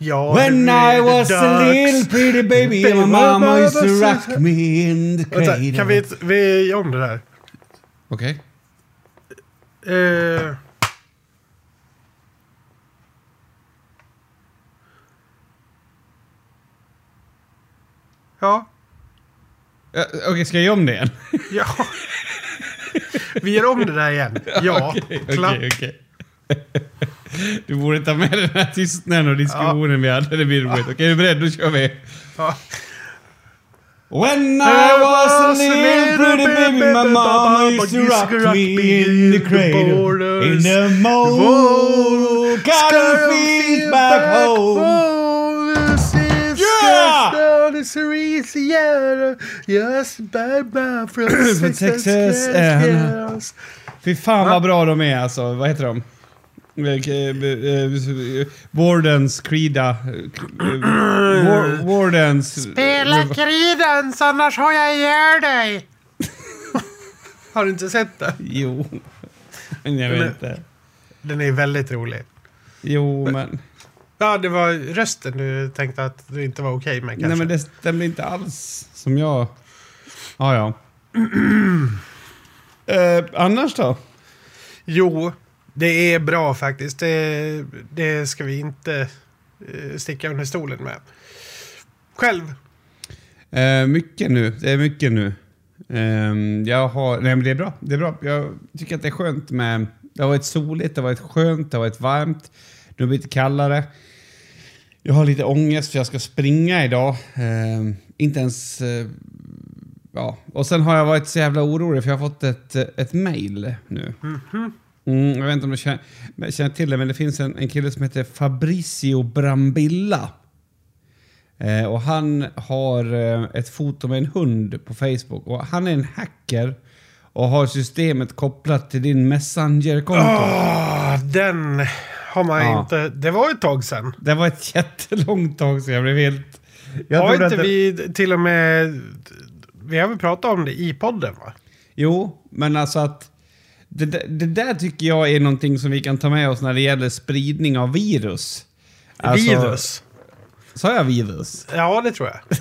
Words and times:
Ja, 0.00 0.32
When 0.34 0.68
I 0.68 1.00
was 1.00 1.28
the 1.28 1.34
a 1.34 1.58
ducks. 1.58 1.74
little 1.74 2.10
pretty 2.10 2.42
baby 2.42 2.94
my 2.94 3.06
mama 3.06 3.58
used 3.58 3.78
to 3.78 3.86
rock 4.06 4.38
me 4.38 4.50
in 4.90 5.16
the 5.18 5.24
Vänta, 5.36 5.52
cradle. 5.54 5.72
kan 5.76 5.86
vi, 5.88 6.02
vi 6.20 6.68
göra 6.68 6.80
om 6.80 6.90
det 6.90 6.98
där? 6.98 7.20
Okej. 8.08 8.40
Eh, 9.86 10.54
ja. 18.40 18.68
Eh, 19.92 20.30
Okej, 20.30 20.44
ska 20.44 20.56
jag 20.56 20.64
göra 20.64 20.72
om 20.74 20.86
det 20.86 20.92
igen? 20.92 21.10
Ja. 21.52 21.64
Vi 23.42 23.50
gör 23.56 23.64
om 23.70 23.86
det 23.86 23.92
där 23.92 24.10
igen. 24.10 24.38
Ja. 24.62 24.94
Klapp. 25.28 25.56
okej, 25.56 25.68
okej. 25.74 26.00
Du 27.66 27.74
borde 27.74 28.04
ta 28.04 28.14
med 28.14 28.30
den 28.30 28.50
här 28.54 28.70
tystnaden 28.74 29.28
och 29.28 29.36
diskussionen 29.36 30.02
vi 30.02 30.08
hade. 30.08 30.36
Det 30.36 30.44
blir 30.44 30.60
roligt. 30.60 30.86
Okej, 30.90 31.06
är 31.06 31.10
du 31.10 31.16
beredd? 31.16 31.40
Då 31.40 31.50
kör 31.50 31.70
vi. 31.70 31.90
Ja. 32.36 32.54
When 34.10 34.60
I 34.62 34.98
was 35.00 35.32
a 35.32 35.52
little 35.52 36.16
pretty 36.16 36.46
baby 36.46 36.78
my 36.78 37.04
mama 37.04 37.68
used 37.70 37.90
to 37.90 38.06
rock 38.06 38.30
me 38.54 39.02
in 39.02 39.32
the 39.32 39.40
cradle 39.40 40.42
In 40.42 40.62
the 40.62 40.88
mold 41.02 42.64
Cotton 42.64 43.28
fields 43.28 43.90
back 43.90 44.34
home 44.34 44.80
Yeah! 46.56 47.32
Yes, 49.66 50.18
baby 50.18 51.06
from 51.12 51.28
Texas, 51.72 52.48
eh, 52.48 52.84
yes. 52.84 53.54
Fy 54.02 54.14
fan 54.14 54.48
vad 54.48 54.62
bra 54.62 54.84
de 54.84 55.00
är 55.00 55.16
alltså. 55.18 55.54
Vad 55.54 55.68
heter 55.68 55.84
de? 55.84 56.02
Eh, 56.78 58.40
eh, 58.40 58.46
Wardens, 58.70 59.40
Krida... 59.40 59.96
War- 60.58 61.86
Wardens... 61.86 62.62
Spela 62.62 63.28
Creedence, 63.34 64.24
annars 64.24 64.58
har 64.58 64.72
jag 64.72 64.96
ihjäl 64.96 65.40
dig! 65.40 65.88
har 67.52 67.64
du 67.64 67.70
inte 67.70 67.90
sett 67.90 68.18
det? 68.18 68.34
Jo. 68.38 68.86
Men 69.82 69.98
jag 69.98 70.10
vet 70.10 70.28
inte. 70.28 70.60
Den 71.22 71.40
är 71.40 71.52
väldigt 71.52 71.92
rolig. 71.92 72.22
Jo, 72.80 73.30
men... 73.30 73.58
Ja, 74.18 74.38
det 74.38 74.48
var 74.48 74.94
rösten 74.94 75.38
du 75.38 75.70
tänkte 75.70 76.04
att 76.04 76.24
du 76.28 76.44
inte 76.44 76.62
var 76.62 76.72
okej 76.72 77.00
med 77.00 77.10
kanske. 77.10 77.28
Nej, 77.28 77.36
men 77.36 77.48
det 77.48 77.58
stämmer 77.58 78.04
inte 78.04 78.24
alls 78.24 78.88
som 78.94 79.18
jag... 79.18 79.46
Ja, 80.36 80.54
ja. 80.54 80.72
eh, 82.94 83.24
annars 83.34 83.74
då? 83.74 83.96
Jo, 84.84 85.32
det 85.78 86.14
är 86.14 86.18
bra 86.18 86.54
faktiskt. 86.54 86.98
Det, 86.98 87.64
det 87.94 88.26
ska 88.26 88.44
vi 88.44 88.58
inte 88.58 89.08
eh, 89.60 89.96
sticka 89.96 90.30
under 90.30 90.44
stolen 90.44 90.84
med. 90.84 91.00
Själv? 92.16 92.54
Eh, 93.50 93.86
mycket 93.86 94.30
nu. 94.30 94.50
Det 94.50 94.70
är 94.70 94.76
mycket 94.76 95.12
nu. 95.12 95.32
Ehm, 95.88 96.64
jag 96.64 96.88
har... 96.88 97.20
Nej, 97.20 97.36
men 97.36 97.44
det 97.44 97.50
är 97.50 97.54
bra. 97.54 97.72
Det 97.80 97.94
är 97.94 97.98
bra. 97.98 98.18
Jag 98.22 98.58
tycker 98.78 98.94
att 98.94 99.02
det 99.02 99.08
är 99.08 99.12
skönt 99.12 99.50
med... 99.50 99.86
Det 100.14 100.22
har 100.22 100.28
varit 100.28 100.44
soligt, 100.44 100.94
det 100.94 101.00
har 101.00 101.08
varit 101.08 101.20
skönt, 101.20 101.70
det 101.70 101.76
har 101.76 101.84
varit 101.84 102.00
varmt. 102.00 102.50
Nu 102.88 102.94
blir 102.96 103.06
det 103.06 103.12
lite 103.12 103.28
kallare. 103.28 103.84
Jag 105.02 105.14
har 105.14 105.24
lite 105.24 105.44
ångest 105.44 105.90
för 105.90 105.98
jag 105.98 106.06
ska 106.06 106.18
springa 106.18 106.84
idag. 106.84 107.16
Ehm, 107.34 107.96
inte 108.16 108.40
ens... 108.40 108.80
eh, 108.80 109.06
ja. 110.12 110.38
Och 110.52 110.66
sen 110.66 110.80
har 110.80 110.96
jag 110.96 111.04
varit 111.04 111.28
så 111.28 111.38
jävla 111.38 111.62
orolig 111.62 112.02
för 112.02 112.10
jag 112.10 112.18
har 112.18 112.28
fått 112.28 112.44
ett, 112.44 112.76
ett 112.76 113.12
mail 113.12 113.74
nu. 113.88 114.14
Mm, 114.22 114.72
jag 115.16 115.46
vet 115.46 115.52
inte 115.52 115.64
om 115.64 115.70
du 115.70 115.76
känner, 115.76 116.00
känner 116.50 116.70
till 116.70 116.90
det, 116.90 116.96
men 116.96 117.08
det 117.08 117.14
finns 117.14 117.40
en, 117.40 117.58
en 117.58 117.68
kille 117.68 117.90
som 117.90 118.02
heter 118.02 118.24
Fabricio 118.24 119.22
Brambilla. 119.22 120.28
Eh, 121.58 121.84
och 121.84 122.00
han 122.00 122.46
har 122.56 123.14
eh, 123.14 123.44
ett 123.54 123.68
foto 123.68 124.08
med 124.08 124.18
en 124.18 124.26
hund 124.26 124.84
på 124.84 124.94
Facebook. 124.94 125.46
Och 125.46 125.66
han 125.66 125.86
är 125.86 125.92
en 125.92 126.04
hacker 126.16 126.74
och 127.32 127.48
har 127.48 127.66
systemet 127.66 128.36
kopplat 128.36 128.90
till 128.90 129.02
din 129.02 129.28
Messenger-konto. 129.28 130.22
Åh, 130.24 131.24
den 131.24 131.86
har 132.32 132.44
man 132.44 132.60
Ja. 132.62 132.80
inte... 132.80 133.08
Det 133.08 133.30
var 133.30 133.50
ett 133.50 133.60
tag 133.60 133.84
sedan. 133.84 134.12
Det 134.20 134.34
var 134.34 134.46
ett 134.46 134.74
jättelångt 134.74 135.58
tag 135.58 135.82
så 135.82 135.90
jag 135.90 136.02
blev 136.02 136.16
helt... 136.16 136.60
Jag 137.08 137.18
har 137.22 137.34
inte 137.34 137.56
det- 137.56 137.62
vi 137.62 138.08
till 138.14 138.32
och 138.32 138.40
med... 138.40 139.00
Vi 139.84 139.98
har 139.98 140.08
väl 140.08 140.18
pratat 140.18 140.52
om 140.52 140.64
det 140.64 140.80
i 140.80 140.94
podden 140.94 141.34
va? 141.34 141.52
Jo, 141.94 142.38
men 142.50 142.76
alltså 142.76 142.98
att... 142.98 143.30
Det, 143.88 144.04
där- 144.06 144.26
det 144.28 144.46
där 144.46 144.74
tycker 144.74 145.06
jag 145.06 145.30
är 145.30 145.40
någonting 145.40 145.78
som 145.78 145.90
vi 145.90 146.00
kan 146.00 146.18
ta 146.18 146.30
med 146.30 146.50
oss 146.50 146.60
när 146.62 146.74
det 146.74 146.80
gäller 146.80 147.08
spridning 147.08 147.78
av 147.78 147.92
virus. 147.92 148.64
Alltså- 149.16 149.50
Virus. 149.50 150.02
Sa 150.74 150.94
jag 150.94 151.04
virus? 151.04 151.66
Ja, 151.74 152.00
det 152.00 152.12
tror 152.12 152.28
jag. 152.28 152.58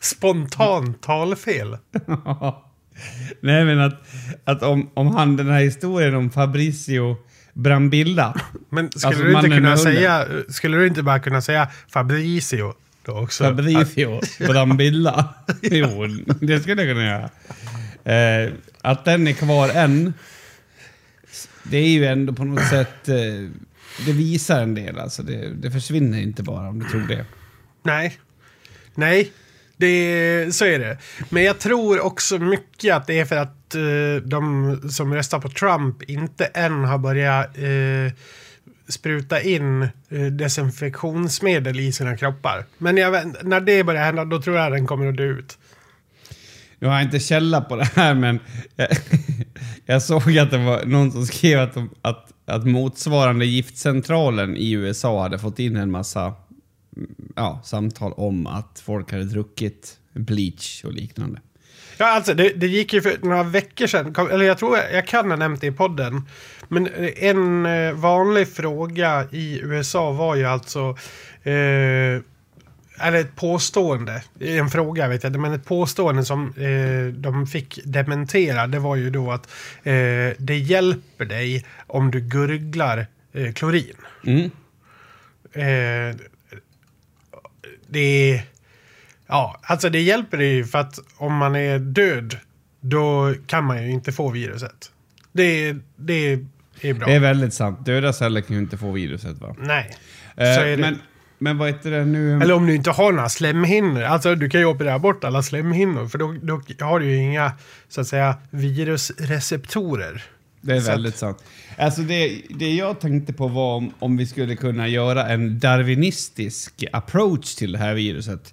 Spontant 0.00 1.02
talfel. 1.02 1.78
Nej, 3.40 3.64
men 3.64 3.80
att, 3.80 4.02
att 4.44 4.62
om, 4.62 4.90
om 4.94 5.06
han, 5.06 5.36
den 5.36 5.48
här 5.48 5.60
historien 5.60 6.14
om 6.14 6.30
Fabricio 6.30 7.16
Brambilla. 7.54 8.34
Men 8.70 8.90
skulle 8.90 9.06
Alltså, 9.08 9.22
du 9.22 9.32
inte 9.34 9.48
kunna 9.48 9.76
säga... 9.76 10.26
Skulle 10.48 10.76
du 10.76 10.86
inte 10.86 11.02
bara 11.02 11.18
kunna 11.20 11.40
säga 11.42 11.68
Fabricio 11.88 12.74
då 13.04 13.12
också? 13.12 13.44
Fabricio 13.44 14.20
Brambilla. 14.38 15.34
Jo, 15.62 16.06
det 16.40 16.60
skulle 16.60 16.82
jag 16.82 16.94
kunna 16.94 17.04
göra. 17.04 17.30
Eh, 18.44 18.52
att 18.80 19.04
den 19.04 19.26
är 19.26 19.32
kvar 19.32 19.68
än, 19.68 20.14
det 21.62 21.76
är 21.76 21.88
ju 21.88 22.04
ändå 22.04 22.32
på 22.32 22.44
något 22.44 22.68
sätt... 22.68 23.08
Eh, 23.08 23.48
det 24.06 24.12
visar 24.12 24.62
en 24.62 24.74
del 24.74 24.98
alltså. 24.98 25.22
Det, 25.22 25.48
det 25.48 25.70
försvinner 25.70 26.18
inte 26.20 26.42
bara 26.42 26.68
om 26.68 26.78
du 26.78 26.88
tror 26.88 27.00
det. 27.00 27.24
Nej. 27.82 28.18
Nej, 28.94 29.32
det, 29.76 30.54
så 30.54 30.64
är 30.64 30.78
det. 30.78 30.98
Men 31.28 31.42
jag 31.42 31.58
tror 31.58 32.00
också 32.00 32.38
mycket 32.38 32.94
att 32.94 33.06
det 33.06 33.20
är 33.20 33.24
för 33.24 33.36
att 33.36 33.74
eh, 33.74 34.22
de 34.24 34.80
som 34.90 35.14
röstar 35.14 35.40
på 35.40 35.48
Trump 35.48 36.02
inte 36.02 36.44
än 36.44 36.84
har 36.84 36.98
börjat 36.98 37.58
eh, 37.58 38.18
spruta 38.92 39.42
in 39.42 39.82
eh, 39.82 40.26
desinfektionsmedel 40.26 41.80
i 41.80 41.92
sina 41.92 42.16
kroppar. 42.16 42.64
Men 42.78 42.96
jag 42.96 43.10
vet, 43.10 43.42
när 43.42 43.60
det 43.60 43.84
börjar 43.84 44.04
hända, 44.04 44.24
då 44.24 44.42
tror 44.42 44.56
jag 44.56 44.72
den 44.72 44.86
kommer 44.86 45.06
att 45.06 45.16
dö 45.16 45.24
ut. 45.24 45.58
Nu 46.78 46.88
har 46.88 46.94
jag 46.94 47.02
inte 47.02 47.20
källa 47.20 47.60
på 47.60 47.76
det 47.76 47.84
här, 47.84 48.14
men 48.14 48.40
jag, 48.76 48.88
jag 49.86 50.02
såg 50.02 50.38
att 50.38 50.50
det 50.50 50.58
var 50.58 50.84
någon 50.84 51.12
som 51.12 51.26
skrev 51.26 51.60
att, 51.60 51.76
att, 52.02 52.32
att 52.44 52.66
motsvarande 52.66 53.46
giftcentralen 53.46 54.56
i 54.56 54.70
USA 54.72 55.22
hade 55.22 55.38
fått 55.38 55.58
in 55.58 55.76
en 55.76 55.90
massa 55.90 56.34
mm, 56.96 57.14
ja, 57.36 57.60
samtal 57.64 58.12
om 58.12 58.46
att 58.46 58.82
folk 58.84 59.12
hade 59.12 59.24
druckit 59.24 59.98
bleach 60.12 60.84
och 60.84 60.92
liknande. 60.92 61.40
Ja, 62.02 62.08
alltså 62.08 62.34
det, 62.34 62.48
det 62.48 62.66
gick 62.66 62.92
ju 62.92 63.02
för 63.02 63.18
några 63.22 63.42
veckor 63.42 63.86
sedan, 63.86 64.28
eller 64.30 64.44
jag 64.44 64.58
tror 64.58 64.76
jag, 64.76 64.92
jag 64.92 65.06
kan 65.06 65.30
ha 65.30 65.36
nämnt 65.36 65.60
det 65.60 65.66
i 65.66 65.72
podden. 65.72 66.28
Men 66.68 66.88
en 67.16 67.66
eh, 67.66 67.92
vanlig 67.92 68.48
fråga 68.48 69.26
i 69.30 69.60
USA 69.62 70.10
var 70.10 70.36
ju 70.36 70.44
alltså, 70.44 70.96
eh, 71.42 72.20
eller 73.00 73.14
ett 73.20 73.36
påstående, 73.36 74.22
en 74.40 74.68
fråga 74.68 75.08
vet 75.08 75.24
jag, 75.24 75.36
men 75.36 75.52
ett 75.52 75.64
påstående 75.64 76.24
som 76.24 76.54
eh, 76.56 77.14
de 77.20 77.46
fick 77.46 77.80
dementera, 77.84 78.66
det 78.66 78.78
var 78.78 78.96
ju 78.96 79.10
då 79.10 79.32
att 79.32 79.50
eh, 79.82 80.32
det 80.38 80.58
hjälper 80.58 81.24
dig 81.24 81.64
om 81.86 82.10
du 82.10 82.20
gurglar 82.20 83.06
eh, 83.32 83.52
klorin. 83.52 83.96
Mm. 84.26 84.50
Eh, 85.52 86.16
det 87.88 88.32
är... 88.32 88.51
Ja, 89.32 89.60
alltså 89.62 89.90
det 89.90 90.00
hjälper 90.00 90.38
ju 90.38 90.64
för 90.64 90.78
att 90.78 90.98
om 91.16 91.36
man 91.36 91.56
är 91.56 91.78
död 91.78 92.36
då 92.80 93.34
kan 93.46 93.64
man 93.64 93.82
ju 93.84 93.90
inte 93.90 94.12
få 94.12 94.30
viruset. 94.30 94.90
Det, 95.32 95.72
det 95.96 96.32
är 96.80 96.94
bra. 96.94 97.06
Det 97.08 97.14
är 97.14 97.20
väldigt 97.20 97.54
sant. 97.54 97.86
Döda 97.86 98.12
celler 98.12 98.40
kan 98.40 98.56
ju 98.56 98.62
inte 98.62 98.76
få 98.76 98.90
viruset 98.92 99.38
va? 99.38 99.54
Nej, 99.58 99.90
så 100.36 100.42
Eh, 100.42 100.48
är 100.58 100.66
det. 100.66 100.76
men, 100.76 100.98
men 101.38 101.58
vad 101.58 101.68
heter 101.68 101.90
det 101.90 102.04
nu? 102.04 102.40
Eller 102.42 102.54
om 102.54 102.66
du 102.66 102.74
inte 102.74 102.90
har 102.90 103.12
några 103.12 103.28
slemhinnor. 103.28 104.02
Alltså 104.02 104.34
du 104.34 104.48
kan 104.50 104.60
ju 104.60 104.66
operera 104.66 104.98
bort 104.98 105.24
alla 105.24 105.42
slemhinnor 105.42 106.08
för 106.08 106.18
då, 106.18 106.34
då 106.42 106.84
har 106.84 107.00
du 107.00 107.06
ju 107.06 107.16
inga 107.16 107.52
så 107.88 108.00
att 108.00 108.06
säga 108.06 108.36
virusreceptorer. 108.50 110.22
Det 110.60 110.72
är 110.72 110.80
Så 110.80 110.90
att- 110.90 110.94
väldigt 110.96 111.16
sant. 111.16 111.44
Alltså 111.78 112.00
det, 112.02 112.42
det 112.50 112.74
jag 112.74 113.00
tänkte 113.00 113.32
på 113.32 113.48
var 113.48 113.76
om, 113.76 113.94
om 113.98 114.16
vi 114.16 114.26
skulle 114.26 114.56
kunna 114.56 114.88
göra 114.88 115.26
en 115.28 115.58
darwinistisk 115.58 116.84
approach 116.92 117.54
till 117.54 117.72
det 117.72 117.78
här 117.78 117.94
viruset. 117.94 118.52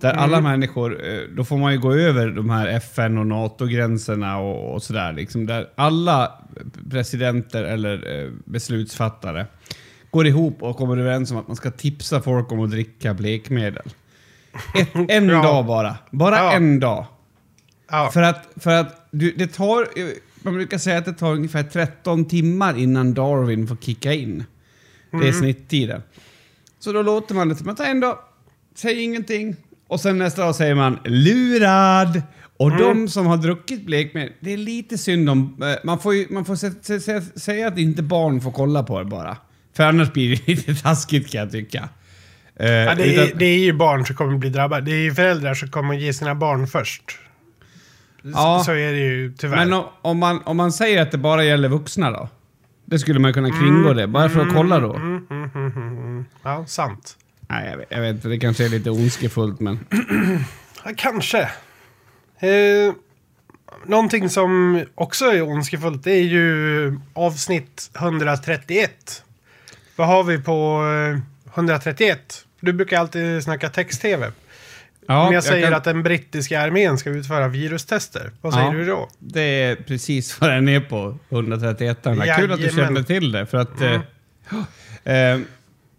Där 0.00 0.10
Mm. 0.12 0.24
alla 0.24 0.40
människor, 0.40 1.06
eh, 1.08 1.20
då 1.36 1.44
får 1.44 1.56
man 1.58 1.72
ju 1.72 1.78
gå 1.78 1.92
över 1.94 2.26
de 2.30 2.50
här 2.50 2.66
FN 2.66 3.18
och 3.18 3.26
NATO-gränserna 3.26 4.38
och, 4.38 4.74
och 4.74 4.82
sådär. 4.82 5.12
Liksom 5.12 5.46
där 5.46 5.68
alla 5.74 6.32
presidenter 6.90 7.64
eller 7.64 8.20
eh, 8.22 8.30
beslutsfattare 8.44 9.46
går 10.10 10.26
ihop 10.26 10.62
och 10.62 10.76
kommer 10.76 10.96
överens 10.96 11.30
om 11.30 11.36
att 11.36 11.46
man 11.46 11.56
ska 11.56 11.70
tipsa 11.70 12.20
folk 12.20 12.52
om 12.52 12.60
att 12.60 12.70
dricka 12.70 13.14
blekmedel. 13.14 13.82
Ett, 14.80 14.88
en 15.08 15.28
Ja. 15.28 15.42
dag 15.42 15.66
bara. 15.66 15.96
Bara 16.10 16.36
Ja. 16.36 16.52
en 16.52 16.80
dag. 16.80 17.06
Ja. 17.90 18.10
För 18.12 18.22
att, 18.22 18.48
för 18.56 18.70
att 18.70 19.08
du, 19.10 19.32
det 19.32 19.46
tar, 19.46 19.88
man 20.44 20.54
brukar 20.54 20.78
säga 20.78 20.98
att 20.98 21.04
det 21.04 21.12
tar 21.12 21.32
ungefär 21.32 21.62
13 21.62 22.24
timmar 22.24 22.78
innan 22.78 23.14
Darwin 23.14 23.66
får 23.66 23.76
kicka 23.76 24.12
in. 24.12 24.44
Det 25.10 25.28
är 25.28 25.32
snitttiden. 25.32 26.02
Så 26.78 26.92
då 26.92 27.02
låter 27.02 27.34
man 27.34 27.48
det, 27.48 27.64
man 27.64 27.76
tar 27.76 27.84
en 27.84 28.00
dag, 28.00 28.18
säger 28.74 29.02
ingenting. 29.02 29.56
Och 29.88 30.00
sen 30.00 30.18
nästa 30.18 30.42
dag 30.44 30.54
säger 30.54 30.74
man 30.74 30.98
lurad. 31.04 32.22
Och 32.56 32.76
de 32.78 33.08
som 33.08 33.26
har 33.26 33.36
druckit 33.36 33.86
blekmedel, 33.86 34.32
det 34.40 34.52
är 34.52 34.56
lite 34.56 34.98
synd 34.98 35.30
om... 35.30 35.62
eh, 35.62 35.68
Man 35.84 35.98
får, 35.98 36.14
ju, 36.14 36.26
man 36.30 36.44
får 36.44 36.56
sä, 36.56 36.72
sä, 36.82 37.00
sä, 37.00 37.20
säga 37.20 37.68
att 37.68 37.78
inte 37.78 38.02
barn 38.02 38.40
får 38.40 38.50
kolla 38.52 38.82
på 38.82 38.98
det 38.98 39.04
bara. 39.04 39.36
För 39.76 39.84
annars 39.84 40.12
blir 40.12 40.30
det 40.36 40.46
lite 40.56 40.74
taskigt 40.74 41.32
kan 41.32 41.40
jag 41.40 41.50
tycka. 41.50 41.88
Eh, 42.56 42.68
Ja, 42.70 42.94
det, 42.94 43.16
är, 43.16 43.34
det 43.38 43.44
är 43.44 43.58
ju 43.58 43.72
barn 43.72 44.06
som 44.06 44.16
kommer 44.16 44.38
bli 44.38 44.50
drabbade. 44.50 44.82
Det 44.82 44.90
är 44.92 45.02
ju 45.02 45.14
föräldrar 45.14 45.54
som 45.54 45.68
kommer 45.68 45.94
ge 45.94 46.12
sina 46.12 46.34
barn 46.34 46.66
först. 46.66 47.02
Ja. 48.22 48.62
Så, 48.66 48.72
är 48.72 48.92
det 48.92 48.98
ju 48.98 49.32
tyvärr. 49.38 49.56
Men 49.56 49.72
om, 49.72 49.84
om, 50.02 50.18
man, 50.18 50.42
om 50.44 50.56
man 50.56 50.72
säger 50.72 51.02
att 51.02 51.10
det 51.10 51.18
bara 51.18 51.44
gäller 51.44 51.68
vuxna 51.68 52.10
då? 52.10 52.28
Det 52.84 52.98
skulle 52.98 53.18
man 53.18 53.32
kunna 53.32 53.50
kringgå 53.50 53.92
det, 53.92 54.06
bara 54.06 54.28
för 54.28 54.40
att 54.40 54.54
kolla 54.54 54.80
då? 54.80 54.94
Mm, 54.94 55.26
mm, 55.30 55.50
mm, 55.54 55.72
mm, 55.76 55.98
mm. 55.98 56.24
Ja, 56.42 56.64
sant. 56.66 57.16
Nej, 57.48 57.70
jag 57.70 57.76
vet, 57.78 57.86
jag 57.90 58.00
vet 58.00 58.14
inte, 58.14 58.28
det 58.28 58.38
kanske 58.38 58.64
är 58.64 58.68
lite 58.68 58.90
ondskefullt 58.90 59.60
men... 59.60 59.78
Kanske. 60.96 61.40
Eh, 62.40 62.92
någonting 63.86 64.30
som 64.30 64.82
också 64.94 65.24
är 65.24 65.42
ondskefullt 65.42 66.04
det 66.04 66.12
är 66.12 66.22
ju 66.22 66.98
avsnitt 67.12 67.90
131. 67.98 69.22
Vad 69.96 70.06
har 70.06 70.24
vi 70.24 70.38
på 70.38 70.82
eh, 71.46 71.54
131? 71.54 72.44
Du 72.60 72.72
brukar 72.72 72.98
alltid 73.00 73.42
snacka 73.44 73.68
text-tv. 73.68 74.32
Ja, 75.06 75.26
Om 75.28 75.34
jag 75.34 75.44
säger 75.44 75.66
kan- 75.66 75.74
att 75.74 75.84
den 75.84 76.02
brittiska 76.02 76.60
armén 76.60 76.98
ska 76.98 77.10
utföra 77.10 77.48
virustester, 77.48 78.30
vad 78.40 78.54
säger 78.54 78.66
Ja. 78.66 78.72
du 78.72 78.84
då? 78.84 79.08
Det 79.18 79.40
är 79.62 79.76
precis 79.76 80.40
vad 80.40 80.50
den 80.50 80.68
är 80.68 80.80
på 80.80 81.18
131. 81.28 81.98
Kul 82.36 82.52
att 82.52 82.60
du 82.60 82.70
kände 82.70 83.04
till 83.04 83.32
det. 83.32 83.46
För 83.46 83.58
att, 83.58 83.80
eh, 83.80 85.14
eh, 85.14 85.40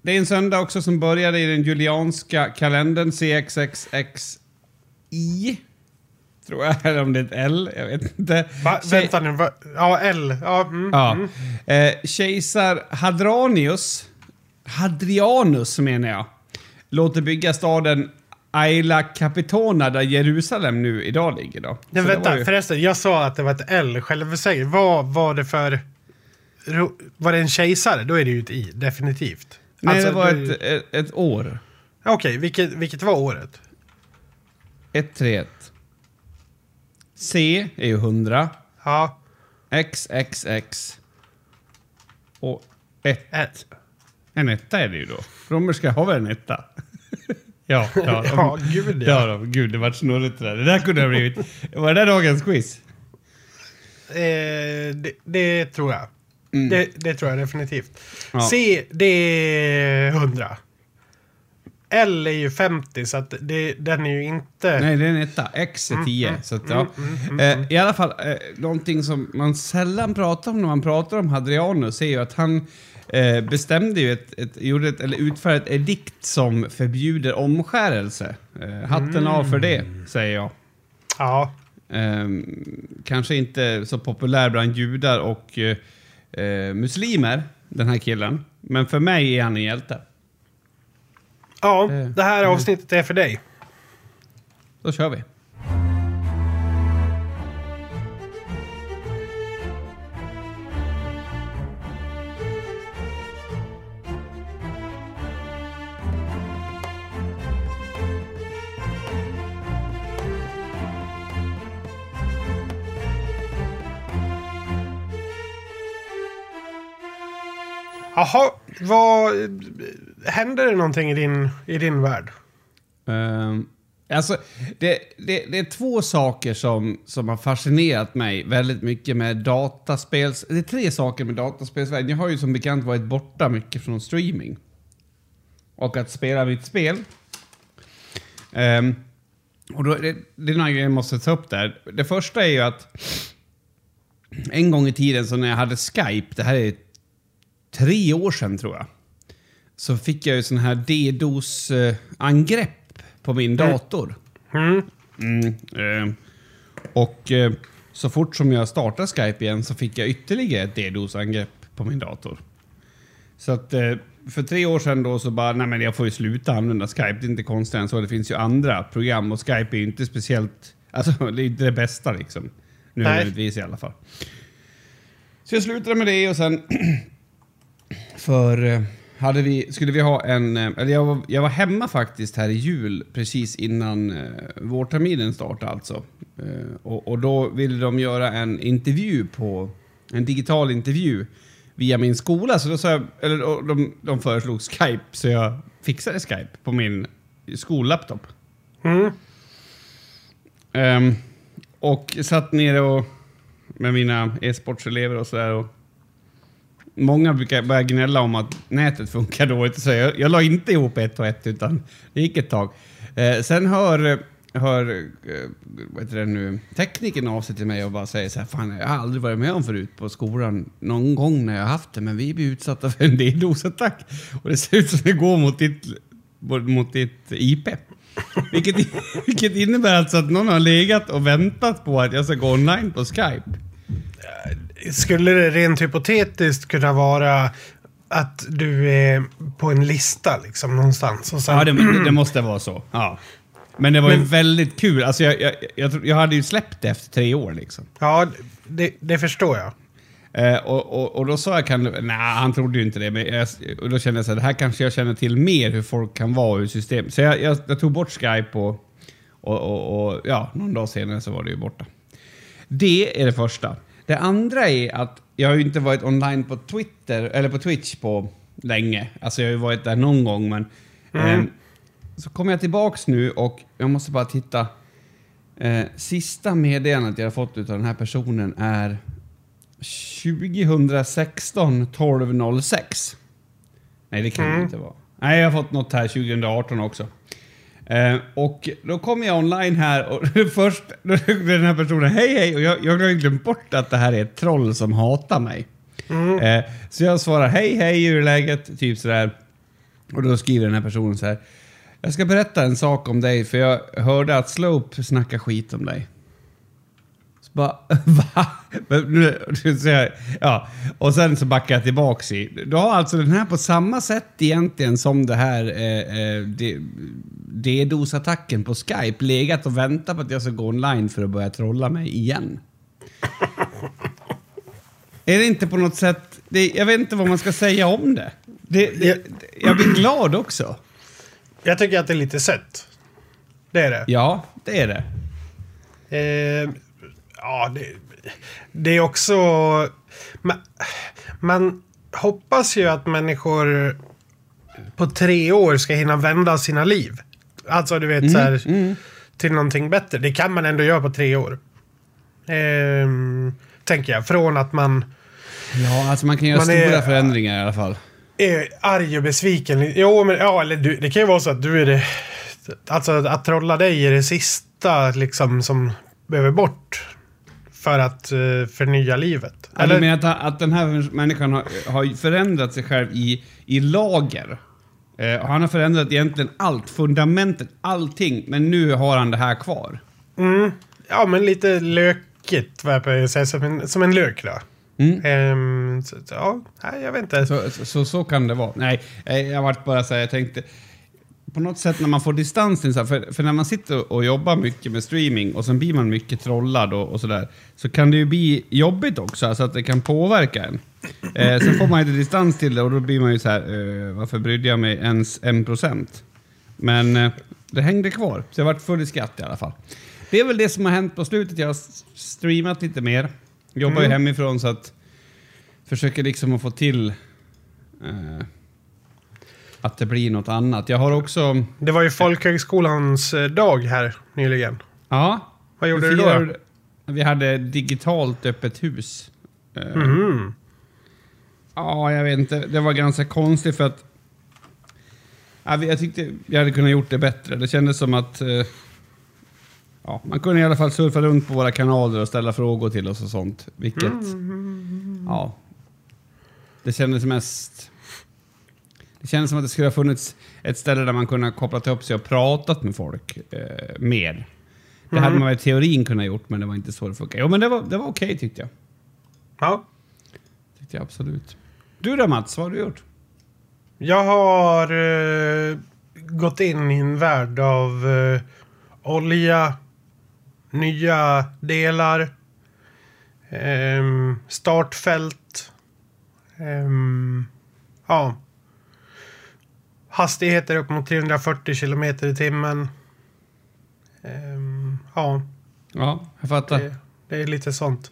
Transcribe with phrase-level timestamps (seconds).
[0.02, 4.40] det är en söndag också som började i den julianska kalendern CXXXI.
[6.48, 8.46] Tror jag, eller om det är ett L, jag vet inte.
[8.64, 8.82] Va?
[8.92, 9.50] Vänta nu, va?
[9.76, 10.36] ja L.
[10.42, 11.12] Ja, mm, Ja.
[11.14, 11.30] mm.
[11.66, 14.06] Eh, kejsar Hadranius,
[14.66, 16.26] Hadrianus menar jag,
[16.90, 18.12] låter bygga staden
[18.52, 21.62] Aila Capitona där Jerusalem nu idag ligger.
[21.62, 21.78] Då.
[21.82, 22.82] Så det vänta, ju- förresten.
[22.82, 24.68] Jag sa att det var ett L självsägert.
[24.68, 25.80] Vad var det för...
[27.18, 28.04] Var det en kejsare?
[28.04, 29.59] Då är det ju ett I, definitivt.
[29.82, 31.60] Nej, Alltså, det var är ett, ett, ett år.
[32.06, 33.62] Okej, vilket, vilket var året?
[34.94, 35.48] 131.
[37.16, 38.50] C är ju 100.
[38.84, 39.20] Ja,
[39.70, 41.00] XXX.
[42.40, 42.64] Och
[43.04, 43.28] 1.
[43.32, 43.66] ett.
[44.34, 45.18] En etta är det ju då.
[45.48, 46.64] Romerska har väl en etta?
[47.66, 49.20] ja, ja, de, Ja, gud, ja.
[49.20, 49.26] ja.
[49.26, 50.56] de, gud, det vart snurrigt det där.
[50.56, 51.38] Det där kunde ha blivit...
[51.76, 52.82] Var det där dagens quiz?
[54.10, 56.08] Eh, det, det tror jag.
[56.52, 58.00] Det, det tror jag definitivt.
[58.32, 58.42] Ja.
[58.42, 60.58] C, det är 100.
[61.90, 64.80] L är ju 50, så att det, den är ju inte...
[64.80, 65.48] Nej, det är en etta.
[65.54, 66.34] X är 10.
[66.44, 66.88] så att, ja.
[67.40, 71.30] eh, I alla fall, eh, någonting som man sällan pratar om när man pratar om
[71.30, 72.68] Hadrianus är ju att han
[73.08, 78.36] eh, bestämde ju ett, ett, gjorde ett, eller utfärdade ett edikt som förbjuder omskärelse.
[78.62, 80.52] Eh, hatten av för det, säger jag.
[81.18, 81.54] Ja,
[81.90, 85.60] Ehm, kanske inte så populär bland judar och
[86.32, 88.46] eh, muslimer, den här killen.
[88.62, 90.02] Men för mig är han en hjälte.
[91.62, 93.40] ja Eh, det här avsnittet är för dig.
[94.82, 95.24] Då kör vi.
[118.20, 118.52] Jaha,
[118.82, 119.34] vad...
[120.26, 122.32] Händer det någonting i din, i din värld?
[123.06, 123.70] Um,
[124.10, 124.38] alltså,
[124.80, 130.46] det, det, det är två saker som, som har fascinerat mig väldigt mycket med dataspels...
[130.50, 132.10] Det är tre saker med dataspelsvärlden.
[132.10, 134.58] Jag har ju som bekant varit borta mycket från streaming.
[135.76, 136.98] Och att spela mitt spel.
[138.52, 138.96] Um,
[139.74, 141.82] och då, det, det är några grejer jag måste ta upp där.
[141.94, 142.88] Det första är ju att
[144.52, 146.74] en gång i tiden så när jag hade Skype, det här är
[147.72, 148.86] tre år sedan tror jag
[149.80, 152.70] så fick jag ju sån här DDoS-angrepp
[153.24, 154.16] på min dator.
[154.54, 154.82] Mm.
[155.20, 156.14] Mm, eh,
[156.94, 157.52] och eh,
[157.92, 162.00] så fort som jag startade Skype igen så fick jag ytterligare ett DDoS-angrepp på min
[162.00, 162.40] dator.
[163.38, 163.94] Så att eh,
[164.30, 167.18] för tre år sedan då så bara, nej men jag får ju sluta använda Skype.
[167.22, 168.02] Det är inte konstigt än så.
[168.02, 171.64] Det finns ju andra program och Skype är ju inte speciellt, alltså det är inte
[171.64, 172.50] det bästa liksom.
[172.94, 173.94] Nödvändigtvis i alla fall.
[175.44, 176.62] Så jag slutade med det och sen
[178.20, 178.82] för eh,
[179.18, 182.50] hade vi, skulle vi ha en, eh, eller jag var, jag var hemma faktiskt här
[182.50, 184.26] i jul precis innan eh,
[184.62, 186.04] vårterminen startade alltså.
[186.38, 189.70] Eh, och, och då ville de göra en intervju på,
[190.14, 191.26] en digital intervju
[191.76, 192.60] via min skola.
[192.60, 197.08] Så då sa jag, eller de, de föreslog Skype så jag fixade Skype på min
[197.56, 198.28] skollaptop.
[198.84, 199.12] Mm.
[200.74, 201.14] Ehm,
[201.80, 203.06] och satt nere och,
[203.68, 205.66] med mina e-sportselever och sådär.
[207.00, 209.82] Många brukar börja gnälla om att nätet funkar dåligt.
[209.82, 212.74] Så jag, jag la inte ihop ett och ett utan det gick ett tag.
[213.16, 215.50] Eh, sen hör, hör eh,
[215.90, 218.78] vad heter det nu, tekniken av sig till mig och bara säger så här, fan
[218.78, 221.94] jag har aldrig varit med om förut på skolan någon gång när jag har haft
[221.94, 224.06] det, men vi blir utsatta för en DDoS-attack
[224.44, 225.84] och det ser ut som det går mot ditt,
[226.68, 227.68] mot ditt IP.
[228.52, 228.76] Vilket,
[229.28, 232.92] vilket innebär alltså att någon har legat och väntat på att jag ska gå online
[232.92, 233.69] på Skype.
[234.92, 237.50] Skulle det rent hypotetiskt kunna vara
[238.08, 239.24] att du är
[239.58, 241.34] på en lista liksom någonstans?
[241.34, 242.84] Och sen, Ja, det, det måste vara så.
[242.92, 243.18] Ja.
[243.78, 245.04] Men det var ju Men- väldigt kul.
[245.04, 247.86] Alltså jag, jag, jag, jag hade ju släppt det efter tre år liksom.
[248.00, 248.28] ja
[248.68, 249.74] det, det förstår jag.
[250.34, 253.26] Eh, och, och, och då sa jag, kan nej han trodde ju inte det, men
[253.26, 253.48] jag,
[253.82, 256.14] och då kände jag så här, det här kanske jag känner till mer hur folk
[256.18, 257.10] kan vara ur system.
[257.10, 258.86] Så jag, jag, tog bort Skype och,
[259.42, 261.86] och, och, och ja, någon dag senare så var det ju borta.
[262.68, 263.76] Det är det första.
[264.10, 267.96] Det andra är att jag har ju inte varit online på Twitter, eller på Twitch
[267.96, 269.10] på länge.
[269.22, 270.66] Alltså jag har ju varit där någon gång, men
[271.14, 271.44] eh,
[272.18, 274.68] så kommer jag tillbaks nu och jag måste bara titta.
[275.58, 278.98] Eh, sista meddelandet jag har fått av den här personen är
[280.24, 283.18] 2016 1206.
[284.10, 284.94] Nej, det kan det inte vara.
[285.20, 287.08] Nej, jag har fått något här 2018 också.
[287.90, 292.56] Eh, och då kommer jag online här och först, då den här personen, hej hej,
[292.56, 295.68] och jag, jag har glömt bort att det här är ett troll som hatar mig.
[296.44, 298.80] Eh, så jag svarar hej hej, hur är läget?
[298.80, 299.32] Typ sådär.
[300.14, 301.38] Och då skriver den här personen så här.
[302.02, 305.86] Jag ska berätta en sak om dig för jag hörde att Slope snackar skit om
[305.86, 306.08] dig.
[307.42, 308.48] Så bara, va?
[308.88, 310.10] Jag-
[310.42, 310.68] Ja,
[310.98, 312.64] och sen så backar jag tillbaks i.
[312.68, 316.78] Då har alltså den här på samma sätt egentligen som det här eh, eh, D-
[317.64, 321.50] DDoS-attacken på Skype legat och väntat på att jag ska gå online för att börja
[321.50, 322.60] trolla mig igen.
[325.26, 326.40] Är det inte på något sätt...
[326.50, 328.32] Det, jag vet inte vad man ska säga om det.
[328.46, 329.28] det, det
[329.62, 330.76] jag blir glad också.
[331.64, 332.88] Jag tycker att det är lite sött.
[333.72, 334.04] Det är det.
[334.08, 335.04] Ja, det är det.
[336.18, 336.70] Eh,
[337.38, 337.86] ja, det,
[338.72, 339.36] det är också...
[340.42, 340.58] Man,
[341.40, 343.98] man hoppas ju att människor
[344.96, 347.22] på tre år ska hinna vända sina liv.
[347.70, 348.62] Alltså, du vet, så här,
[349.38, 350.18] till någonting bättre.
[350.18, 351.60] Det kan man ändå göra på tre år.
[352.48, 354.28] Ehm, tänker jag.
[354.28, 355.06] Från att man
[355.84, 357.98] Ja, alltså man kan göra Man stora är- förändringar i alla fall.
[358.38, 359.94] är arg och besviken.
[359.96, 362.04] Jo, men ja, eller du, det kan ju vara så att du är det...
[362.88, 365.92] Alltså att trolla dig är det sista liksom som
[366.28, 367.06] behöver bort.
[367.74, 369.70] För att uh, förnya livet.
[369.80, 369.96] Eller?
[369.96, 374.58] Du menar att, att den här människan har, har förändrat sig själv i, i lager?
[375.20, 380.00] Eh, han har förändrat egentligen allt, fundamentet, allting, men nu har han det här kvar.
[380.38, 380.72] Mm,
[381.10, 383.46] ja, men lite lökigt vad jag på säga.
[383.46, 384.60] Som en, som en lök då.
[385.04, 385.22] Mm.
[385.26, 386.62] Ehm, så, ja,
[387.04, 387.46] jag vet inte.
[387.46, 388.72] Så, så, så, så kan det vara.
[388.76, 390.64] Nej, eh, jag vart bara så här, jag tänkte...
[391.54, 394.14] På något sätt när man får distans till så här, för, för när man sitter
[394.14, 397.90] och jobbar mycket med streaming och sen blir man mycket trollad och, och sådär, så
[397.90, 400.80] kan det ju bli jobbigt också, alltså att det kan påverka en.
[401.36, 403.60] Eh, sen får man lite distans till det och då blir man ju så här,
[403.60, 406.24] eh, varför brydde jag mig ens en procent?
[406.78, 407.32] Men eh,
[407.72, 409.72] det hängde kvar, så jag vart full i skratt i alla fall.
[410.32, 411.58] Det är väl det som har hänt på slutet.
[411.58, 411.78] Jag har
[412.14, 413.30] streamat lite mer.
[413.74, 414.94] Jobbar ju hemifrån så att
[415.86, 417.14] försöker liksom att få till
[418.04, 418.46] eh,
[419.82, 420.90] att det blir något annat.
[420.90, 421.64] Jag har också...
[421.80, 424.78] Det var ju Folkhögskolans eh, dag här nyligen.
[425.10, 425.40] Ja.
[425.80, 426.24] Vad gjorde vi du då?
[426.24, 426.58] firade-
[427.06, 429.32] Vi hade digitalt öppet hus.
[429.96, 430.54] Mhm.
[431.76, 432.60] Ja, jag vet inte.
[432.68, 434.04] Det var ganska konstigt för att...
[435.64, 437.56] Jag tyckte vi hade kunnat gjort det bättre.
[437.56, 438.42] Det kändes som att...
[438.42, 438.48] eh,
[440.04, 443.08] Ja, man kunde i alla fall surfa runt på våra kanaler och ställa frågor till
[443.08, 443.68] oss och sånt.
[443.76, 444.14] Vilket...
[445.28, 445.56] Ja.
[446.84, 447.92] Det kändes mest...
[449.22, 451.88] Det kändes som att det skulle ha funnits ett ställe där man kunde ha kopplat
[451.88, 454.48] upp sig och pratat med folk eh, mer.
[455.10, 457.40] Det hade man i teorin kunnat gjort, men det var inte så det funkar.
[457.40, 458.70] Jo, men det var, det var okej tyckte jag.
[459.60, 459.84] Ja.
[460.80, 461.58] Tyckte jag absolut.
[462.00, 463.04] Du då Mats, vad har du gjort?
[463.98, 465.78] Jag har eh,
[466.16, 468.42] gått in i en värld av eh,
[469.04, 469.74] olja,
[470.72, 472.30] nya delar,
[473.50, 475.72] ehm, startfält,
[476.58, 477.46] ehm,
[478.08, 478.36] ja,
[480.20, 482.88] hastigheter upp mot 340 kilometer i timmen.
[484.24, 485.42] Ehm, ja,
[485.94, 486.80] Ja, jag fattar.
[486.80, 486.96] det,
[487.30, 488.12] det är lite sånt.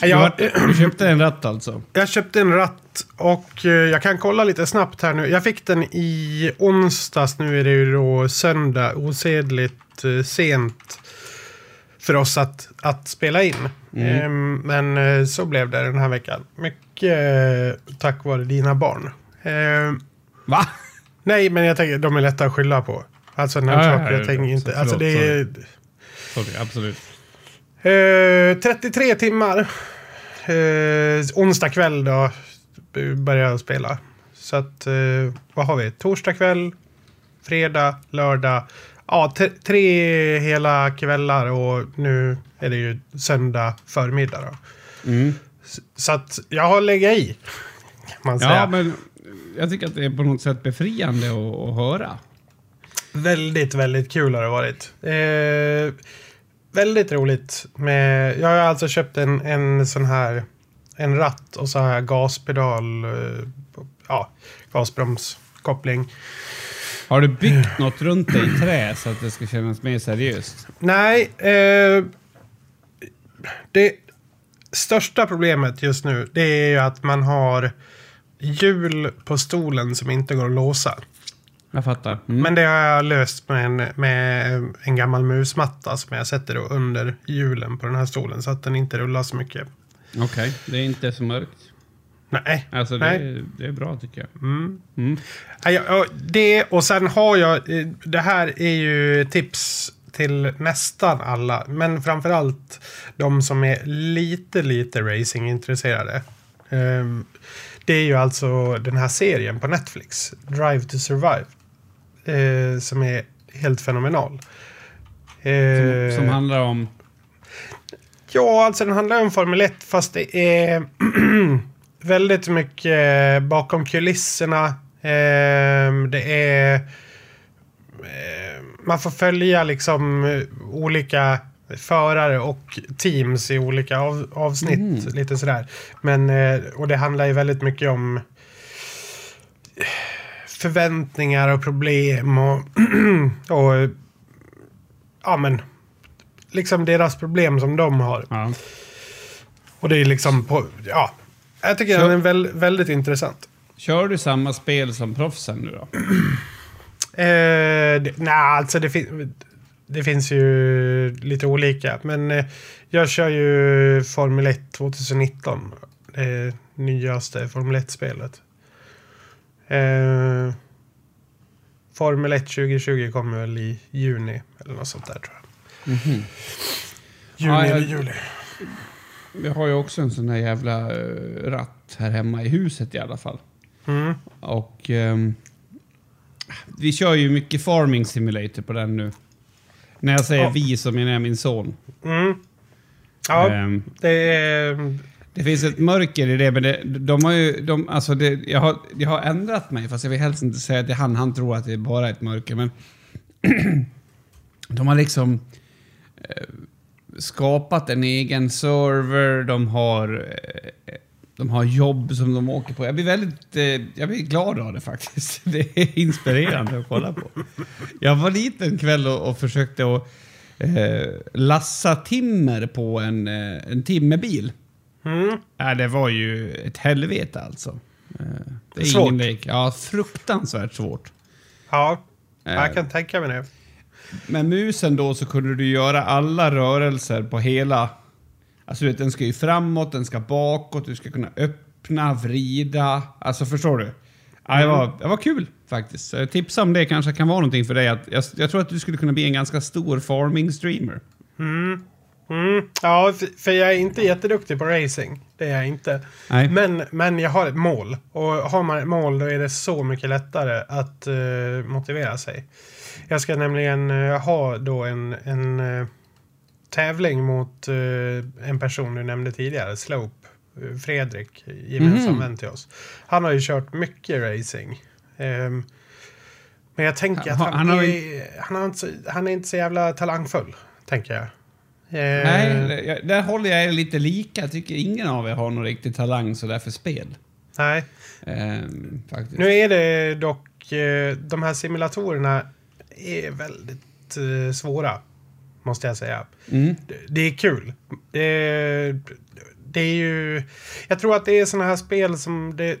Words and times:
Du, 0.00 0.06
Jag, 0.08 0.32
du 0.68 0.74
köpte 0.74 1.08
en 1.08 1.20
ratt 1.20 1.44
alltså? 1.44 1.82
jag 1.92 2.08
köpte 2.08 2.40
en 2.40 2.52
ratt 2.52 3.06
och 3.16 3.66
eh, 3.66 3.70
jag 3.72 4.02
kan 4.02 4.18
kolla 4.18 4.44
lite 4.44 4.66
snabbt 4.66 5.02
här 5.02 5.14
nu. 5.14 5.26
Jag 5.26 5.44
fick 5.44 5.66
den 5.66 5.82
i 5.82 6.50
onsdags. 6.58 7.38
Nu 7.38 7.60
är 7.60 7.64
det 7.64 7.70
ju 7.70 7.92
då 7.92 8.28
söndag. 8.28 8.94
Osedligt 8.96 10.04
eh, 10.04 10.22
sent 10.24 10.98
för 12.00 12.14
oss 12.16 12.38
att, 12.38 12.68
att 12.82 13.08
spela 13.08 13.42
in. 13.42 13.54
Eh, 13.96 14.28
men 14.64 14.96
eh, 14.96 15.24
så 15.24 15.44
blev 15.46 15.70
det 15.70 15.82
den 15.84 15.98
här 15.98 16.08
veckan. 16.08 16.46
Mycket 16.56 17.98
tack 17.98 18.24
vare 18.24 18.44
dina 18.44 18.74
barn. 18.74 19.10
Eh, 19.42 20.02
Va? 20.46 20.66
Nej, 21.28 21.50
men 21.50 21.64
jag 21.64 21.76
tänker 21.76 21.98
de 21.98 22.16
är 22.16 22.20
lätta 22.20 22.44
att 22.44 22.52
skylla 22.52 22.82
på. 22.82 23.04
Alltså 23.34 23.60
när 23.60 23.72
Ja, 23.72 23.84
ja, 23.84 24.10
ja, 24.10 24.12
jag 24.18 24.26
tänker 24.26 24.44
ja, 24.44 24.50
inte. 24.50 24.72
så- 24.72 24.78
Alltså 24.78 24.96
det 24.96 25.06
är... 25.28 25.46
Sorry, 26.34 26.56
absolut. 26.60 26.96
Eh, 27.82 28.60
33 28.62 29.14
timmar. 29.14 29.58
Eh, 30.46 31.24
onsdag 31.34 31.68
kväll 31.68 32.04
då 32.04 32.30
började 33.16 33.50
jag 33.50 33.60
spela. 33.60 33.98
Så 34.34 34.56
att, 34.56 34.86
eh, 34.86 34.92
vad 35.54 35.66
har 35.66 35.76
vi? 35.76 35.90
Torsdag 35.90 36.34
kväll, 36.34 36.72
fredag, 37.42 37.96
lördag. 38.10 38.62
ja, 39.06 39.34
tre, 39.64 40.38
hela 40.38 40.90
kvällar 40.90 41.46
och 41.46 41.84
nu 41.98 42.36
är 42.58 42.70
det 42.70 42.76
ju 42.76 42.98
söndag 43.18 43.74
förmiddag. 43.86 44.40
Då. 44.40 44.56
Mm. 45.10 45.34
Så 45.96 46.12
att 46.12 46.38
jag 46.48 46.62
har 46.68 46.80
legat 46.80 47.12
i, 47.12 47.36
kan 48.08 48.16
man 48.24 48.38
säga. 48.40 48.54
Ja, 48.54 48.66
men 48.66 48.92
jag 49.58 49.70
tycker 49.70 49.86
att 49.86 49.94
det 49.94 50.04
är 50.04 50.10
på 50.10 50.22
något 50.22 50.42
sätt 50.42 50.62
befriande 50.62 51.30
att, 51.30 51.68
att 51.68 51.74
höra. 51.74 52.18
Väldigt, 53.12 53.74
väldigt 53.74 54.10
kul 54.10 54.34
har 54.34 54.42
det 54.42 54.48
varit. 54.48 54.92
Eh, 55.02 55.94
väldigt 56.72 57.12
roligt. 57.12 57.66
Med, 57.76 58.38
jag 58.38 58.48
har 58.48 58.56
alltså 58.56 58.88
köpt 58.88 59.16
en, 59.16 59.40
en 59.40 59.86
sån 59.86 60.04
här 60.04 60.42
en 60.96 61.16
ratt 61.16 61.56
och 61.56 61.68
så 61.68 61.78
här 61.78 62.00
gaspedal. 62.00 63.04
Eh, 63.04 63.10
ja, 64.08 64.30
gasbromskoppling. 64.72 66.12
Har 67.08 67.20
du 67.20 67.28
byggt 67.28 67.78
något 67.78 68.02
runt 68.02 68.32
det 68.32 68.38
i 68.38 68.58
trä 68.60 68.94
så 68.96 69.10
att 69.10 69.20
det 69.20 69.30
ska 69.30 69.46
kännas 69.46 69.82
mer 69.82 69.98
seriöst? 69.98 70.66
Nej, 70.78 71.30
eh, 71.38 72.04
det 73.72 73.92
största 74.72 75.26
problemet 75.26 75.82
just 75.82 76.04
nu 76.04 76.28
det 76.32 76.42
är 76.42 76.70
ju 76.70 76.78
att 76.78 77.02
man 77.02 77.22
har 77.22 77.72
hjul 78.38 79.10
på 79.24 79.38
stolen 79.38 79.94
som 79.96 80.10
inte 80.10 80.34
går 80.34 80.44
att 80.46 80.50
låsa. 80.52 80.98
Jag 81.70 81.84
fattar. 81.84 82.18
Mm. 82.28 82.42
Men 82.42 82.54
det 82.54 82.62
har 82.62 82.76
jag 82.76 83.04
löst 83.04 83.48
med 83.48 83.64
en, 83.64 83.76
med 83.94 84.52
en 84.82 84.96
gammal 84.96 85.24
musmatta 85.24 85.96
som 85.96 86.16
jag 86.16 86.26
sätter 86.26 86.72
under 86.72 87.16
hjulen 87.26 87.78
på 87.78 87.86
den 87.86 87.94
här 87.94 88.06
stolen 88.06 88.42
så 88.42 88.50
att 88.50 88.62
den 88.62 88.76
inte 88.76 88.98
rullar 88.98 89.22
så 89.22 89.36
mycket. 89.36 89.68
Okej, 90.18 90.54
det 90.66 90.76
är 90.78 90.82
inte 90.84 91.12
så 91.12 91.22
mörkt. 91.22 91.50
Nej. 92.30 92.68
Alltså 92.72 92.98
det, 92.98 93.06
Nej. 93.06 93.16
är- 93.38 93.44
det 93.58 93.66
är 93.66 93.72
bra 93.72 93.96
tycker 93.96 94.20
jag. 94.20 94.42
Mm. 94.42 94.80
Mm. 94.96 95.16
Ja, 95.64 96.04
det 96.14 96.62
och 96.64 96.84
sen 96.84 97.06
har 97.06 97.36
jag, 97.36 97.56
eh, 97.80 97.86
det 98.04 98.20
här 98.20 98.62
är 98.62 98.74
ju 98.74 99.24
tips 99.24 99.92
till 100.12 100.52
nästan 100.58 101.20
alla, 101.20 101.64
men 101.68 102.02
framförallt 102.02 102.80
de 103.16 103.42
som 103.42 103.64
är 103.64 103.84
lite, 103.86 104.62
lite 104.62 105.02
racingintresserade. 105.02 106.22
Ehm, 106.68 107.24
Det 107.88 107.94
är 107.94 108.04
ju 108.04 108.14
alltså 108.14 108.74
den 108.74 108.96
här 108.96 109.08
serien 109.08 109.60
på 109.60 109.66
Netflix, 109.66 110.34
Drive 110.46 110.80
to 110.80 110.98
Survive, 110.98 111.44
eh, 112.24 112.80
som 112.80 113.02
är 113.02 113.24
helt 113.52 113.80
fenomenal. 113.80 114.40
Som, 115.42 115.50
Eh, 115.52 116.16
som 116.16 116.28
handlar 116.28 116.60
om... 116.60 116.88
Ja, 118.30 118.66
alltså 118.66 118.84
den 118.84 118.94
handlar 118.94 119.22
om 119.22 119.30
Formel 119.30 119.60
1 119.60 119.72
fast 119.78 120.14
det 120.14 120.36
är 120.36 120.86
väldigt 122.02 122.48
mycket 122.48 123.42
bakom 123.42 123.86
kulisserna. 123.86 124.74
Ehm, 125.02 126.10
det 126.10 126.22
är... 126.22 126.74
eh, 126.74 128.62
man 128.84 128.98
får 128.98 129.10
följa 129.10 129.64
liksom 129.64 130.24
eh, 130.24 130.42
olika 130.70 131.38
förare 131.76 132.38
och 132.38 132.78
teams 132.96 133.50
i 133.50 133.58
olika 133.58 133.98
av, 133.98 134.28
avsnitt. 134.34 134.78
Mm. 134.78 135.14
Lite 135.14 135.36
sådär. 135.38 135.66
Men, 136.02 136.30
eh, 136.30 136.60
och 136.76 136.88
det 136.88 136.96
handlar 136.96 137.26
ju 137.26 137.32
väldigt 137.32 137.62
mycket 137.62 137.88
om 137.90 138.20
förväntningar 140.46 141.48
och 141.48 141.62
problem 141.62 142.38
och, 142.38 142.58
och 143.50 143.88
ja 145.24 145.36
men 145.36 145.62
liksom 146.50 146.84
deras 146.84 147.16
problem 147.16 147.60
som 147.60 147.76
de 147.76 148.00
har. 148.00 148.24
Ja. 148.30 148.52
Och 149.80 149.88
det 149.88 149.96
är 149.96 150.04
liksom 150.04 150.44
på, 150.44 150.66
ja. 150.86 151.10
Jag 151.62 151.78
tycker 151.78 151.94
Så- 151.98 152.02
den 152.08 152.10
är 152.10 152.16
väl, 152.16 152.48
väldigt 152.52 152.88
intressant. 152.88 153.48
Kör 153.76 154.08
du 154.08 154.18
samma 154.18 154.52
spel 154.52 154.94
som 154.94 155.14
proffsen 155.14 155.58
nu 155.58 155.70
då? 155.70 155.88
Eh, 157.12 158.02
det, 158.02 158.12
nej, 158.18 158.34
alltså 158.34 158.78
det, 158.80 158.90
fin- 158.90 159.34
det 159.88 160.04
finns 160.04 160.32
ju 160.32 161.14
lite 161.14 161.46
olika. 161.46 161.98
Men 162.02 162.30
eh, 162.30 162.44
jag 162.90 163.08
kör 163.08 163.28
ju 163.28 164.02
Formel 164.04 164.46
1 164.46 164.72
2019. 164.72 165.74
Det 166.14 166.54
nyaste 166.74 167.48
Formel 167.48 167.76
1-spelet. 167.82 168.42
Eh, 169.68 170.54
Formel 171.94 172.32
1 172.32 172.46
2020 172.46 173.10
kommer 173.12 173.38
väl 173.40 173.58
i 173.58 173.80
juni 173.90 174.42
eller 174.60 174.74
något 174.74 174.88
sånt 174.88 175.06
där 175.06 175.14
tror 175.18 175.34
jag. 175.84 175.92
Mhm. 175.92 176.02
Juni 176.06 176.24
Ja, 177.36 177.66
jag- 177.66 177.76
eller 177.76 177.86
juli. 177.86 178.12
Vi 179.34 179.48
har 179.48 179.66
ju 179.66 179.72
också 179.72 180.02
en 180.02 180.10
sån 180.10 180.28
här 180.28 180.36
jävla 180.36 180.80
eh, 180.96 181.42
ratt 181.50 181.96
här 181.98 182.10
hemma 182.10 182.42
i 182.42 182.48
huset 182.48 182.94
i 182.94 182.98
alla 182.98 183.16
fall. 183.16 183.38
Mm. 183.86 184.14
Och 184.40 184.90
ehm, 184.90 185.34
vi 186.78 186.92
kör 186.92 187.14
ju 187.14 187.30
mycket 187.30 187.64
Farming 187.64 188.04
Simulator 188.06 188.62
på 188.62 188.72
den 188.72 188.96
nu. 188.96 189.12
När 190.00 190.12
jag 190.12 190.24
säger 190.24 190.42
Ja. 190.42 190.50
vi 190.54 190.76
så 190.76 190.92
menar 190.92 191.12
jag 191.12 191.22
min 191.22 191.36
son. 191.36 191.74
Mm. 192.04 192.34
Ja, 193.28 193.48
Ehm, 193.50 193.82
det 194.00 194.32
är... 194.34 194.98
det 195.34 195.44
finns 195.44 195.64
ett 195.64 195.78
mörker 195.78 196.28
i 196.28 196.36
det, 196.36 196.50
men 196.52 196.62
det, 196.62 196.82
de 196.84 197.24
har 197.24 197.32
ju... 197.32 197.52
De, 197.60 197.88
alltså 197.88 198.14
det, 198.14 198.28
jag, 198.46 198.60
har, 198.60 198.76
jag 198.98 199.10
har 199.10 199.20
ändrat 199.20 199.70
mig, 199.70 199.88
fast 199.88 200.04
jag 200.04 200.10
vill 200.10 200.20
helst 200.20 200.42
inte 200.42 200.58
säga 200.58 200.80
att 200.80 200.86
det 200.86 200.92
är 200.92 200.96
han. 200.96 201.16
Han 201.16 201.34
tror 201.34 201.56
att 201.56 201.64
det 201.64 201.72
är 201.72 201.76
bara 201.76 202.10
ett 202.10 202.20
mörker, 202.20 202.54
men... 202.54 202.70
de 204.68 204.86
har 204.88 204.94
liksom 204.94 205.40
eh, 206.16 206.42
skapat 207.18 207.90
en 207.90 208.04
egen 208.04 208.50
server, 208.50 209.42
de 209.42 209.68
har... 209.68 210.28
Eh, 210.86 210.94
de 211.38 211.50
har 211.50 211.64
jobb 211.64 212.14
som 212.14 212.34
de 212.34 212.48
åker 212.50 212.74
på. 212.74 212.84
Jag 212.86 212.94
blir 212.94 213.04
väldigt 213.04 213.56
eh, 213.56 213.62
jag 213.94 214.08
blir 214.08 214.22
glad 214.22 214.58
av 214.58 214.72
det 214.72 214.80
faktiskt. 214.80 215.40
Det 215.44 215.76
är 215.78 215.98
inspirerande 215.98 216.78
att 216.78 216.88
kolla 216.88 217.12
på. 217.12 217.30
Jag 218.00 218.16
var 218.16 218.30
dit 218.30 218.62
en 218.62 218.78
kväll 218.78 219.06
och, 219.06 219.28
och 219.30 219.38
försökte 219.38 219.94
att 219.96 220.08
eh, 220.58 221.12
lassa 221.34 221.96
timmer 221.96 222.66
på 222.66 223.00
en, 223.00 223.28
eh, 223.28 223.72
en 223.72 223.82
timmerbil. 223.82 224.52
Mm. 225.04 225.38
Ja, 225.56 225.74
det 225.74 225.88
var 225.88 226.08
ju 226.08 226.50
ett 226.52 226.76
helvete 226.76 227.40
alltså. 227.40 227.78
Eh, 228.20 228.24
Det 228.74 228.80
är 228.80 228.84
Svårt. 228.84 229.12
ingen. 229.12 229.38
Ja, 229.44 229.72
fruktansvärt 229.78 230.74
svårt. 230.74 231.12
Ja, 231.70 232.02
jag 232.44 232.74
kan 232.74 232.88
tänka 232.88 233.20
mig 233.20 233.28
det. 233.28 233.44
Med 234.26 234.44
musen 234.44 234.96
då 234.96 235.14
så 235.14 235.26
kunde 235.26 235.54
du 235.54 235.66
göra 235.66 236.02
alla 236.02 236.50
rörelser 236.50 237.22
på 237.22 237.38
hela... 237.38 237.88
Alltså 238.68 238.84
du 238.84 238.90
vet, 238.90 238.98
den 238.98 239.10
ska 239.10 239.24
ju 239.24 239.32
framåt, 239.32 239.92
den 239.92 240.04
ska 240.04 240.20
bakåt, 240.20 240.86
du 240.86 240.96
ska 240.96 241.10
kunna 241.10 241.28
öppna, 241.36 242.14
vrida. 242.14 243.02
Alltså 243.18 243.44
förstår 243.44 243.78
du? 243.78 243.90
Ja, 244.48 244.60
det, 244.60 244.66
var, 244.66 244.92
det 245.00 245.08
var 245.08 245.16
kul 245.16 245.46
faktiskt. 245.70 246.14
Tipsar 246.30 246.62
om 246.62 246.72
det 246.72 246.86
kanske 246.86 247.12
kan 247.12 247.28
vara 247.28 247.38
någonting 247.38 247.64
för 247.64 247.74
dig. 247.74 247.88
Att, 247.88 248.08
jag, 248.10 248.24
jag 248.36 248.50
tror 248.50 248.60
att 248.60 248.68
du 248.68 248.80
skulle 248.80 248.96
kunna 248.96 249.12
bli 249.12 249.24
en 249.24 249.32
ganska 249.32 249.60
stor 249.60 250.00
farming-streamer. 250.00 251.00
Mm. 251.38 251.84
Mm. 252.30 252.68
Ja, 252.82 253.12
för 253.38 253.50
jag 253.50 253.72
är 253.72 253.78
inte 253.78 254.02
jätteduktig 254.02 254.58
på 254.58 254.64
racing. 254.64 255.20
Det 255.38 255.44
är 255.44 255.56
jag 255.56 255.66
inte. 255.66 256.00
Nej. 256.30 256.48
Men, 256.48 256.82
men 256.90 257.18
jag 257.18 257.30
har 257.30 257.46
ett 257.46 257.56
mål. 257.56 257.96
Och 258.12 258.22
har 258.22 258.62
man 258.62 258.78
ett 258.78 258.88
mål 258.88 259.18
då 259.18 259.26
är 259.26 259.38
det 259.38 259.50
så 259.50 259.82
mycket 259.82 260.08
lättare 260.08 260.64
att 260.68 261.06
eh, 261.06 261.68
motivera 261.68 262.18
sig. 262.18 262.44
Jag 263.08 263.20
ska 263.20 263.36
nämligen 263.36 263.90
eh, 263.90 264.20
ha 264.20 264.58
då 264.58 264.84
en, 264.84 265.16
en 265.24 265.60
eh, 265.60 265.86
tävling 266.70 267.24
mot 267.24 267.68
eh, 267.68 268.48
en 268.48 268.58
person 268.60 268.94
du 268.94 269.02
nämnde 269.02 269.32
tidigare, 269.32 269.76
Slope. 269.76 270.28
eh, 270.62 270.76
Fredrik, 270.78 271.44
gemensam 271.66 272.12
Mhm. 272.12 272.20
vän 272.20 272.36
till 272.36 272.48
oss. 272.48 272.68
Han 273.06 273.24
har 273.24 273.30
ju 273.32 273.40
kört 273.42 273.72
mycket 273.72 274.20
racing. 274.22 274.82
Ehm, 275.16 275.64
men 276.74 276.84
jag 276.86 276.96
tänker 276.96 277.30
att 277.32 277.38
Han- 277.38 277.52
han, 277.52 277.68
har 277.68 277.82
är, 277.82 278.22
han, 278.40 278.56
har 278.56 278.64
inte, 278.64 278.88
han 279.06 279.28
är 279.28 279.32
inte 279.32 279.48
så 279.48 279.56
jävla 279.56 279.92
talangfull, 279.92 280.56
tänker 280.86 281.14
jag. 281.14 281.22
Eh, 281.90 282.24
Nej, 282.24 283.00
där 283.04 283.22
håller 283.22 283.50
jag 283.50 283.64
er 283.64 283.72
lite 283.72 283.98
lika. 283.98 284.40
Jag 284.40 284.52
tycker 284.52 284.74
ingen 284.74 285.06
av 285.08 285.28
er 285.28 285.34
har 285.34 285.50
någon 285.50 285.64
riktig 285.64 285.96
talang 285.96 286.34
sådär 286.34 286.58
för 286.58 286.70
spel. 286.70 287.06
nej. 287.58 287.84
Faktiskt. 289.10 289.38
Nu 289.38 289.52
är 289.52 289.68
det 289.68 290.14
dock, 290.14 290.72
eh, 290.72 291.16
de 291.16 291.42
här 291.42 291.54
simulatorerna 291.54 292.46
är 292.96 293.30
väldigt 293.30 294.16
eh, 294.16 294.52
svåra. 294.52 294.98
Måste 295.68 295.86
jag 295.86 295.96
säga. 295.96 296.26
Mm. 296.50 296.74
Det, 296.86 296.94
det 297.08 297.20
är 297.20 297.30
kul. 297.36 297.72
Det, 298.10 298.96
det 299.66 299.80
är 299.80 299.94
ju, 299.94 300.42
jag 300.88 300.98
tror 300.98 301.16
att 301.16 301.24
det 301.24 301.40
är 301.40 301.46
sådana 301.46 301.68
här 301.68 301.76
spel 301.76 302.18
som 302.18 302.56
det, 302.56 302.76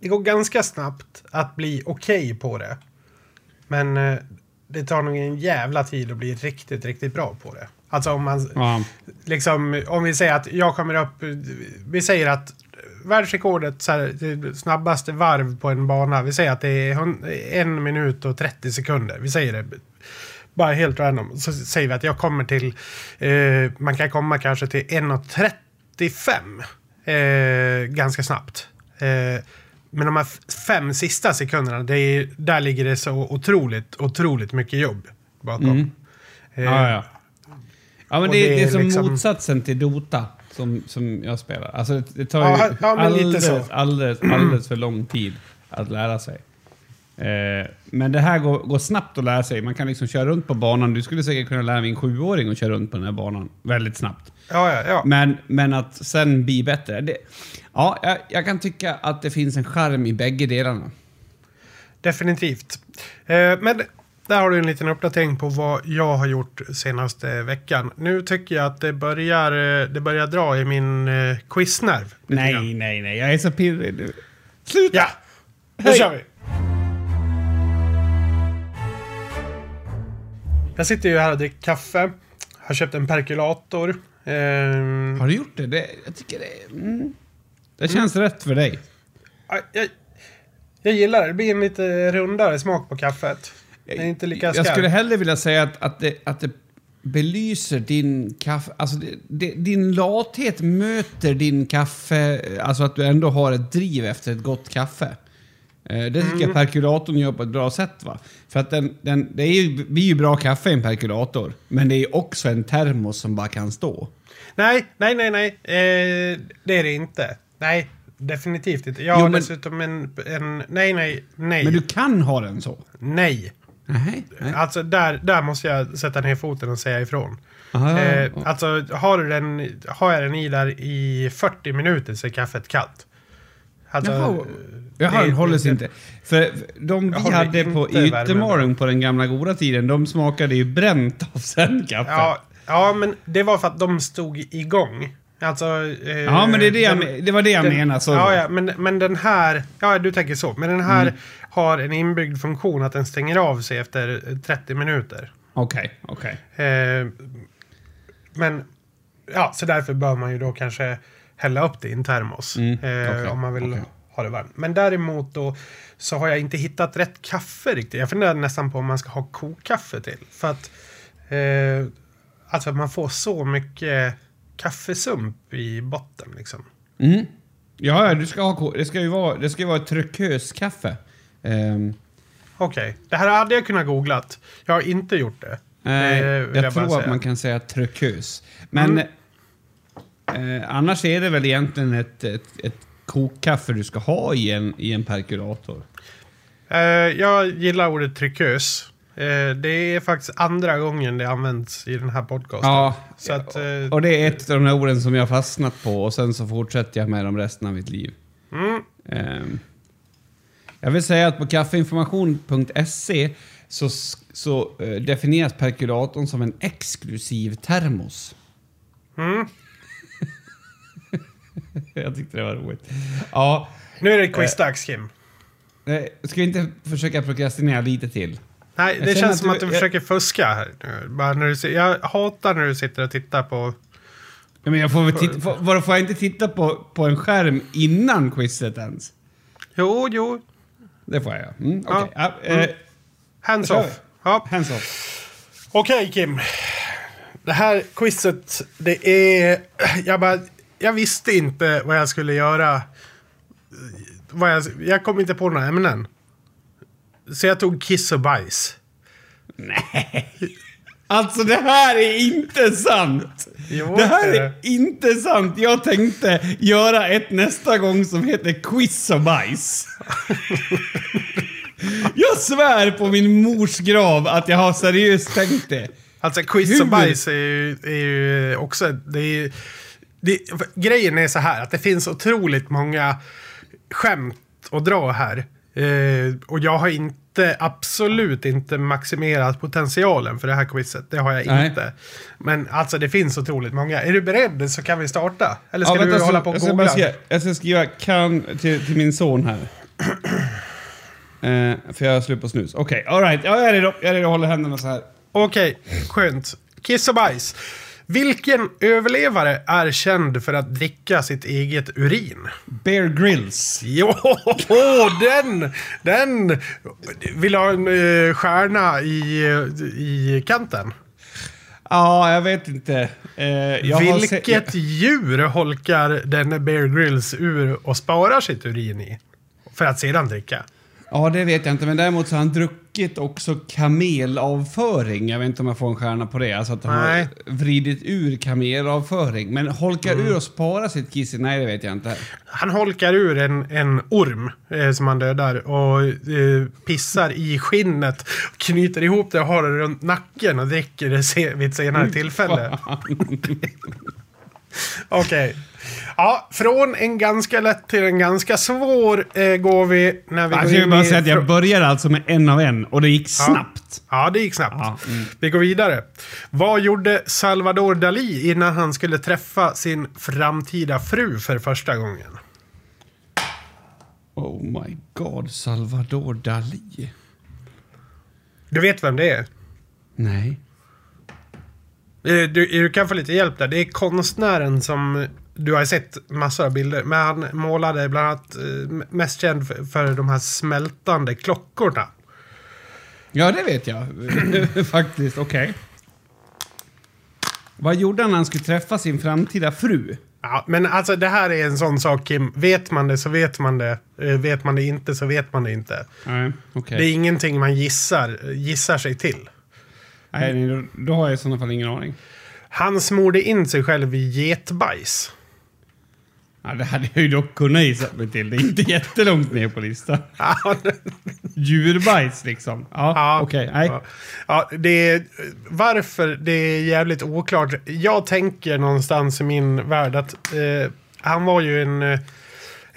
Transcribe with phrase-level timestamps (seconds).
[0.00, 2.78] det går ganska snabbt att bli okej på det.
[3.68, 4.18] Men eh,
[4.68, 7.68] det tar nog en jävla tid att bli riktigt, riktigt bra på det.
[7.88, 8.84] Alltså om man, Ja.
[9.24, 11.22] liksom, om vi säger att jag kommer upp,
[11.86, 12.54] vi säger att
[13.04, 13.98] världsrekordet, så här,
[14.36, 18.72] det snabbaste varv på en bana, vi säger att det är en minut och 30
[18.72, 19.18] sekunder.
[19.18, 19.64] Vi säger det
[20.56, 21.38] bara helt random.
[21.38, 22.74] Så säger vi att jag kommer till,
[23.18, 26.62] eh, man kan komma kanske till 1.35
[27.04, 28.68] eh, ganska snabbt.
[28.98, 29.06] Eh,
[29.90, 30.26] Men de här
[30.66, 35.08] fem sista sekunderna, är, där ligger det så otroligt, otroligt mycket jobb
[35.40, 35.70] bakom.
[35.70, 35.90] Mm.
[36.54, 37.04] Eh, Ja, ja.
[38.10, 41.38] Ja, men det, det det är är som liksom- motsatsen till Dota som, som jag
[41.38, 41.70] spelar.
[41.74, 45.32] Alltså det, det tar Ja, ju ja, lite alldeles, alldeles, alldeles för lång tid
[45.70, 46.38] att lära sig.
[47.18, 49.62] Eh, men det här går, går snabbt att lära sig.
[49.62, 50.94] Man kan liksom köra runt på banan.
[50.94, 53.96] Du skulle säkert kunna lära min sjuåring att köra runt på den här banan väldigt
[53.96, 54.32] snabbt.
[54.50, 55.02] Ja, ja, ja.
[55.04, 57.00] Men, men att sen bli bättre.
[57.00, 57.16] Det,
[57.74, 60.90] ja, jag, jag kan tycka att det finns en charm i bägge delarna.
[62.00, 62.78] Definitivt.
[63.26, 63.82] Eh, men
[64.26, 67.90] där har du en liten uppdatering på vad jag har gjort senaste veckan.
[67.96, 72.14] Nu tycker jag att det börjar, eh, det börjar dra i min eh, quiznnerv.
[72.26, 73.18] lite Nej, nej, nej.
[73.18, 74.12] Jag är så pirrig nu.
[74.64, 74.96] Sluta!
[74.96, 75.06] Ja,
[75.76, 75.98] nu Hej.
[75.98, 76.20] kör vi!
[80.76, 82.10] Jag sitter ju här och dricker kaffe.
[82.58, 83.90] Har köpt en perkulator.
[84.24, 85.66] Ehm, Har du gjort det?
[85.66, 86.74] det jag tycker det...
[86.74, 87.14] Mm,
[87.78, 88.78] det känns rätt för dig.
[89.48, 89.88] ja, jag,
[90.82, 91.26] jag gillar det.
[91.26, 93.52] Det blir en lite rundare smak på kaffet.
[93.84, 94.66] Det är inte lika Jag skarp.
[94.66, 96.50] skulle hellre vilja säga att, att, det, att det
[97.02, 98.72] belyser din kaffe...
[98.76, 102.40] Alltså det, det, din lathet möter din kaffe...
[102.62, 105.16] Alltså att du ändå har ett driv efter ett gott kaffe.
[105.90, 106.40] Eh, Det tycker Mm.
[106.40, 108.04] jag perkulatorn gör på ett bra sätt.
[108.04, 108.18] Va?
[108.48, 111.52] För att den, den, det är ju, blir ju bra kaffe i en perkulator.
[111.68, 114.08] Men det är ju också en termos som bara kan stå.
[114.54, 115.46] Nej, nej, nej, nej.
[115.48, 117.36] Eh, det är det inte.
[117.58, 119.04] Nej, definitivt inte.
[119.04, 120.62] Jag har Jo, men- dessutom en, en...
[120.68, 121.64] Nej, nej, nej.
[121.64, 122.78] Men du kan ha den så?
[122.98, 123.52] Nej.
[123.86, 124.24] Nej.
[124.40, 124.52] nej.
[124.54, 127.36] Alltså där, där måste jag sätta ner foten och säga ifrån.
[127.72, 132.26] Aha, Eh, alltså har, du den, har jag den i där i 40 minuter så
[132.26, 133.06] är kaffet kallt.
[133.96, 134.36] Alltså, Jaha.
[134.98, 135.88] Jaha, det- den håller sig inte.
[136.24, 137.90] För de vi Jag hade på.
[137.90, 142.10] Yttermalung på den gamla goda tiden, de smakade ju bränt av sen kaffe.
[142.10, 145.16] Ja, ja, men det var för att de stod igång.
[145.40, 145.64] Alltså...
[146.06, 148.00] Eh, Ja, men det, är det, jag, den- men- det var det jag menade.
[148.06, 149.62] Ja, ja men, men den här...
[149.80, 150.54] Ja, du tänker så.
[150.58, 151.14] Men den här Mm.
[151.50, 155.32] har en inbyggd funktion att den stänger av sig efter 30 minuter.
[155.52, 156.36] Okej, okej.
[156.66, 157.06] Eh,
[158.34, 158.64] men...
[159.34, 160.98] Ja, så därför bör man ju då kanske
[161.36, 162.56] hälla upp det i en termos.
[162.56, 163.82] Mm, eh, okej, om man vill okej.
[164.10, 164.52] ha det varmt.
[164.56, 165.56] Men däremot då
[165.98, 168.00] så har jag inte hittat rätt kaffe riktigt.
[168.00, 170.18] Jag funderar nästan på om man ska ha kokkaffe till.
[170.30, 170.70] För att...
[171.28, 171.86] Eh,
[172.48, 174.14] alltså att man får så mycket
[174.56, 176.64] kaffesump i botten liksom.
[176.98, 177.26] Mm.
[177.76, 180.96] Ja, du ska ha, det ska ju vara, det ska ju vara ett trycköskaffe.
[181.42, 181.94] Um,
[182.58, 184.38] Okej, det här hade jag kunnat googlat.
[184.64, 185.58] Jag har inte gjort det.
[185.82, 187.06] nej, Eh, jag, bara tror att säga.
[187.08, 188.42] man kan säga tryckös.
[188.70, 189.06] Men Mm.
[190.34, 194.74] Eh, annars är det väl egentligen ett, ett, ett kokkaffe du ska ha i en,
[194.78, 195.82] i en perkulator.
[196.68, 196.78] Eh,
[197.18, 198.90] jag gillar ordet tryckös.
[199.14, 202.70] Eh, det är faktiskt andra gången det används i den här podcasten.
[202.70, 202.94] Ja,
[203.30, 206.04] att, eh, och det är ett av de här orden som jag har fastnat på
[206.04, 208.14] och sen så fortsätter jag med dem resten av mitt liv.
[208.52, 209.58] mm, Ehm,
[210.80, 213.30] jag vill säga att på kaffeinformation.se
[213.68, 213.88] så,
[214.32, 218.34] så eh, definieras perkulatorn som en exklusiv termos.
[219.18, 219.46] mm.
[221.94, 222.90] jag tyckte det var roligt.
[223.32, 223.68] Ja,
[224.00, 225.08] Nu är det quizdags Kim.
[225.86, 228.40] eh, ska vi inte försöka prokrastinera lite till?
[228.74, 231.34] Nej, det känns att som du- att du jag- försöker fuska här.
[231.34, 231.54] nu.
[231.54, 233.74] Du, jag hatar när du sitter och tittar på...
[234.64, 237.60] Ja, men jag får, väl titta, får, får jag inte titta på, på en skärm
[237.72, 239.12] innan quizet ens?
[239.74, 240.40] Jo, jo.
[241.04, 241.54] Det får jag.
[241.66, 242.12] Mm, okej.
[242.14, 242.68] Ja, eh, Mm.
[243.40, 244.00] Hands Då kör off.
[244.24, 244.46] Ja.
[244.50, 245.68] hands off.
[245.72, 246.40] Okej Kim.
[247.42, 249.58] Det här quizet, det är...
[250.04, 250.38] Jag, bara,
[250.78, 252.82] jag visste inte vad jag skulle göra.
[254.30, 256.06] Vad jag, jag kom inte på några ämnen.
[257.34, 258.76] Så jag tog kiss och bajs.
[261.06, 263.48] Alltså det här är inte sant!
[263.70, 265.58] Jo, det här är inte sant!
[265.58, 269.86] Jag tänkte göra ett nästa gång som heter quiz och bajs.
[272.14, 275.88] jag svär på min mors grav att jag har seriöst tänkt det.
[276.20, 278.92] Alltså quiz och bajs är ju, är ju också...
[278.92, 279.52] Det är, ju-
[280.26, 280.38] det,
[280.74, 283.16] grejen är så här att det finns otroligt många
[283.90, 284.36] skämt
[284.70, 285.44] att dra här.
[285.74, 291.10] Eh, och jag har inte, absolut inte maximerat potentialen för det här quizet.
[291.10, 291.66] Det har jag Nej.
[291.66, 291.92] inte.
[292.38, 294.02] Men alltså det finns otroligt många.
[294.02, 295.58] Är du beredd så kan vi starta.
[295.70, 297.12] Eller ska Ja, du vänta, hålla på och jag ska, googla?
[297.28, 299.58] jag ska skriva kan till, till min son här.
[301.40, 302.74] Eh, för jag har slut på snus.
[302.74, 303.40] Okej, alright.
[303.44, 303.92] Ja, jag är redo.
[304.00, 304.28] Jag är redo.
[304.28, 305.00] Håller händerna så här.
[305.32, 306.54] Okej, skönt.
[306.82, 307.54] Kiss och bajs.
[308.06, 312.38] Vilken överlevare är känd för att dricka sitt eget urin?
[312.64, 313.80] Bear Grylls.
[313.84, 314.14] Jo,
[315.20, 315.70] den!
[316.02, 316.60] Den!
[317.36, 319.46] Vill ha en eh, stjärna i,
[319.96, 320.94] i kanten?
[321.90, 323.08] Ja, jag vet inte.
[323.36, 323.46] Eh,
[323.86, 329.18] jag se- Vilket djur holkar den Bear Grylls ur och sparar sitt urin i?
[329.74, 330.64] för att sedan dricka.
[331.10, 331.86] Ja, det vet jag inte.
[331.86, 335.28] Men däremot så har han druckit också kamelavföring.
[335.28, 336.52] Jag vet inte om jag får en stjärna på det.
[336.52, 337.28] Alltså att han Nej.
[337.46, 339.54] har vridit ur kamelavföring.
[339.54, 341.34] Men holkar ur och sparar sitt kiss?
[341.34, 342.16] Nej, det vet jag inte.
[342.46, 348.28] Han holkar ur en, en orm eh, som han dödar och eh, pissar i skinnet.
[348.56, 352.10] Knyter ihop det och har det runt nacken och dricker det se, vid ett senare
[352.10, 352.78] tillfälle.
[355.08, 355.56] Okej.
[356.16, 360.64] Ja, från en ganska lätt till en ganska svår eh, går vi när vi Jag
[360.64, 363.08] går ju in bara säga att jag började alltså med en av en och det
[363.08, 364.02] gick snabbt.
[364.10, 364.74] Ja, det gick snabbt.
[364.78, 365.24] Ja, mm.
[365.40, 366.04] Vi går vidare.
[366.50, 372.38] Vad gjorde Salvador Dalí innan han skulle träffa sin framtida fru för första gången?
[374.34, 377.08] Oh my god, Salvador Dalí.
[378.68, 379.46] Du vet vem det är?
[380.16, 380.60] Nej.
[382.26, 383.68] Eh, Du, du kan få lite hjälp där.
[383.68, 387.02] Det är konstnären som du har sett massor av bilder.
[387.04, 392.08] Men han målade bland annat eh, mest känd för, för de här smältande klockorna.
[393.32, 394.06] Ja, det vet jag.
[394.86, 395.74] Faktiskt, okej.
[397.76, 400.16] Vad gjorde han när han skulle träffa sin framtida fru?
[400.42, 402.52] Ja, men alltså det här är en sån sak Kim.
[402.56, 403.98] Vet man det så vet man det.
[404.22, 406.06] Eh, Vet man det inte så vet man det inte.
[406.24, 406.98] Nej, okej.
[406.98, 409.48] Det är ingenting man gissar, gissar sig till.
[410.30, 412.14] Nej, då, då har jag i sådana fall ingen aning.
[412.68, 415.32] Han smorde in sig själv i getbajs.
[416.62, 418.50] Ja, det hade jag ju dock kunnat gissa mig till.
[418.50, 420.18] Det är inte jättelångt ner på listan.
[421.54, 422.86] Djurbajs liksom.
[422.90, 423.70] Ja, Ja, okej.
[423.72, 423.86] Nej.
[423.86, 424.02] Ja,
[424.46, 425.24] ja, det är,
[425.70, 427.74] varför det är jävligt oklart.
[427.84, 432.18] Jag tänker någonstans i min värld att eh, han var ju en, eh,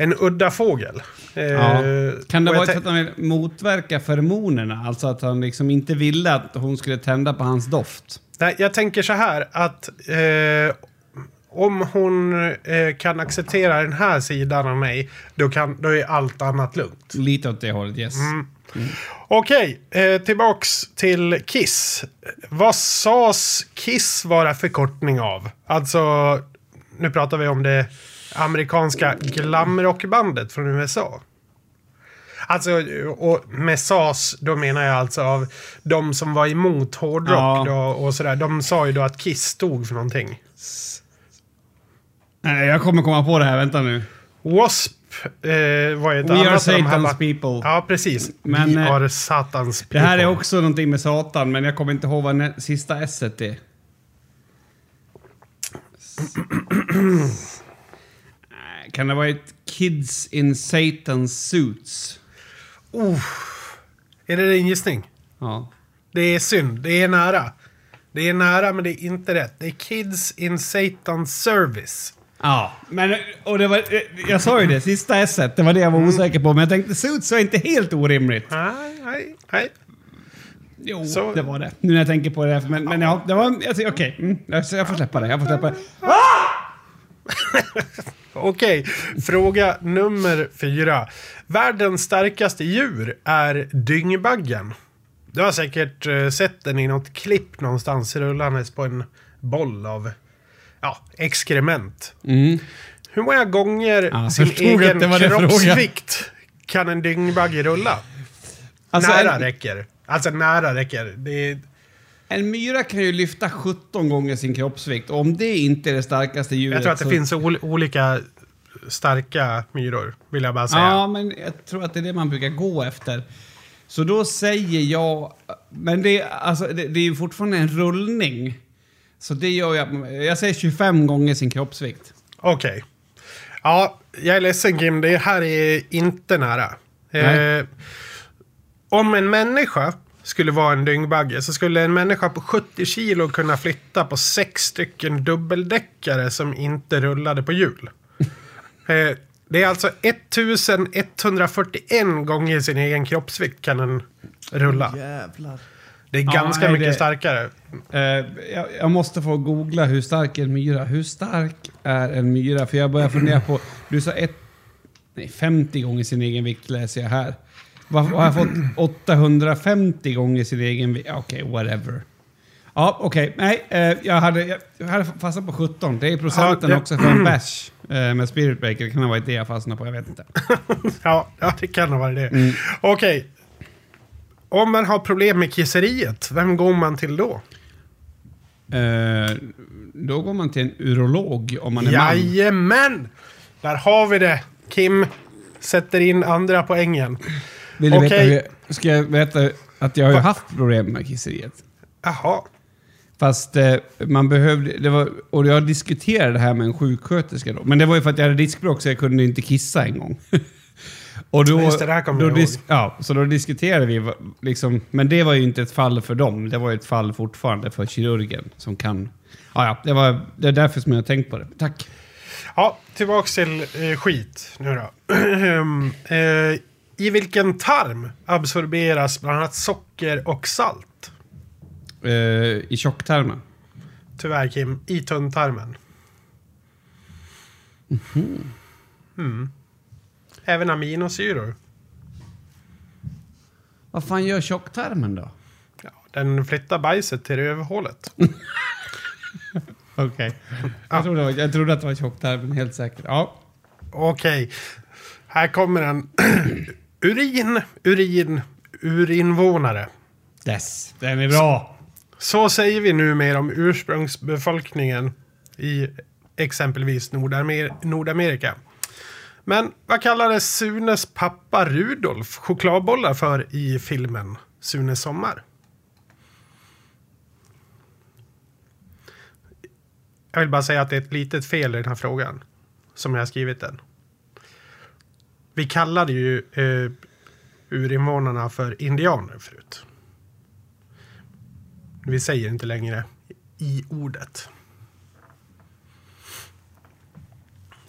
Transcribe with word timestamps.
en 0.01 0.13
udda 0.19 0.51
fågel. 0.51 1.01
Eh, 1.33 1.43
Ja. 1.43 1.81
Kan 2.29 2.45
det 2.45 2.51
vara 2.51 2.61
att 2.77 2.85
han 2.85 2.95
vill 2.95 3.09
motverka 3.17 3.99
feromonerna? 3.99 4.83
Alltså 4.87 5.07
att 5.07 5.21
han 5.21 5.41
liksom 5.41 5.69
inte 5.69 5.93
ville 5.93 6.33
att 6.33 6.49
hon 6.53 6.77
skulle 6.77 6.97
tända 6.97 7.33
på 7.33 7.43
hans 7.43 7.65
doft? 7.65 8.19
Nej, 8.39 8.55
jag 8.57 8.73
tänker 8.73 9.01
så 9.01 9.13
här 9.13 9.47
att 9.51 9.89
eh, 10.07 10.75
om 11.51 11.81
hon 11.93 12.43
eh, 12.43 12.95
kan 12.99 13.19
acceptera 13.19 13.81
den 13.83 13.93
här 13.93 14.19
sidan 14.19 14.67
av 14.67 14.77
mig, 14.77 15.09
då, 15.35 15.49
kan, 15.49 15.77
då 15.81 15.89
är 15.89 16.03
allt 16.05 16.41
annat 16.41 16.75
lugnt. 16.75 17.13
Lite 17.13 17.49
åt 17.49 17.61
det 17.61 17.71
hållet, 17.71 17.97
yes. 17.97 18.15
Mm. 18.15 18.45
Okej, 19.27 19.79
eh, 19.91 20.21
tillbaks 20.21 20.81
till 20.95 21.41
Kiss. 21.45 22.03
Vad 22.49 22.75
sades 22.75 23.63
Kiss 23.73 24.25
vara 24.25 24.53
förkortning 24.53 25.19
av? 25.19 25.49
Alltså, 25.67 25.99
nu 26.97 27.09
pratar 27.11 27.37
vi 27.37 27.47
om 27.47 27.63
det 27.63 27.85
amerikanska 28.35 29.15
glamrockbandet 29.21 30.51
från 30.53 30.67
USA. 30.67 31.21
Alltså, 32.47 32.71
och 33.17 33.43
med 33.49 33.79
SAS, 33.79 34.35
då 34.41 34.55
menar 34.55 34.81
jag 34.81 34.95
alltså 34.95 35.21
av 35.21 35.47
de 35.83 36.13
som 36.13 36.33
var 36.33 36.47
emot 36.47 36.95
hårdrock 36.95 37.67
Ja. 37.67 37.93
och 37.93 38.13
sådär. 38.15 38.35
De 38.35 38.61
sa 38.63 38.85
ju 38.87 38.91
då 38.93 39.01
att 39.01 39.17
Kiss 39.17 39.43
stod 39.43 39.87
för 39.87 39.93
någonting. 39.93 40.41
Nej, 42.41 42.67
jag 42.67 42.81
kommer 42.81 43.01
komma 43.01 43.23
på 43.23 43.39
det 43.39 43.45
här, 43.45 43.57
vänta 43.57 43.81
nu. 43.81 44.03
W.A.S.P. 44.43 45.49
Eh, 45.49 45.95
var 45.95 46.15
ett 46.15 46.29
We 46.29 46.33
annat 46.33 46.47
are 46.47 46.77
Satan's 46.77 47.17
people. 47.17 47.69
Ja, 47.69 47.85
precis. 47.87 48.29
Men, 48.43 48.69
Vi 48.69 48.75
eh, 48.75 48.91
are 48.91 49.09
Satans 49.09 49.85
Det 49.89 49.99
här 49.99 50.17
är 50.17 50.21
people. 50.21 50.35
också 50.37 50.55
någonting 50.55 50.89
med 50.89 51.01
Satan, 51.01 51.51
men 51.51 51.63
jag 51.63 51.75
kommer 51.75 51.91
inte 51.91 52.07
ihåg 52.07 52.23
vad 52.23 52.53
sista 52.57 53.01
s 53.01 53.23
är. 53.23 53.55
Kan 58.91 59.07
det 59.07 59.13
vara 59.13 59.27
ett 59.29 59.53
Kids 59.65 60.27
in 60.27 60.53
Satan's 60.53 61.27
Suits? 61.27 62.19
Är 64.27 64.37
det 64.37 64.51
din 64.51 64.67
gissning? 64.67 65.09
Ja. 65.39 65.71
Det 66.11 66.21
är 66.21 66.39
synd. 66.39 66.79
Det 66.79 67.01
är 67.01 67.07
nära. 67.07 67.51
Det 68.11 68.29
är 68.29 68.33
nära, 68.33 68.73
men 68.73 68.83
det 68.83 68.89
är 68.89 69.03
inte 69.05 69.33
rätt. 69.33 69.53
Det 69.59 69.65
är 69.67 69.71
Kids 69.71 70.31
in 70.31 70.57
Satan's 70.57 71.25
Service. 71.25 72.13
Ja, 72.41 72.73
men 72.89 73.15
och 73.43 73.57
det 73.57 73.67
var, 73.67 73.83
jag 74.27 74.41
sa 74.41 74.61
ju 74.61 74.67
det, 74.67 74.81
sista 74.81 75.17
s 75.19 75.35
det 75.55 75.63
var 75.63 75.73
det 75.73 75.79
jag 75.79 75.91
var 75.91 76.07
osäker 76.07 76.39
på. 76.39 76.53
Men 76.53 76.59
jag 76.59 76.69
tänkte 76.69 76.95
Suits 76.95 77.31
var 77.31 77.39
inte 77.39 77.57
helt 77.57 77.93
orimligt. 77.93 78.45
Nej, 78.51 78.99
nej, 79.03 79.35
nej. 79.51 79.69
Jo, 80.83 81.05
Så- 81.05 81.33
det 81.33 81.41
var 81.41 81.59
det. 81.59 81.71
Nu 81.79 81.91
när 81.91 81.97
jag 81.99 82.07
tänker 82.07 82.29
på 82.29 82.45
det. 82.45 82.65
Men, 82.69 82.83
men 82.83 83.01
ja, 83.01 83.23
det 83.27 83.33
var... 83.33 83.55
Okej, 83.87 84.15
mm, 84.19 84.37
jag 84.47 84.87
får 84.87 84.95
släppa 84.95 85.19
det. 85.19 85.27
Jag 85.27 85.39
får 85.39 85.47
släppa 85.47 85.69
det. 85.71 85.75
Okej, 88.39 88.85
fråga 89.25 89.77
nummer 89.81 90.49
fyra. 90.55 91.07
Världens 91.47 92.03
starkaste 92.03 92.63
djur 92.63 93.17
är 93.23 93.69
dyngbaggen. 93.71 94.73
Du 95.31 95.41
har 95.41 95.51
säkert 95.51 96.07
eh, 96.07 96.29
sett 96.29 96.63
den 96.63 96.79
i 96.79 96.87
något 96.87 97.13
klipp 97.13 97.61
någonstans 97.61 98.15
rullandes 98.15 98.71
på 98.71 98.83
en 98.83 99.03
boll 99.39 99.85
av 99.85 100.11
ja, 100.81 100.97
exkrement. 101.17 102.13
Mm. 102.23 102.59
Hur 103.11 103.21
många 103.21 103.45
gånger 103.45 104.09
Ja, 104.11 104.29
sin 104.29 104.51
egen 104.57 104.99
kroppsvikt 105.19 106.31
kan 106.65 106.89
en 106.89 107.01
dyngbagge 107.01 107.63
rulla? 107.63 107.99
Alltså, 108.89 109.11
nära 109.11 109.35
en, 109.35 109.41
räcker. 109.41 109.85
Alltså 110.05 110.29
nära 110.29 110.75
räcker. 110.75 111.13
Det 111.17 111.51
är, 111.51 111.59
en 112.29 112.51
myra 112.51 112.83
kan 112.83 112.99
ju 112.99 113.11
lyfta 113.11 113.49
17 113.49 114.09
gånger 114.09 114.35
sin 114.35 114.53
kroppsvikt. 114.55 115.09
Och 115.09 115.19
om 115.19 115.37
det 115.37 115.57
inte 115.57 115.89
är 115.89 115.93
det 115.93 116.03
starkaste 116.03 116.55
djuret 116.55 116.73
jag 116.75 116.83
tror 116.83 116.93
att 116.93 116.99
det 116.99 117.05
så... 117.05 117.09
finns 117.11 117.33
ol- 117.33 117.57
olika 117.61 118.19
starka 118.87 119.63
myror, 119.71 120.15
vill 120.29 120.43
jag 120.43 120.53
bara 120.53 120.67
säga. 120.67 120.81
Ja, 120.83 121.07
men 121.07 121.33
jag 121.45 121.65
tror 121.65 121.83
att 121.83 121.93
det 121.93 121.99
är 121.99 122.03
det 122.03 122.13
man 122.13 122.29
brukar 122.29 122.49
gå 122.49 122.83
efter. 122.83 123.23
Så 123.87 124.03
då 124.03 124.25
säger 124.25 124.81
jag... 124.81 125.33
Men 125.69 126.01
det, 126.01 126.21
är- 126.21 126.27
alltså, 126.29 126.67
det, 126.67 126.87
det 126.87 126.99
är 126.99 127.03
ju 127.03 127.15
fortfarande 127.15 127.57
en 127.57 127.67
rullning. 127.67 128.57
Så 129.19 129.33
det 129.33 129.49
gör 129.49 129.75
jag... 129.75 130.13
Jag 130.23 130.37
säger 130.37 130.53
25 130.53 131.07
gånger 131.07 131.33
sin 131.35 131.49
kroppsvikt. 131.49 132.13
Okej. 132.37 132.83
Ja, 133.63 133.99
jag 134.21 134.35
är 134.37 134.41
ledsen 134.41 134.79
Kim, 134.79 135.01
det 135.01 135.17
här 135.17 135.41
är 135.41 135.81
inte 135.89 136.37
nära. 136.37 136.73
Eh, 137.11 137.65
om 138.89 139.13
en 139.13 139.29
människa 139.29 139.93
skulle 140.29 140.51
vara 140.51 140.73
en 140.73 140.85
dyngbagge 140.85 141.41
så 141.41 141.53
skulle 141.53 141.81
en 141.81 141.93
människa 141.93 142.29
på 142.29 142.41
70 142.41 142.85
kilo 142.85 143.29
kunna 143.29 143.57
flytta 143.57 144.05
på 144.05 144.17
sex 144.17 144.61
stycken 144.63 145.23
dubbeldäckare 145.23 146.31
som 146.31 146.53
inte 146.53 147.01
rullade 147.01 147.43
på 147.43 147.51
hjul. 147.51 147.89
eh, 148.87 149.17
det 149.49 149.63
är 149.63 149.67
alltså 149.67 149.89
1141 150.01 152.25
gånger 152.25 152.59
sin 152.59 152.77
egen 152.77 153.05
kroppsvikt 153.05 153.61
kan 153.61 153.77
den 153.77 154.03
rulla. 154.51 154.93
Jävlar. 154.97 155.59
Det 156.11 156.17
är 156.17 156.23
Ja, 156.23 156.31
ganska 156.31 156.63
nej, 156.65 156.73
mycket 156.73 156.87
det- 156.87 156.93
starkare. 156.93 157.49
Eh, 157.91 158.01
jag, 158.53 158.65
jag 158.79 158.91
måste 158.91 159.21
få 159.21 159.37
googla 159.37 159.85
hur 159.85 160.01
stark 160.01 160.37
är 160.37 160.43
en 160.43 160.53
myra. 160.53 160.83
Hur 160.83 161.03
stark 161.03 161.55
är 161.83 162.09
en 162.09 162.33
myra? 162.33 162.67
För 162.67 162.77
jag 162.77 162.91
börjar 162.91 163.09
fundera 163.09 163.41
på... 163.41 163.59
Du 163.89 164.01
sa 164.01 164.11
ett, 164.11 164.33
nej, 165.15 165.27
50 165.29 165.81
gånger 165.81 166.03
sin 166.03 166.21
egen 166.21 166.43
vikt 166.43 166.69
läser 166.69 167.01
jag 167.01 167.09
här. 167.09 167.33
Vad 167.89 168.05
har 168.05 168.23
jag 168.23 168.33
fått? 168.33 168.47
850 168.75 170.13
gånger 170.13 170.43
sin 170.43 170.59
egen? 170.59 171.03
Okej, 171.13 171.43
whatever. 171.43 172.01
Ja, 172.73 172.97
okej. 173.01 173.33
Nej, 173.37 173.65
eh, 173.69 173.97
jag, 174.03 174.15
hade, 174.21 174.59
jag, 174.77 174.87
hade 174.87 175.05
fastnat 175.05 175.45
på 175.45 175.53
17. 175.53 175.99
Det 175.99 176.07
är 176.13 176.17
procenten 176.17 176.69
Ja, 176.69 176.75
det- 176.75 176.81
också 176.81 176.97
för 176.97 177.09
en 177.09 177.23
bärs 177.23 177.71
eh, 177.89 178.13
med 178.13 178.29
Spirit 178.29 178.61
Baker. 178.61 178.85
Det 178.85 178.91
kan 178.91 179.01
ha 179.01 179.09
varit 179.09 179.25
det 179.25 179.33
jag 179.33 179.47
fastnade 179.47 179.77
på, 179.79 179.85
jag 179.85 179.91
vet 179.91 180.07
inte. 180.09 180.25
Ja, 181.03 181.27
ja 181.39 181.53
det 181.59 181.67
kan 181.67 181.89
ha 181.91 181.97
varit 181.99 182.15
det. 182.15 182.27
Mm. 182.27 182.51
Okej. 182.81 183.27
Om 184.49 184.71
man 184.71 184.85
har 184.85 184.99
problem 184.99 185.39
med 185.39 185.53
kisseriet, 185.53 186.31
vem 186.31 186.57
går 186.57 186.73
man 186.73 186.97
till 186.97 187.17
då? 187.17 187.41
Eh, 188.71 189.35
då 189.93 190.21
går 190.21 190.33
man 190.33 190.49
till 190.49 190.61
en 190.61 190.71
urolog 190.79 191.57
om 191.61 191.73
man 191.73 191.87
är 191.87 191.97
man. 191.97 192.17
Jajamän! 192.17 193.07
Där 193.61 193.75
har 193.75 194.07
vi 194.07 194.19
det. 194.19 194.43
Kim, 194.69 195.05
sätter 195.59 195.99
in 195.99 196.23
andra 196.23 196.63
poängen. 196.63 197.17
Vill 197.79 197.91
du 197.91 197.99
veta 197.99 198.15
hur, 198.15 198.41
ska 198.73 198.87
jag 198.87 199.11
berätta 199.11 199.49
att 199.79 199.97
jag 199.97 200.05
har 200.05 200.13
ju 200.13 200.19
haft 200.19 200.57
problem 200.57 200.85
med 200.85 201.07
kisseriet? 201.07 201.53
Jaha. 202.03 202.41
Fast 203.19 203.55
eh, 203.55 203.75
man 203.99 204.29
behövde, 204.29 204.77
det 204.77 204.89
var, 204.89 205.09
och 205.29 205.47
jag 205.47 205.67
diskuterade 205.67 206.33
det 206.33 206.39
här 206.39 206.53
med 206.53 206.65
en 206.65 206.73
sjuksköterska 206.73 207.53
då. 207.53 207.63
Men 207.63 207.77
det 207.77 207.85
var 207.85 207.95
ju 207.95 208.01
för 208.01 208.09
att 208.09 208.17
jag 208.17 208.25
hade 208.25 208.35
diskbråck 208.35 208.81
så 208.81 208.89
jag 208.89 208.97
kunde 208.97 209.23
inte 209.23 209.41
kissa 209.41 209.85
en 209.85 209.99
gång. 209.99 210.19
och 211.29 211.45
då, 211.45 211.61
Just 211.61 211.79
det, 211.79 211.85
det 211.85 211.93
här 211.93 212.01
kommer 212.01 212.19
då 212.21 212.29
jag 212.29 212.39
ihåg. 212.39 212.49
Ja, 212.67 212.97
så 212.99 213.13
då 213.13 213.25
diskuterade 213.25 213.85
vi, 213.85 213.99
vad- 213.99 214.15
liksom, 214.41 214.81
men 214.91 215.09
det 215.09 215.23
var 215.23 215.33
ju 215.33 215.43
inte 215.43 215.61
ett 215.61 215.71
fall 215.71 216.01
för 216.01 216.15
dem. 216.15 216.49
Det 216.49 216.57
var 216.57 216.69
ju 216.69 216.75
ett 216.75 216.85
fall 216.85 217.13
fortfarande 217.13 217.71
för 217.71 217.85
kirurgen 217.85 218.49
som 218.57 218.75
kan... 218.75 219.09
Ja, 219.55 219.65
ja, 219.65 219.77
det, 219.83 219.93
var, 219.93 220.21
det 220.35 220.47
är 220.47 220.51
därför 220.51 220.81
som 220.81 220.91
jag 220.91 220.97
har 220.97 221.03
tänkt 221.03 221.29
på 221.29 221.37
det. 221.37 221.47
Tack. 221.57 221.87
Ja, 222.55 222.77
tillbaks 222.93 223.35
till 223.35 223.61
eh, 223.61 223.97
skit 223.97 224.51
nu 224.59 224.75
då. 224.75 225.13
eh, 226.15 226.59
I 226.99 227.09
vilken 227.09 227.57
tarm 227.57 228.09
absorberas 228.25 229.21
bland 229.21 229.37
annat 229.37 229.53
socker 229.55 230.27
och 230.27 230.47
salt? 230.47 231.11
Eh, 232.03 232.11
I 232.69 232.75
tjocktarmen. 232.77 233.41
Tyvärr 234.17 234.47
Kim, 234.47 234.79
i 234.87 234.99
tunntarmen. 235.01 235.77
Mm. 239.17 239.49
Även 240.45 240.69
aminosyror. 240.69 241.55
Vad 243.91 244.03
fan 244.03 244.25
gör 244.25 244.41
tjocktarmen 244.41 245.15
då? 245.15 245.31
Ja, 245.83 245.89
den 246.11 246.45
flyttar 246.45 246.79
bajset 246.79 247.23
till 247.23 247.35
rövhålet. 247.35 248.13
Okej. 249.95 250.35
Jag, 250.89 251.03
trodde 251.03 251.23
var- 251.23 251.31
jag 251.31 251.51
trodde 251.53 251.73
att 251.73 251.81
det 251.81 251.87
var 251.87 251.95
tjocktarmen, 251.95 252.51
helt 252.51 252.75
säkert. 252.75 253.05
Ja. 253.05 253.35
Okej, 253.91 254.51
här 255.27 255.47
kommer 255.47 255.81
en. 255.81 256.09
urin, 257.01 257.61
urin, 257.83 258.41
urinvånare. 258.81 259.87
Yes, 260.47 260.95
den 260.99 261.19
är 261.19 261.29
bra. 261.29 261.77
Så 262.17 262.49
säger 262.49 262.81
vi 262.81 262.93
numera 262.93 263.39
om 263.39 263.51
ursprungsbefolkningen 263.55 265.13
i 265.57 265.87
exempelvis 266.37 267.11
Nordamer 267.11 267.73
Nordamerika. 267.81 268.55
Men 269.43 269.71
vad 269.85 270.01
kallades 270.01 270.55
Sunes 270.55 271.05
pappa 271.05 271.65
Rudolf 271.65 272.35
chokladbollar 272.35 273.13
för 273.13 273.55
i 273.55 273.79
filmen 273.79 274.37
Sunes 274.59 275.01
sommar? 275.01 275.43
Jag 280.31 280.39
vill 280.39 280.49
bara 280.49 280.63
säga 280.63 280.81
att 280.81 280.89
det 280.89 280.95
är 280.95 281.01
ett 281.01 281.13
litet 281.13 281.45
fel 281.45 281.75
i 281.75 281.77
den 281.77 281.87
här 281.87 281.95
frågan. 281.95 282.43
Som 282.95 283.13
jag 283.13 283.21
har 283.21 283.25
skrivit 283.25 283.59
den. 283.59 283.81
Vi 285.59 285.65
kallade 285.65 286.13
ju 286.13 286.37
eh, 286.53 286.91
urinvånarna 287.69 288.49
för 288.49 288.81
indianer 288.81 289.39
förut. 289.39 289.83
Vi 292.05 292.19
säger 292.19 292.49
inte 292.49 292.65
längre 292.65 293.03
i 293.57 293.83
ordet. 293.89 294.49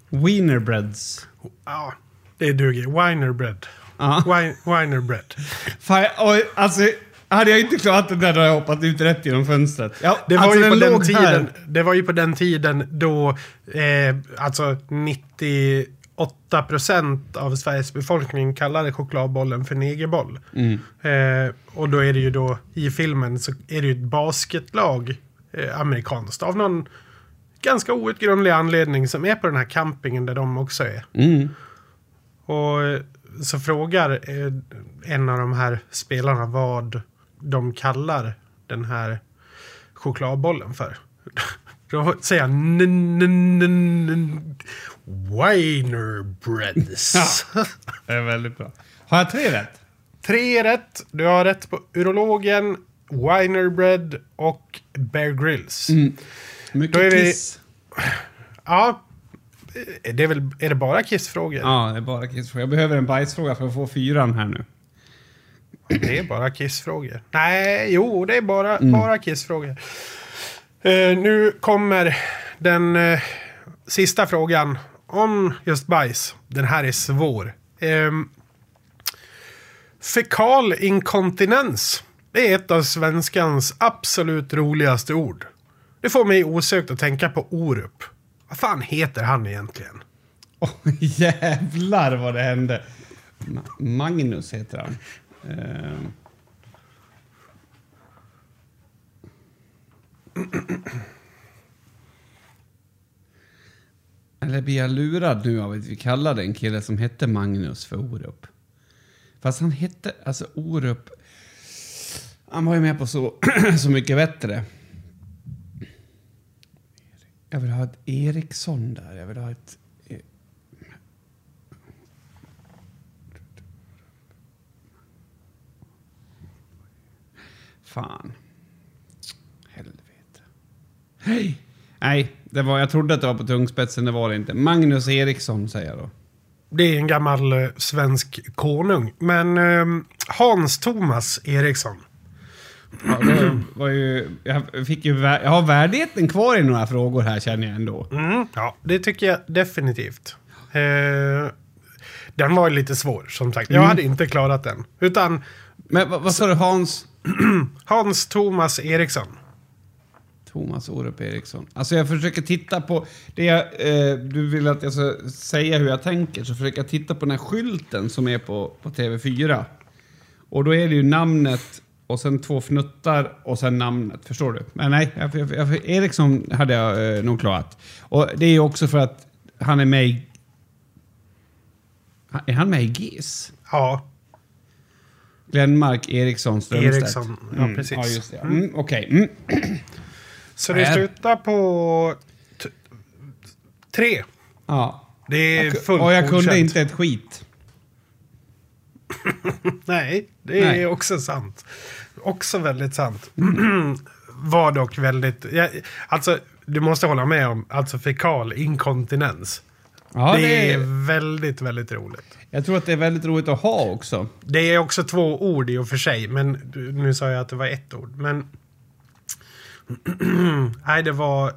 Wienerbreads. 0.09 1.29
Ja, 1.65 1.95
det 2.39 2.53
duger. 2.53 2.83
Winerbread. 3.09 3.67
Ja. 3.99 4.23
Wine, 4.27 4.55
winerbread. 4.65 5.35
Fan, 5.81 6.03
jag- 6.03 6.13
oj, 6.19 6.45
alltså, 6.55 6.83
hade 7.29 7.51
jag 7.51 7.61
inte 7.61 7.77
klarat 7.77 8.09
det 8.09 8.17
där 8.17 8.27
hade 8.27 8.47
jag 8.47 8.55
hoppat 8.55 8.85
ut 8.85 9.01
rätt 9.01 9.27
genom 9.27 9.47
fönstret. 9.47 9.93
Ja, 10.03 10.19
Det 10.29 10.37
var, 10.37 10.45
alltså, 10.45 10.59
ju 10.61 10.71
på 10.71 10.77
den 10.77 11.03
tiden, 11.03 11.23
här. 11.25 11.47
det 11.67 11.83
var 11.83 11.95
ju 11.95 12.03
på 12.03 12.13
den 12.13 12.35
tiden 12.35 12.89
då 12.99 13.29
eh, 13.75 14.17
alltså 14.39 14.77
98 16.21 16.63
procent 16.63 17.37
av 17.37 17.57
Sveriges 17.57 17.93
befolkning 17.93 18.55
kallade 18.55 18.93
chokladbollen 18.93 19.65
för 19.65 19.75
negerboll. 19.75 20.39
Mm. 20.55 20.79
Eh, 21.01 21.55
och 21.75 21.89
då 21.89 21.99
är 22.05 22.13
det 22.13 22.19
ju 22.19 22.31
då 22.31 22.59
i 22.75 22.91
filmen 22.91 23.39
så 23.39 23.53
är 23.69 23.83
det 23.83 23.89
ju 23.89 23.93
ett 23.93 24.09
basketlag 24.11 25.17
eh, 25.53 25.81
amerikanskt 25.81 26.43
av 26.43 26.57
någon 26.57 26.89
ganska 27.63 27.93
outgrundlig 27.93 28.51
anledning 28.51 29.09
som 29.09 29.25
är 29.25 29.35
på 29.35 29.47
den 29.47 29.57
här 29.57 29.71
campingen 29.71 30.27
där 30.27 30.35
de 30.35 30.59
också 30.59 30.85
är. 30.85 31.05
Mm. 31.13 31.49
Och 32.45 32.83
eh, 32.83 33.01
så 33.43 33.59
frågar 33.59 34.11
eh, 34.11 34.53
en 35.15 35.29
av 35.29 35.39
de 35.39 35.53
här 35.53 35.79
spelarna 35.91 36.47
vad 36.47 37.01
de 37.39 37.73
kallar 37.73 38.35
den 38.67 38.85
här 38.85 39.19
chokladbollen 39.95 40.75
för. 40.75 40.99
Då 41.91 42.15
säger 42.21 42.43
han 42.43 42.79
"N- 45.07 45.15
n- 45.15 45.33
n- 45.33 45.33
n- 45.33 45.49
Wienerbreads. 45.55 47.13
Det 48.07 48.13
är 48.13 48.21
väldigt 48.23 48.59
bra. 48.59 48.73
Har 49.09 49.19
jag 49.19 49.31
tre 49.31 49.53
rätt? 49.53 49.81
Tre 50.27 50.65
rätt. 50.65 51.03
Du 51.11 51.25
har 51.25 51.45
rätt 51.45 51.71
på 51.71 51.81
urologen, 51.95 52.77
Winerbread 53.11 54.15
och 54.37 54.81
Bear 54.93 55.31
Grylls. 55.45 55.89
Mycket 56.73 56.93
Då 56.95 57.01
är 57.01 57.11
vi- 57.11 57.21
kiss. 57.25 57.61
Ja, 58.65 59.03
det 60.15 60.23
är 60.23 60.27
väl 60.27 60.51
är 60.59 60.69
det 60.69 60.75
bara 60.75 61.03
kissfrågor? 61.03 61.61
Ja, 61.61 61.91
det 61.93 61.97
är 61.99 62.01
bara 62.01 62.27
kiss. 62.27 62.55
Jag 62.55 62.69
behöver 62.69 62.97
en 62.97 63.07
bajsfråga 63.07 63.55
för 63.55 63.67
att 63.67 63.75
få 63.75 63.87
fyran 63.87 64.35
här 64.35 64.45
nu. 64.47 64.65
Det 65.89 66.19
är 66.19 66.23
bara 66.23 66.51
kissfrågor. 66.51 67.23
Nej, 67.31 67.95
jo, 67.95 68.25
det 68.25 68.37
är 68.37 68.41
bara, 68.43 68.79
bara 68.81 69.19
kissfrågor. 69.19 69.69
Eh, 70.83 71.19
nu 71.19 71.53
kommer 71.61 72.17
den 72.59 72.97
eh, 72.97 73.21
sista 73.87 74.27
frågan 74.27 74.79
om 75.07 75.55
just 75.65 75.87
bajs. 75.87 76.35
Den 76.49 76.65
här 76.65 76.85
är 76.85 76.93
svår. 76.93 77.57
Ehm, 77.81 78.29
fekal 80.15 80.75
inkontinens. 80.75 82.05
Det 82.33 82.53
är 82.53 82.57
ett 82.57 82.71
av 82.71 82.83
svenskans 82.83 83.75
absolut 83.79 84.55
roligaste 84.55 85.15
ord. 85.15 85.47
Det 86.01 86.11
får 86.11 86.25
mig 86.25 86.45
osökt 86.45 86.91
att 86.91 86.99
tänka 86.99 87.29
på 87.29 87.47
Orup. 87.51 88.05
Vad 88.49 88.59
fan 88.59 88.81
heter 88.81 89.23
han 89.23 89.47
egentligen? 89.47 90.03
Åh, 90.59 90.71
jävlar 91.01 92.17
vad 92.17 92.35
det 92.35 92.43
hände. 92.43 92.83
Ma- 93.39 93.81
Magnus 93.83 94.55
heter 94.55 94.79
han. 94.79 94.97
Ehm. 95.53 96.13
Eller 104.41 104.63
blir 104.63 104.77
jag 104.77 104.91
lurad 104.91 105.47
nu 105.47 105.61
av 105.61 105.73
att 105.73 105.87
vi 105.87 105.97
kallade 105.97 106.43
en 106.43 106.55
kille 106.55 106.83
som 106.83 106.99
hette 106.99 107.27
Magnus 107.27 107.85
för 107.85 107.97
Orup? 107.97 108.47
Fast 109.41 109.61
han 109.61 109.71
hette, 109.71 110.15
alltså 110.25 110.47
Orup... 110.55 111.11
Han 112.49 112.65
var 112.65 112.75
ju 112.75 112.81
med 112.81 112.99
på 112.99 113.07
Så, 113.07 113.35
så 113.79 113.91
mycket 113.91 114.17
bättre. 114.17 114.65
Jag 117.51 117.61
vill 117.61 117.71
ha 117.71 117.85
ett 117.85 117.99
Eriksson 118.05 118.95
där. 118.95 119.15
Jag 119.15 119.27
vill 119.27 119.37
ha 119.37 119.51
ett... 119.51 119.79
Eh, 120.07 120.19
Fan. 127.83 128.33
Helvete. 129.69 130.41
Hej! 131.19 131.63
Nej, 132.01 132.40
det 132.51 132.63
var, 132.63 132.79
jag 132.79 132.91
trodde 132.91 133.15
att 133.15 133.21
det 133.21 133.27
var 133.27 133.35
på 133.35 133.47
tungspetsen, 133.47 134.05
det 134.05 134.11
var 134.13 134.29
det 134.31 134.37
inte. 134.37 134.55
Magnus 134.55 135.09
Eriksson 135.09 135.69
säger 135.69 135.89
jag 135.89 135.99
då. 135.99 136.11
Det 136.73 136.83
är 136.83 136.97
en 136.99 137.07
gammal 137.07 137.53
eh, 137.53 137.69
svensk 137.77 138.41
konung. 138.55 139.13
Men 139.19 139.59
ehm, 139.59 140.05
Hans 140.29 140.79
Thomas 140.79 141.41
Eriksson. 141.45 141.97
Ja, 143.07 143.19
det 143.27 143.61
var 143.75 143.89
ju, 143.89 144.29
jag, 144.45 144.87
fick 144.87 145.05
ju, 145.05 145.15
vär- 145.17 145.43
jag 145.43 145.51
har 145.51 145.63
värdigheten 145.63 146.29
kvar 146.29 146.57
i 146.59 146.63
några 146.63 146.87
frågor 146.87 147.23
här 147.23 147.41
känner 147.41 147.67
jag 147.67 147.77
ändå. 147.77 148.07
Mm, 148.13 148.47
ja, 148.55 148.77
det 148.85 148.99
tycker 148.99 149.27
jag 149.27 149.39
definitivt. 149.47 150.37
Eh, 150.73 151.53
den 152.35 152.55
var 152.55 152.71
lite 152.71 152.97
svår, 152.97 153.27
som 153.29 153.53
sagt. 153.53 153.71
Jag 153.71 153.83
hade 153.83 154.03
inte 154.03 154.27
klarat 154.27 154.65
den. 154.65 154.85
Utan 155.01 155.43
Men 155.77 156.11
vad, 156.11 156.23
vad 156.23 156.35
sa 156.35 156.47
du 156.47 156.55
Hans? 156.55 157.07
Hans 157.85 158.27
Thomas 158.27 158.81
Eriksson. 158.81 159.27
Thomas 160.53 160.89
Orup 160.89 161.21
Eriksson. 161.21 161.67
Alltså 161.73 161.95
jag 161.95 162.09
försöker 162.09 162.43
titta 162.43 162.81
på... 162.81 163.07
Det 163.35 163.45
jag, 163.45 163.59
eh, 163.61 164.17
du 164.17 164.49
vill 164.49 164.69
att 164.69 164.83
jag 164.83 164.93
ska 164.93 165.15
säga 165.31 165.79
hur 165.79 165.89
jag 165.89 166.03
tänker, 166.03 166.45
så 166.45 166.55
försöker 166.55 166.79
jag 166.79 166.89
titta 166.89 167.15
på 167.15 167.21
den 167.21 167.31
här 167.31 167.39
skylten 167.39 168.11
som 168.11 168.29
är 168.29 168.39
på, 168.39 168.73
på 168.83 168.91
TV4. 168.91 169.65
Och 170.49 170.65
då 170.65 170.75
är 170.75 170.89
det 170.89 170.95
ju 170.95 171.03
namnet 171.03 171.83
och 172.07 172.21
sen 172.21 172.39
två 172.39 172.61
fnuttar 172.61 173.39
och 173.45 173.59
sen 173.59 173.79
namnet. 173.79 174.21
Förstår 174.25 174.53
du? 174.53 174.65
Men 174.73 174.91
nej, 174.91 175.13
jag, 175.17 175.35
jag, 175.35 175.51
jag, 175.51 175.85
Eriksson 175.85 176.47
hade 176.53 176.75
jag 176.75 177.17
eh, 177.17 177.25
nog 177.25 177.41
klarat. 177.41 177.79
Och 178.01 178.29
det 178.37 178.47
är 178.47 178.51
ju 178.51 178.61
också 178.61 178.89
för 178.89 178.99
att 178.99 179.27
han 179.61 179.81
är 179.81 179.85
med 179.85 180.07
i... 180.07 180.27
Är 182.47 182.53
han 182.53 182.71
med 182.71 182.83
i 182.83 182.87
GIS? 182.87 183.53
Ja, 183.73 184.11
Glenmark 185.51 186.09
Eriksson 186.09 186.63
Strömstedt. 186.63 186.95
Eriksson, 186.95 187.37
ja, 187.57 187.69
precis. 187.77 187.93
Ja, 187.97 188.07
just 188.07 188.31
det. 188.31 188.37
ja. 188.37 188.43
Mm, 188.43 188.71
Okej. 188.75 189.09
Mm. 189.11 189.29
så 190.61 190.73
det 190.73 190.93
slutar 190.93 191.37
på 191.37 192.15
tre. 193.93 194.25
Ja. 194.67 195.07
Det 195.29 195.37
är 195.37 195.65
Jag, 195.65 195.85
fullt 195.85 196.03
och 196.03 196.13
jag 196.13 196.29
kunde 196.29 196.45
godkänt. 196.45 196.59
inte 196.59 196.81
ett 196.81 196.93
skit. 196.93 197.45
Nej, 199.85 200.29
det 200.43 200.61
är 200.61 200.73
Nej. 200.73 200.87
också 200.87 201.19
sant. 201.19 201.65
Också 202.23 202.59
väldigt 202.59 202.95
sant. 202.95 203.31
Var 204.33 204.73
dock 204.73 204.99
väldigt... 204.99 205.47
Ja, 205.53 205.69
alltså, 206.09 206.39
du 206.67 206.81
måste 206.81 207.07
hålla 207.07 207.27
med 207.27 207.49
om 207.49 207.67
alltså 207.69 207.99
fekal 207.99 208.53
inkontinens. 208.53 209.63
Ja, 210.15 210.37
det, 210.37 210.43
det 210.43 210.73
är 210.73 211.07
väldigt, 211.07 211.63
väldigt 211.63 211.93
roligt. 211.93 212.39
jag 212.51 212.67
tror 212.67 212.77
att 212.77 212.87
det 212.87 212.93
är 212.93 212.97
väldigt 212.97 213.25
roligt 213.25 213.49
att 213.49 213.61
ha 213.61 213.81
också. 213.85 214.27
Det 214.41 214.75
är 214.75 214.79
också 214.79 215.05
två 215.05 215.43
ord 215.55 215.71
i 215.71 215.79
och 215.79 215.89
för 215.89 215.97
sig, 215.97 216.29
men 216.29 216.53
nu 216.75 217.15
sa 217.15 217.31
jag 217.31 217.41
att 217.41 217.49
det 217.49 217.57
var 217.57 217.67
ett 217.67 217.95
ord. 217.95 218.17
Men... 218.17 218.49
Nej, 220.87 221.03
det 221.03 221.13
var... 221.13 221.49
Eh, 221.49 221.55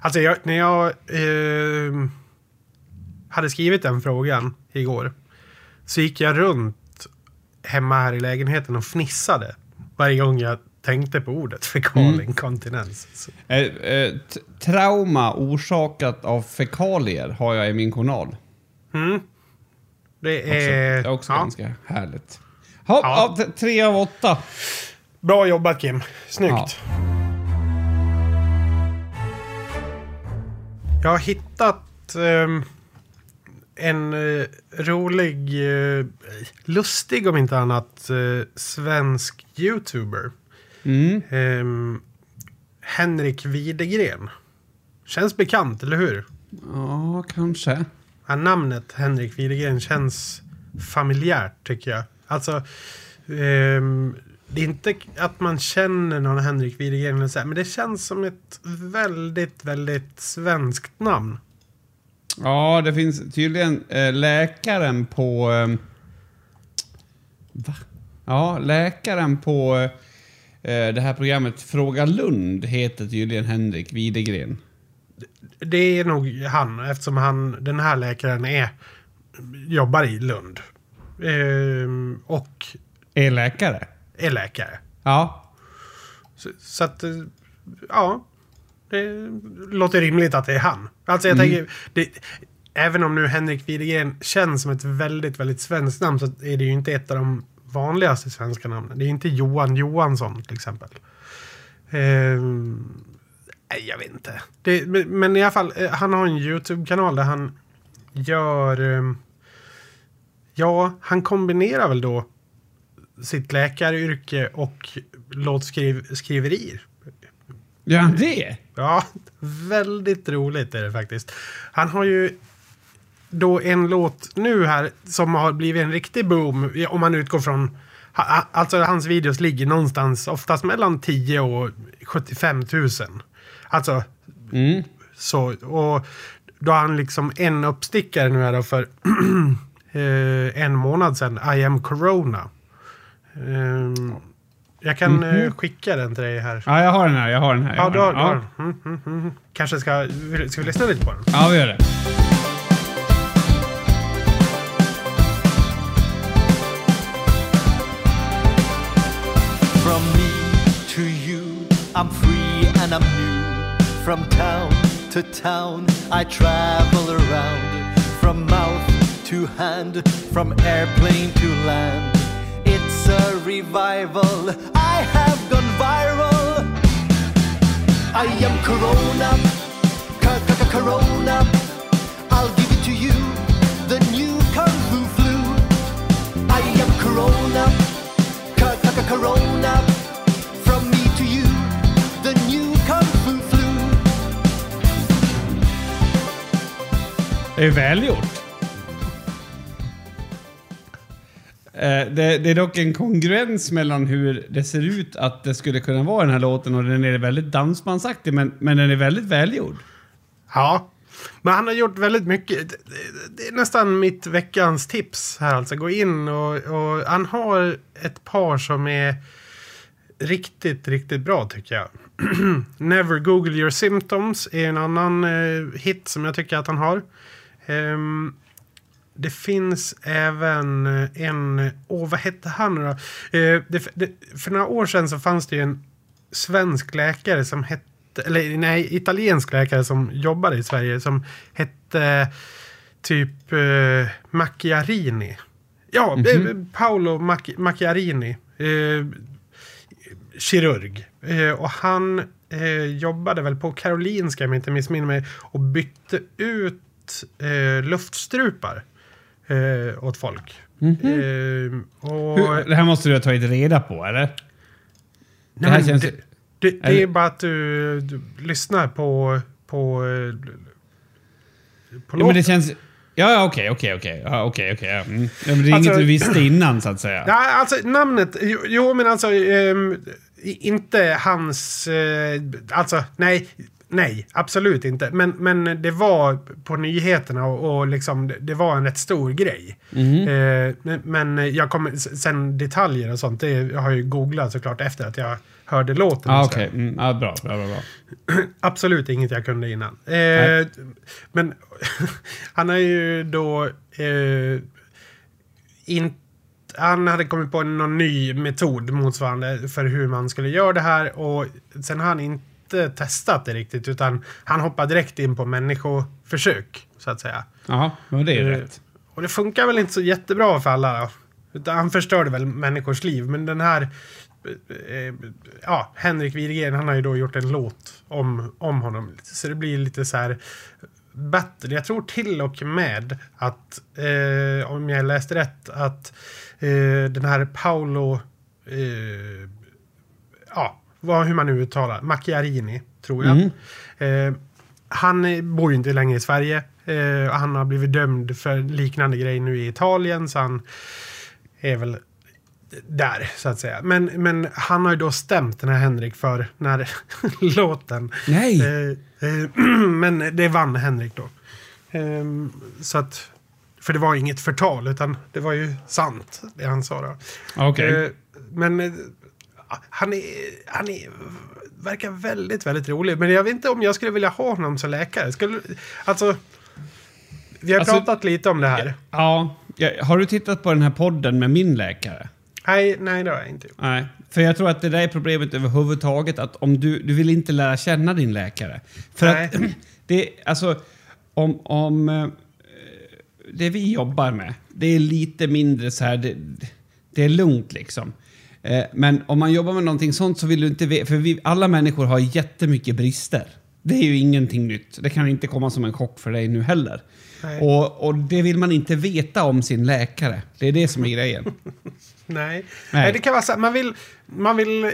alltså, 0.00 0.20
jag, 0.20 0.36
när 0.42 0.58
jag 0.58 0.86
eh, 0.86 2.08
hade 3.28 3.50
skrivit 3.50 3.82
den 3.82 4.00
frågan 4.00 4.54
igår 4.72 5.12
så 5.86 6.00
gick 6.00 6.20
jag 6.20 6.38
runt 6.38 7.06
hemma 7.64 8.00
här 8.00 8.12
i 8.12 8.20
lägenheten 8.20 8.76
och 8.76 8.84
fnissade 8.84 9.54
varje 9.96 10.20
gång 10.20 10.38
jag 10.38 10.58
tänkte 10.82 11.20
på 11.20 11.32
ordet 11.32 11.64
fekal 11.64 12.02
Mm. 13.48 13.70
Eh, 13.82 13.92
eh, 13.92 14.14
trauma 14.60 15.34
orsakat 15.34 16.24
av 16.24 16.42
fekalier 16.42 17.28
har 17.28 17.54
jag 17.54 17.70
i 17.70 17.72
min 17.72 17.92
journal. 17.92 18.36
mm. 18.94 19.20
Det 20.20 20.38
Också. 20.42 20.52
är... 20.54 20.70
Det 21.02 21.08
är 21.08 21.08
också 21.08 21.32
ja. 21.32 21.38
ganska 21.38 21.72
härligt. 21.86 22.40
Ha, 22.86 23.00
Ja. 23.38 23.46
tre 23.58 23.82
av 23.82 23.96
åtta. 23.96 24.38
Bra 25.28 25.46
jobbat 25.46 25.80
Kim. 25.80 26.02
Snyggt. 26.28 26.52
Ja. 26.52 26.68
Jag 31.02 31.10
har 31.10 31.18
hittat 31.18 32.14
ehm, 32.14 32.64
en 33.74 34.12
eh, 34.12 34.46
rolig, 34.78 35.70
eh, 35.98 36.06
lustig 36.64 37.28
om 37.28 37.36
inte 37.36 37.58
annat, 37.58 38.10
eh, 38.10 38.46
svensk 38.54 39.46
YouTuber. 39.56 40.30
Mm. 40.82 41.22
Ehm, 41.30 42.00
Henrik 42.80 43.46
Widegren. 43.46 44.30
Känns 45.04 45.36
bekant, 45.36 45.82
eller 45.82 45.96
hur? 45.96 46.24
Ja, 46.74 47.24
kanske. 47.34 47.84
Ja, 48.26 48.36
namnet 48.36 48.92
Henrik 48.92 49.38
Widegren 49.38 49.80
känns 49.80 50.42
familjärt 50.92 51.66
tycker 51.66 51.90
jag. 51.90 52.04
Alltså, 52.26 52.62
ehm, 53.26 54.16
det 54.48 54.60
är 54.60 54.64
inte 54.64 54.94
att 55.16 55.40
man 55.40 55.58
känner 55.58 56.20
någon 56.20 56.38
Henrik 56.38 56.80
Widegren, 56.80 57.16
eller 57.16 57.28
så 57.28 57.38
här, 57.38 57.46
men 57.46 57.54
det 57.56 57.64
känns 57.64 58.06
som 58.06 58.24
ett 58.24 58.60
väldigt, 58.92 59.64
väldigt 59.64 60.20
svenskt 60.20 61.00
namn. 61.00 61.38
Ja, 62.42 62.82
det 62.84 62.94
finns 62.94 63.34
tydligen 63.34 63.84
eh, 63.88 64.12
läkaren 64.12 65.06
på... 65.06 65.52
Eh, 65.52 65.76
va? 67.52 67.74
Ja, 68.24 68.58
läkaren 68.58 69.36
på 69.36 69.76
eh, 70.62 70.88
det 70.94 71.00
här 71.00 71.14
programmet 71.14 71.62
Fråga 71.62 72.06
Lund 72.06 72.64
heter 72.64 73.06
tydligen 73.06 73.44
Henrik 73.44 73.92
Widegren. 73.92 74.58
Det 75.58 75.98
är 75.98 76.04
nog 76.04 76.42
han, 76.42 76.80
eftersom 76.80 77.16
han, 77.16 77.64
den 77.64 77.80
här 77.80 77.96
läkaren 77.96 78.44
är, 78.44 78.68
jobbar 79.66 80.04
i 80.04 80.18
Lund. 80.18 80.60
Ehm, 81.22 82.20
och 82.26 82.66
Är 83.14 83.30
läkare? 83.30 83.86
Är 84.18 84.30
läkare. 84.30 84.78
Ja. 85.02 85.52
Så, 86.36 86.50
så 86.58 86.84
att, 86.84 87.02
eh, 87.04 87.10
ja. 87.88 88.24
Det 88.90 89.28
låter 89.70 90.00
rimligt 90.00 90.34
att 90.34 90.46
det 90.46 90.54
är 90.54 90.58
han. 90.58 90.88
Alltså 91.04 91.28
jag 91.28 91.34
Mm. 91.38 91.48
tänker, 91.50 91.72
det, 91.92 92.08
även 92.74 93.02
om 93.02 93.14
nu 93.14 93.26
Henrik 93.26 93.68
Widegren 93.68 94.16
känns 94.20 94.62
som 94.62 94.70
ett 94.70 94.84
väldigt, 94.84 95.40
väldigt 95.40 95.60
svenskt 95.60 96.00
namn 96.00 96.18
så 96.18 96.26
är 96.26 96.56
det 96.56 96.64
ju 96.64 96.70
inte 96.72 96.92
ett 96.92 97.10
av 97.10 97.16
de 97.16 97.44
vanligaste 97.64 98.30
svenska 98.30 98.68
namnen. 98.68 98.98
Det 98.98 99.04
är 99.04 99.08
inte 99.08 99.28
Johan 99.28 99.76
Johansson 99.76 100.42
till 100.42 100.54
exempel. 100.54 100.88
Ehm, 101.90 103.04
nej, 103.70 103.86
jag 103.88 103.98
vet 103.98 104.10
inte. 104.10 104.42
Det, 104.62 104.86
men, 105.06 105.36
i 105.36 105.42
alla 105.42 105.50
fall, 105.50 105.72
eh, 105.76 105.90
han 105.90 106.12
har 106.12 106.26
en 106.26 106.36
YouTube-kanal 106.38 107.16
där 107.16 107.22
han 107.22 107.58
gör... 108.12 108.80
ehm, 108.80 109.18
ja, 110.54 110.92
han 111.00 111.22
kombinerar 111.22 111.88
väl 111.88 112.00
då 112.00 112.24
sitt 113.22 113.52
läkaryrke 113.52 114.50
och 114.54 114.88
låtskriverier. 115.30 116.80
Gör 117.84 117.98
han 117.98 118.16
det? 118.16 118.56
Ja, 118.74 119.04
väldigt 119.68 120.28
roligt 120.28 120.74
är 120.74 120.82
det 120.82 120.92
faktiskt. 120.92 121.32
Han 121.72 121.88
har 121.88 122.04
ju 122.04 122.38
då 123.30 123.60
en 123.60 123.88
låt 123.88 124.36
nu 124.36 124.66
här 124.66 124.90
som 125.04 125.34
har 125.34 125.52
blivit 125.52 125.82
en 125.82 125.92
riktig 125.92 126.26
boom. 126.26 126.70
Om 126.88 127.00
man 127.00 127.14
utgår 127.14 127.40
från... 127.40 127.76
Alltså 128.52 128.82
hans 128.82 129.06
videos 129.06 129.40
ligger 129.40 129.66
någonstans 129.66 130.28
oftast 130.28 130.64
mellan 130.64 131.00
10 131.00 131.40
och 131.40 131.70
75 132.04 132.64
000. 132.72 132.88
Alltså 133.68 134.02
Mm. 134.52 134.82
så. 135.16 135.44
Och 135.52 136.06
då 136.58 136.72
har 136.72 136.78
han 136.78 136.96
liksom 136.96 137.32
en 137.36 137.64
uppstickare 137.64 138.28
nu 138.28 138.38
här 138.42 138.52
då 138.52 138.62
för 138.62 138.82
eh, 139.92 140.62
en 140.62 140.74
månad 140.74 141.16
sedan. 141.16 141.40
I 141.56 141.64
am 141.64 141.82
corona. 141.82 142.50
Ehm, 143.46 144.14
jag 144.80 144.98
kan 144.98 145.22
eh, 145.22 145.52
skicka 145.52 145.96
den 145.96 146.14
till 146.14 146.24
dig 146.24 146.38
här. 146.38 146.62
Ja, 146.66 146.82
jag 146.82 146.92
har 146.92 147.06
den 147.06 147.16
här. 147.16 147.28
Jag 147.28 147.40
har 147.40 147.54
den 147.54 147.64
här. 147.66 147.76
Ja, 147.76 147.90
du 147.90 147.98
har, 147.98 148.06
den. 148.06 148.16
du 148.16 148.22
har. 148.22 148.34
ja. 148.34 148.64
Mm, 148.64 148.80
mm, 148.84 149.00
mm. 149.06 149.32
Kanske 149.52 149.80
ska, 149.80 150.06
ska 150.50 150.60
vi 150.60 150.66
lyssna 150.66 150.86
lite 150.86 151.04
på 151.04 151.12
den? 151.12 151.22
ja, 151.26 151.48
vi 151.50 151.58
gör 151.58 151.66
det. 151.66 151.78
From 159.82 160.02
me 160.12 160.30
to 160.88 161.00
you, 161.00 161.66
I'm 161.94 162.10
free 162.10 162.68
and 162.82 162.92
I'm 162.92 163.00
new. 163.00 163.78
From 164.04 164.24
town 164.30 164.70
to 165.10 165.22
town, 165.22 165.86
I 166.12 166.24
travel 166.24 167.10
around. 167.10 168.00
From 168.20 168.46
mouth 168.46 169.24
to 169.26 169.46
hand, 169.46 170.08
from 170.32 170.52
airplane 170.60 171.30
to 171.32 171.48
land. 171.66 172.17
A 173.08 173.36
revival, 173.44 174.50
I 174.74 175.02
have 175.16 175.40
gone 175.50 175.70
viral. 175.80 176.66
I 178.14 178.26
am 178.46 178.54
Corona, 178.62 179.30
Corona. 180.70 181.46
I'll 182.30 182.54
give 182.56 182.70
it 182.70 182.82
to 182.84 182.92
you, 182.92 183.16
the 183.88 183.98
new 184.12 184.38
Kung 184.54 184.76
Fu 184.88 184.98
flu. 185.16 185.36
I 186.48 186.60
am 186.82 186.90
Corona. 187.00 187.88
Corona 189.08 189.74
From 190.64 190.90
me 190.90 191.02
to 191.16 191.24
you 191.24 191.48
The 192.22 192.34
new 192.46 192.74
Kung 192.86 193.08
Fu 193.24 193.32
flu 193.48 193.64
välgjort. 197.72 198.37
Eh, 201.78 202.06
det, 202.12 202.38
det 202.38 202.50
är 202.50 202.54
dock 202.54 202.78
en 202.78 202.94
kongruens 202.94 203.72
mellan 203.72 204.06
hur 204.06 204.46
det 204.50 204.64
ser 204.64 204.82
ut 204.82 205.16
att 205.16 205.44
det 205.44 205.54
skulle 205.54 205.80
kunna 205.80 206.02
vara 206.02 206.24
den 206.24 206.32
här 206.32 206.40
låten 206.40 206.74
och 206.74 206.84
den 206.84 207.04
är 207.04 207.18
väldigt 207.18 207.44
dansbandsaktig 207.52 208.34
men, 208.34 208.52
men 208.58 208.76
den 208.76 208.90
är 208.90 208.96
väldigt 208.96 209.24
välgjord. 209.24 209.76
Ja. 210.54 210.90
Men 211.42 211.54
han 211.54 211.66
har 211.66 211.74
gjort 211.74 211.98
väldigt 211.98 212.26
mycket. 212.26 212.68
Det- 213.36 213.48
är 213.48 213.52
nästan 213.52 213.98
mitt 213.98 214.26
veckans 214.26 214.86
tips 214.86 215.38
här 215.40 215.54
alltså. 215.54 215.76
Gå 215.76 215.90
in 215.90 216.28
och, 216.28 216.54
och 216.54 217.04
han 217.06 217.26
har 217.26 217.76
ett 218.02 218.24
par 218.24 218.58
som 218.58 218.86
är 218.86 219.14
riktigt, 220.18 220.88
riktigt 220.88 221.20
bra 221.20 221.44
tycker 221.48 221.74
jag. 221.74 221.88
Never 222.78 223.18
Google 223.18 223.52
Your 223.52 223.70
Symptoms 223.70 224.48
är 224.52 224.68
en 224.68 224.76
annan 224.78 225.24
eh, 225.24 225.80
hit 225.80 226.08
som 226.08 226.24
jag 226.24 226.34
tycker 226.34 226.56
att 226.56 226.66
han 226.66 226.78
har. 226.78 227.02
Um, 227.66 228.34
det 229.18 229.30
finns 229.30 229.94
även 230.02 230.86
eh, 230.86 231.22
en, 231.22 231.70
åh 231.88 232.08
vad 232.08 232.20
hette 232.20 232.48
han 232.48 232.74
då? 232.74 232.88
Eh, 233.38 233.62
det, 233.68 233.88
det, 233.94 234.10
för 234.36 234.50
några 234.50 234.66
år 234.66 234.86
sedan 234.86 235.08
så 235.08 235.18
fanns 235.18 235.46
det 235.46 235.56
ju 235.56 235.62
en 235.62 235.84
svensk 236.32 236.94
läkare 236.94 237.44
som 237.44 237.64
hette, 237.64 238.22
eller 238.26 238.58
nej, 238.58 238.96
italiensk 238.96 239.52
läkare 239.52 239.84
som 239.84 240.10
jobbade 240.12 240.56
i 240.56 240.62
Sverige 240.62 241.00
som 241.00 241.24
hette 241.52 242.28
typ 243.02 243.52
eh, 243.52 244.10
Macchiarini. 244.30 245.36
Ja, 245.90 246.18
eh, 246.18 246.40
Paolo 246.72 247.18
Mac- 247.18 247.54
Macchiarini. 247.58 248.36
Eh, 248.56 249.06
kirurg. 250.38 251.06
Eh, 251.22 251.50
och 251.50 251.70
han 251.70 252.18
eh, 252.50 252.84
jobbade 252.84 253.42
väl 253.42 253.56
på 253.56 253.72
Karolinska, 253.72 254.44
om 254.44 254.52
jag 254.52 254.58
inte 254.58 254.70
missminner 254.70 255.06
mig, 255.06 255.24
och 255.30 255.60
bytte 255.60 256.20
ut 256.36 257.24
eh, 257.38 257.84
luftstrupar 257.84 258.84
eh, 259.48 260.04
åt 260.04 260.16
folk. 260.16 260.60
Eh, 260.80 260.88
och, 262.10 262.38
Hur, 262.38 262.68
det 262.68 262.74
här 262.76 262.84
måste 262.84 263.08
du 263.08 263.14
ha 263.14 263.20
tagit 263.20 263.50
reda 263.50 263.80
på, 263.80 264.04
eller? 264.04 264.28
Nej, 265.54 265.70
här 265.70 265.78
men 265.78 265.86
känns- 265.88 266.02
det, 266.02 266.10
det, 266.58 266.70
det 266.70 266.86
Eller- 266.88 267.02
är 267.02 267.06
bara 267.06 267.24
att 267.26 267.40
du, 267.40 268.00
du 268.00 268.20
lyssnar 268.38 268.88
på, 268.88 269.40
på, 269.66 270.04
eh, 270.06 270.50
på 272.06 272.18
Ja, 272.20 272.26
men 272.26 272.34
det 272.34 272.42
känns... 272.42 272.72
Ja, 273.14 273.44
okej, 273.44 273.70
okej, 273.70 273.94
okej. 273.94 274.24
Okej, 274.26 274.72
okej. 274.72 274.88
ja. 274.88 275.00
Mm. 275.00 275.28
Men 275.46 275.62
det 275.62 275.70
är 275.70 275.74
Alltså- 275.74 275.90
inget 275.90 275.98
du 275.98 276.04
visste 276.04 276.40
innan, 276.40 276.80
så 276.80 276.88
att 276.88 277.00
säga. 277.00 277.24
Ja, 277.26 277.50
alltså 277.52 277.88
namnet, 277.88 278.36
jo, 278.42 278.58
jo 278.66 278.94
men 278.94 279.06
alltså 279.06 279.32
i- 279.32 279.98
inte 280.60 281.16
hans, 281.20 281.86
eh, 281.88 282.40
alltså 282.70 283.04
nej, 283.16 283.48
nej, 283.88 284.26
absolut 284.32 284.84
inte. 284.84 285.10
Men, 285.10 285.30
men 285.30 285.82
det 285.82 285.90
var 285.90 286.38
på 286.64 286.76
nyheterna 286.76 287.46
och, 287.46 287.78
och 287.78 287.86
liksom, 287.86 288.32
det, 288.40 288.54
var 288.54 288.76
en 288.76 288.84
rätt 288.84 288.98
stor 288.98 289.30
grej. 289.30 289.78
Eh, 290.28 290.74
men, 291.02 291.54
jag 291.54 291.70
kommer, 291.70 291.96
sen 291.96 292.58
detaljer 292.58 293.12
och 293.12 293.18
sånt, 293.18 293.40
det 293.40 293.74
har 293.74 293.90
jag 293.90 293.96
ju 293.96 294.02
googlat 294.02 294.52
såklart 294.52 294.80
efter 294.80 295.06
att 295.06 295.16
jag 295.16 295.36
hörde 295.64 295.94
låten. 295.94 296.32
Så. 296.32 296.44
okej. 296.44 296.70
Mm, 296.74 296.94
ja, 296.98 297.14
bra, 297.14 297.34
bra, 297.42 297.56
bra. 297.56 297.66
bra. 297.66 297.82
Absolut 298.60 299.08
inget 299.08 299.30
jag 299.30 299.44
kunde 299.44 299.70
innan. 299.70 299.98
Eh, 300.06 300.66
men 301.32 301.54
han 302.52 302.68
har 302.68 302.76
ju 302.76 303.24
då 303.24 303.64
eh, 303.92 304.60
in, 305.84 306.14
han 306.76 307.08
hade 307.08 307.24
kommit 307.24 307.52
på 307.52 307.62
någon 307.62 307.98
ny 307.98 308.34
metod 308.34 308.90
motsvarande 308.90 309.68
för 309.68 309.84
hur 309.84 310.08
man 310.08 310.28
skulle 310.28 310.48
göra 310.48 310.72
det 310.72 310.80
här 310.80 311.18
och 311.18 311.46
sen 311.82 312.00
har 312.00 312.06
han 312.06 312.20
inte 312.20 312.47
testat 312.96 313.44
det 313.44 313.54
riktigt 313.54 313.88
utan 313.88 314.24
han 314.44 314.60
hoppar 314.60 314.86
direkt 314.86 315.18
in 315.18 315.36
på 315.36 315.44
människoförsök 315.44 316.88
så 316.98 317.10
att 317.10 317.20
säga. 317.20 317.44
Jaha, 317.66 317.90
men 318.08 318.26
det 318.26 318.32
är 318.32 318.52
Eh, 318.52 318.58
rätt. 318.58 318.80
Och 319.14 319.22
det 319.22 319.28
funkar 319.28 319.66
väl 319.66 319.78
inte 319.78 319.92
så 319.92 320.00
jättebra 320.00 320.60
för 320.60 320.70
alla 320.70 321.00
då. 321.00 321.10
Utan 321.52 321.76
han 321.76 321.90
förstörde 321.90 322.30
väl 322.30 322.46
människors 322.46 323.04
liv. 323.04 323.24
Men 323.24 323.46
den 323.46 323.60
här... 323.60 323.82
Eh, 324.88 325.14
ja, 325.62 325.92
Henrik 325.94 326.34
Widegren 326.34 326.74
han 326.74 326.88
har 326.88 326.94
ju 326.94 327.02
då 327.02 327.16
gjort 327.16 327.36
en 327.36 327.48
låt 327.48 328.02
om, 328.08 328.54
om 328.58 328.82
honom. 328.82 329.16
Så 329.22 329.48
det 329.48 329.54
blir 329.54 329.78
lite 329.78 330.04
så 330.04 330.16
här 330.16 330.38
battle. 331.12 331.74
Jag 331.74 331.84
tror 331.84 332.02
till 332.02 332.40
och 332.40 332.62
med 332.62 333.18
att, 333.36 333.80
eh, 333.96 334.72
om 334.72 334.88
jag 334.88 335.04
läste 335.04 335.34
rätt, 335.34 335.68
att 335.68 336.12
eh, 336.58 337.10
den 337.10 337.24
här 337.24 337.44
Paolo... 337.44 338.20
Eh, 338.66 339.50
ja, 340.54 340.80
vad, 341.00 341.26
hur 341.26 341.34
man 341.34 341.46
nu 341.46 341.62
uttalar. 341.62 342.02
Macchiarini, 342.02 342.82
tror 343.02 343.24
jag. 343.24 343.50
Mm. 343.98 344.28
Eh, 344.28 344.40
han 344.88 345.26
bor 345.56 345.70
ju 345.70 345.76
inte 345.76 345.92
längre 345.92 346.16
i 346.16 346.20
Sverige. 346.20 346.62
Eh, 346.84 347.32
han 347.32 347.54
har 347.54 347.64
blivit 347.64 347.92
dömd 347.92 348.38
för 348.38 348.58
liknande 348.58 349.16
grej 349.16 349.40
nu 349.40 349.58
i 349.58 349.68
Italien. 349.68 350.28
Så 350.28 350.38
han 350.38 350.62
är 351.60 351.76
väl 351.76 351.96
där, 352.86 353.30
så 353.36 353.48
att 353.48 353.60
säga. 353.60 353.82
Men, 353.82 354.04
men 354.04 354.48
han 354.52 354.84
har 354.84 354.92
ju 354.92 354.98
då 354.98 355.12
stämt 355.12 355.60
den 355.60 355.70
här 355.70 355.78
Henrik 355.78 356.14
för 356.14 356.46
den 356.58 356.68
här 356.68 356.90
låten. 357.56 358.12
Nej! 358.28 358.60
Eh, 358.60 359.28
eh, 359.28 359.50
men 359.88 360.36
det 360.36 360.48
vann 360.48 360.76
Henrik 360.76 361.16
då. 361.16 361.28
Ehm, 361.90 362.52
så 362.80 362.98
att... 362.98 363.30
För 363.80 363.92
det 363.92 363.98
var 363.98 364.14
inget 364.14 364.40
förtal, 364.40 364.88
utan 364.88 365.16
det 365.32 365.40
var 365.40 365.52
ju 365.52 365.74
sant, 365.86 366.42
det 366.54 366.64
han 366.64 366.84
sa 366.84 367.00
då. 367.00 367.16
Okej. 367.56 368.04
Eh, 368.04 368.10
men 368.50 368.80
eh, 368.80 368.92
han, 369.90 370.12
är, 370.12 370.22
han 370.66 370.88
är, 370.88 371.08
verkar 371.82 372.10
väldigt, 372.10 372.66
väldigt 372.66 372.88
rolig. 372.88 373.18
Men 373.18 373.30
jag 373.30 373.44
vet 373.44 373.52
inte 373.52 373.68
om 373.68 373.82
jag 373.82 373.94
skulle 373.94 374.10
vilja 374.10 374.28
ha 374.28 374.50
honom 374.54 374.78
som 374.78 374.90
läkare. 374.90 375.32
Skulle, 375.32 375.60
alltså, 376.04 376.36
vi 377.60 377.72
har 377.72 377.80
Alltså- 377.80 377.94
pratat 377.94 378.24
lite 378.24 378.50
om 378.50 378.60
det 378.60 378.68
här. 378.68 378.94
Ja, 379.10 379.56
ja, 379.76 379.90
har 380.02 380.18
du 380.18 380.26
tittat 380.26 380.62
på 380.62 380.72
den 380.74 380.82
här 380.82 380.90
podden 380.90 381.38
med 381.38 381.50
min 381.50 381.74
läkare? 381.74 382.28
Nej, 382.66 382.96
nej, 383.00 383.24
det 383.24 383.30
har 383.30 383.38
jag 383.38 383.48
inte 383.48 383.68
gjort. 383.68 383.76
Nej, 383.80 384.04
för 384.30 384.40
jag 384.40 384.56
tror 384.56 384.68
att 384.68 384.80
det 384.80 384.88
där 384.88 385.00
är 385.00 385.08
problemet 385.08 385.54
överhuvudtaget. 385.54 386.38
Att 386.38 386.56
om 386.56 386.80
du, 386.80 387.02
du 387.02 387.14
vill 387.14 387.30
inte 387.30 387.52
lära 387.52 387.76
känna 387.76 388.14
din 388.14 388.32
läkare. 388.32 388.80
För 389.14 389.26
Nej. 389.26 389.44
att 389.44 389.60
det, 390.06 390.28
alltså, 390.44 390.80
om, 391.34 391.60
om 391.66 392.08
eh, 392.08 392.26
det 393.52 393.70
vi 393.70 393.92
jobbar 393.92 394.30
med, 394.32 394.54
det 394.68 394.86
är 394.86 394.98
lite 394.98 395.46
mindre 395.46 395.90
så 395.90 396.04
här, 396.04 396.16
det, 396.16 396.36
det 397.14 397.24
är 397.24 397.28
lugnt 397.28 397.72
liksom. 397.72 398.12
Eh, 398.62 398.84
Men 398.94 399.22
om 399.26 399.38
man 399.38 399.52
jobbar 399.52 399.72
med 399.72 399.84
någonting 399.84 400.12
sånt 400.12 400.38
så 400.38 400.46
vill 400.46 400.60
du 400.60 400.66
inte 400.66 400.86
veta, 400.86 401.06
för 401.06 401.16
vi, 401.16 401.40
alla 401.44 401.68
människor 401.68 402.04
har 402.06 402.18
jättemycket 402.18 402.96
brister. 402.96 403.46
Det 403.82 403.94
är 403.94 404.02
ju 404.04 404.16
ingenting 404.16 404.66
nytt. 404.66 404.98
Det 405.02 405.10
kan 405.10 405.28
inte 405.28 405.46
komma 405.46 405.70
som 405.70 405.84
en 405.84 405.92
chock 405.92 406.18
för 406.20 406.30
dig 406.32 406.48
nu 406.48 406.62
heller. 406.62 407.02
Nej. 407.42 407.60
Och, 407.60 408.04
och 408.06 408.14
det 408.14 408.42
vill 408.42 408.58
man 408.58 408.72
inte 408.72 408.96
veta 408.96 409.44
om 409.44 409.62
sin 409.62 409.86
läkare. 409.86 410.42
Det 410.58 410.66
är 410.68 410.72
det 410.72 410.88
som 410.88 411.04
är 411.04 411.08
grejen. 411.08 411.44
Nej. 412.26 412.64
Nej. 412.92 413.12
Det 413.12 413.18
kan 413.18 413.32
vara 413.32 413.42
så 413.42 413.56
man 413.58 413.72
vill, 413.72 413.94
man 414.26 414.56
vill 414.56 414.90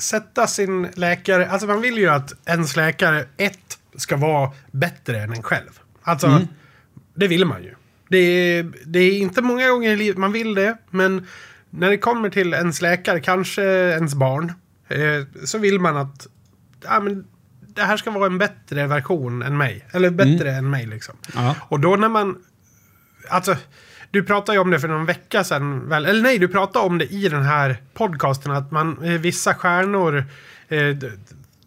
sätta 0.00 0.46
sin 0.46 0.88
läkare, 0.94 1.48
alltså 1.48 1.66
man 1.66 1.80
vill 1.80 1.98
ju 1.98 2.08
att 2.08 2.48
ens 2.48 2.76
läkare, 2.76 3.24
ett, 3.36 3.78
ska 3.96 4.16
vara 4.16 4.50
bättre 4.70 5.20
än 5.20 5.32
en 5.32 5.42
själv. 5.42 5.80
Alltså, 6.02 6.26
Mm. 6.26 6.46
det 7.14 7.28
vill 7.28 7.44
man 7.44 7.62
ju. 7.62 7.74
Det 8.08 8.18
är, 8.18 8.72
det 8.86 8.98
är 8.98 9.18
inte 9.18 9.42
många 9.42 9.68
gånger 9.68 9.90
i 9.90 9.96
livet 9.96 10.18
man 10.18 10.32
vill 10.32 10.54
det, 10.54 10.76
men 10.90 11.26
när 11.70 11.90
det 11.90 11.98
kommer 11.98 12.30
till 12.30 12.54
ens 12.54 12.82
läkare, 12.82 13.20
kanske 13.20 13.62
ens 13.62 14.14
barn, 14.14 14.52
eh, 14.88 15.44
så 15.44 15.58
vill 15.58 15.80
man 15.80 15.96
att 15.96 16.26
ja, 16.84 17.00
men, 17.00 17.24
det 17.74 17.82
här 17.82 17.96
ska 17.96 18.10
vara 18.10 18.26
en 18.26 18.38
bättre 18.38 18.86
version 18.86 19.42
än 19.42 19.56
mig. 19.56 19.86
Eller 19.92 20.10
bättre 20.10 20.50
än 20.50 20.70
mig 20.70 20.86
liksom. 20.86 21.14
Mm. 21.34 21.44
Ja. 21.44 21.56
Och 21.60 21.80
då 21.80 21.96
när 21.96 22.08
man... 22.08 22.36
Alltså, 23.28 23.56
du 24.10 24.22
pratade 24.22 24.56
ju 24.56 24.62
om 24.62 24.70
det 24.70 24.80
för 24.80 24.88
någon 24.88 25.06
vecka 25.06 25.44
sedan. 25.44 25.88
Väl, 25.88 26.06
eller 26.06 26.22
nej, 26.22 26.38
du 26.38 26.48
pratade 26.48 26.86
om 26.86 26.98
det 26.98 27.04
i 27.04 27.28
den 27.28 27.42
här 27.42 27.76
podcasten. 27.94 28.52
Att 28.52 28.70
man, 28.70 29.04
eh, 29.04 29.20
vissa 29.20 29.54
stjärnor 29.54 30.24
eh, 30.68 30.96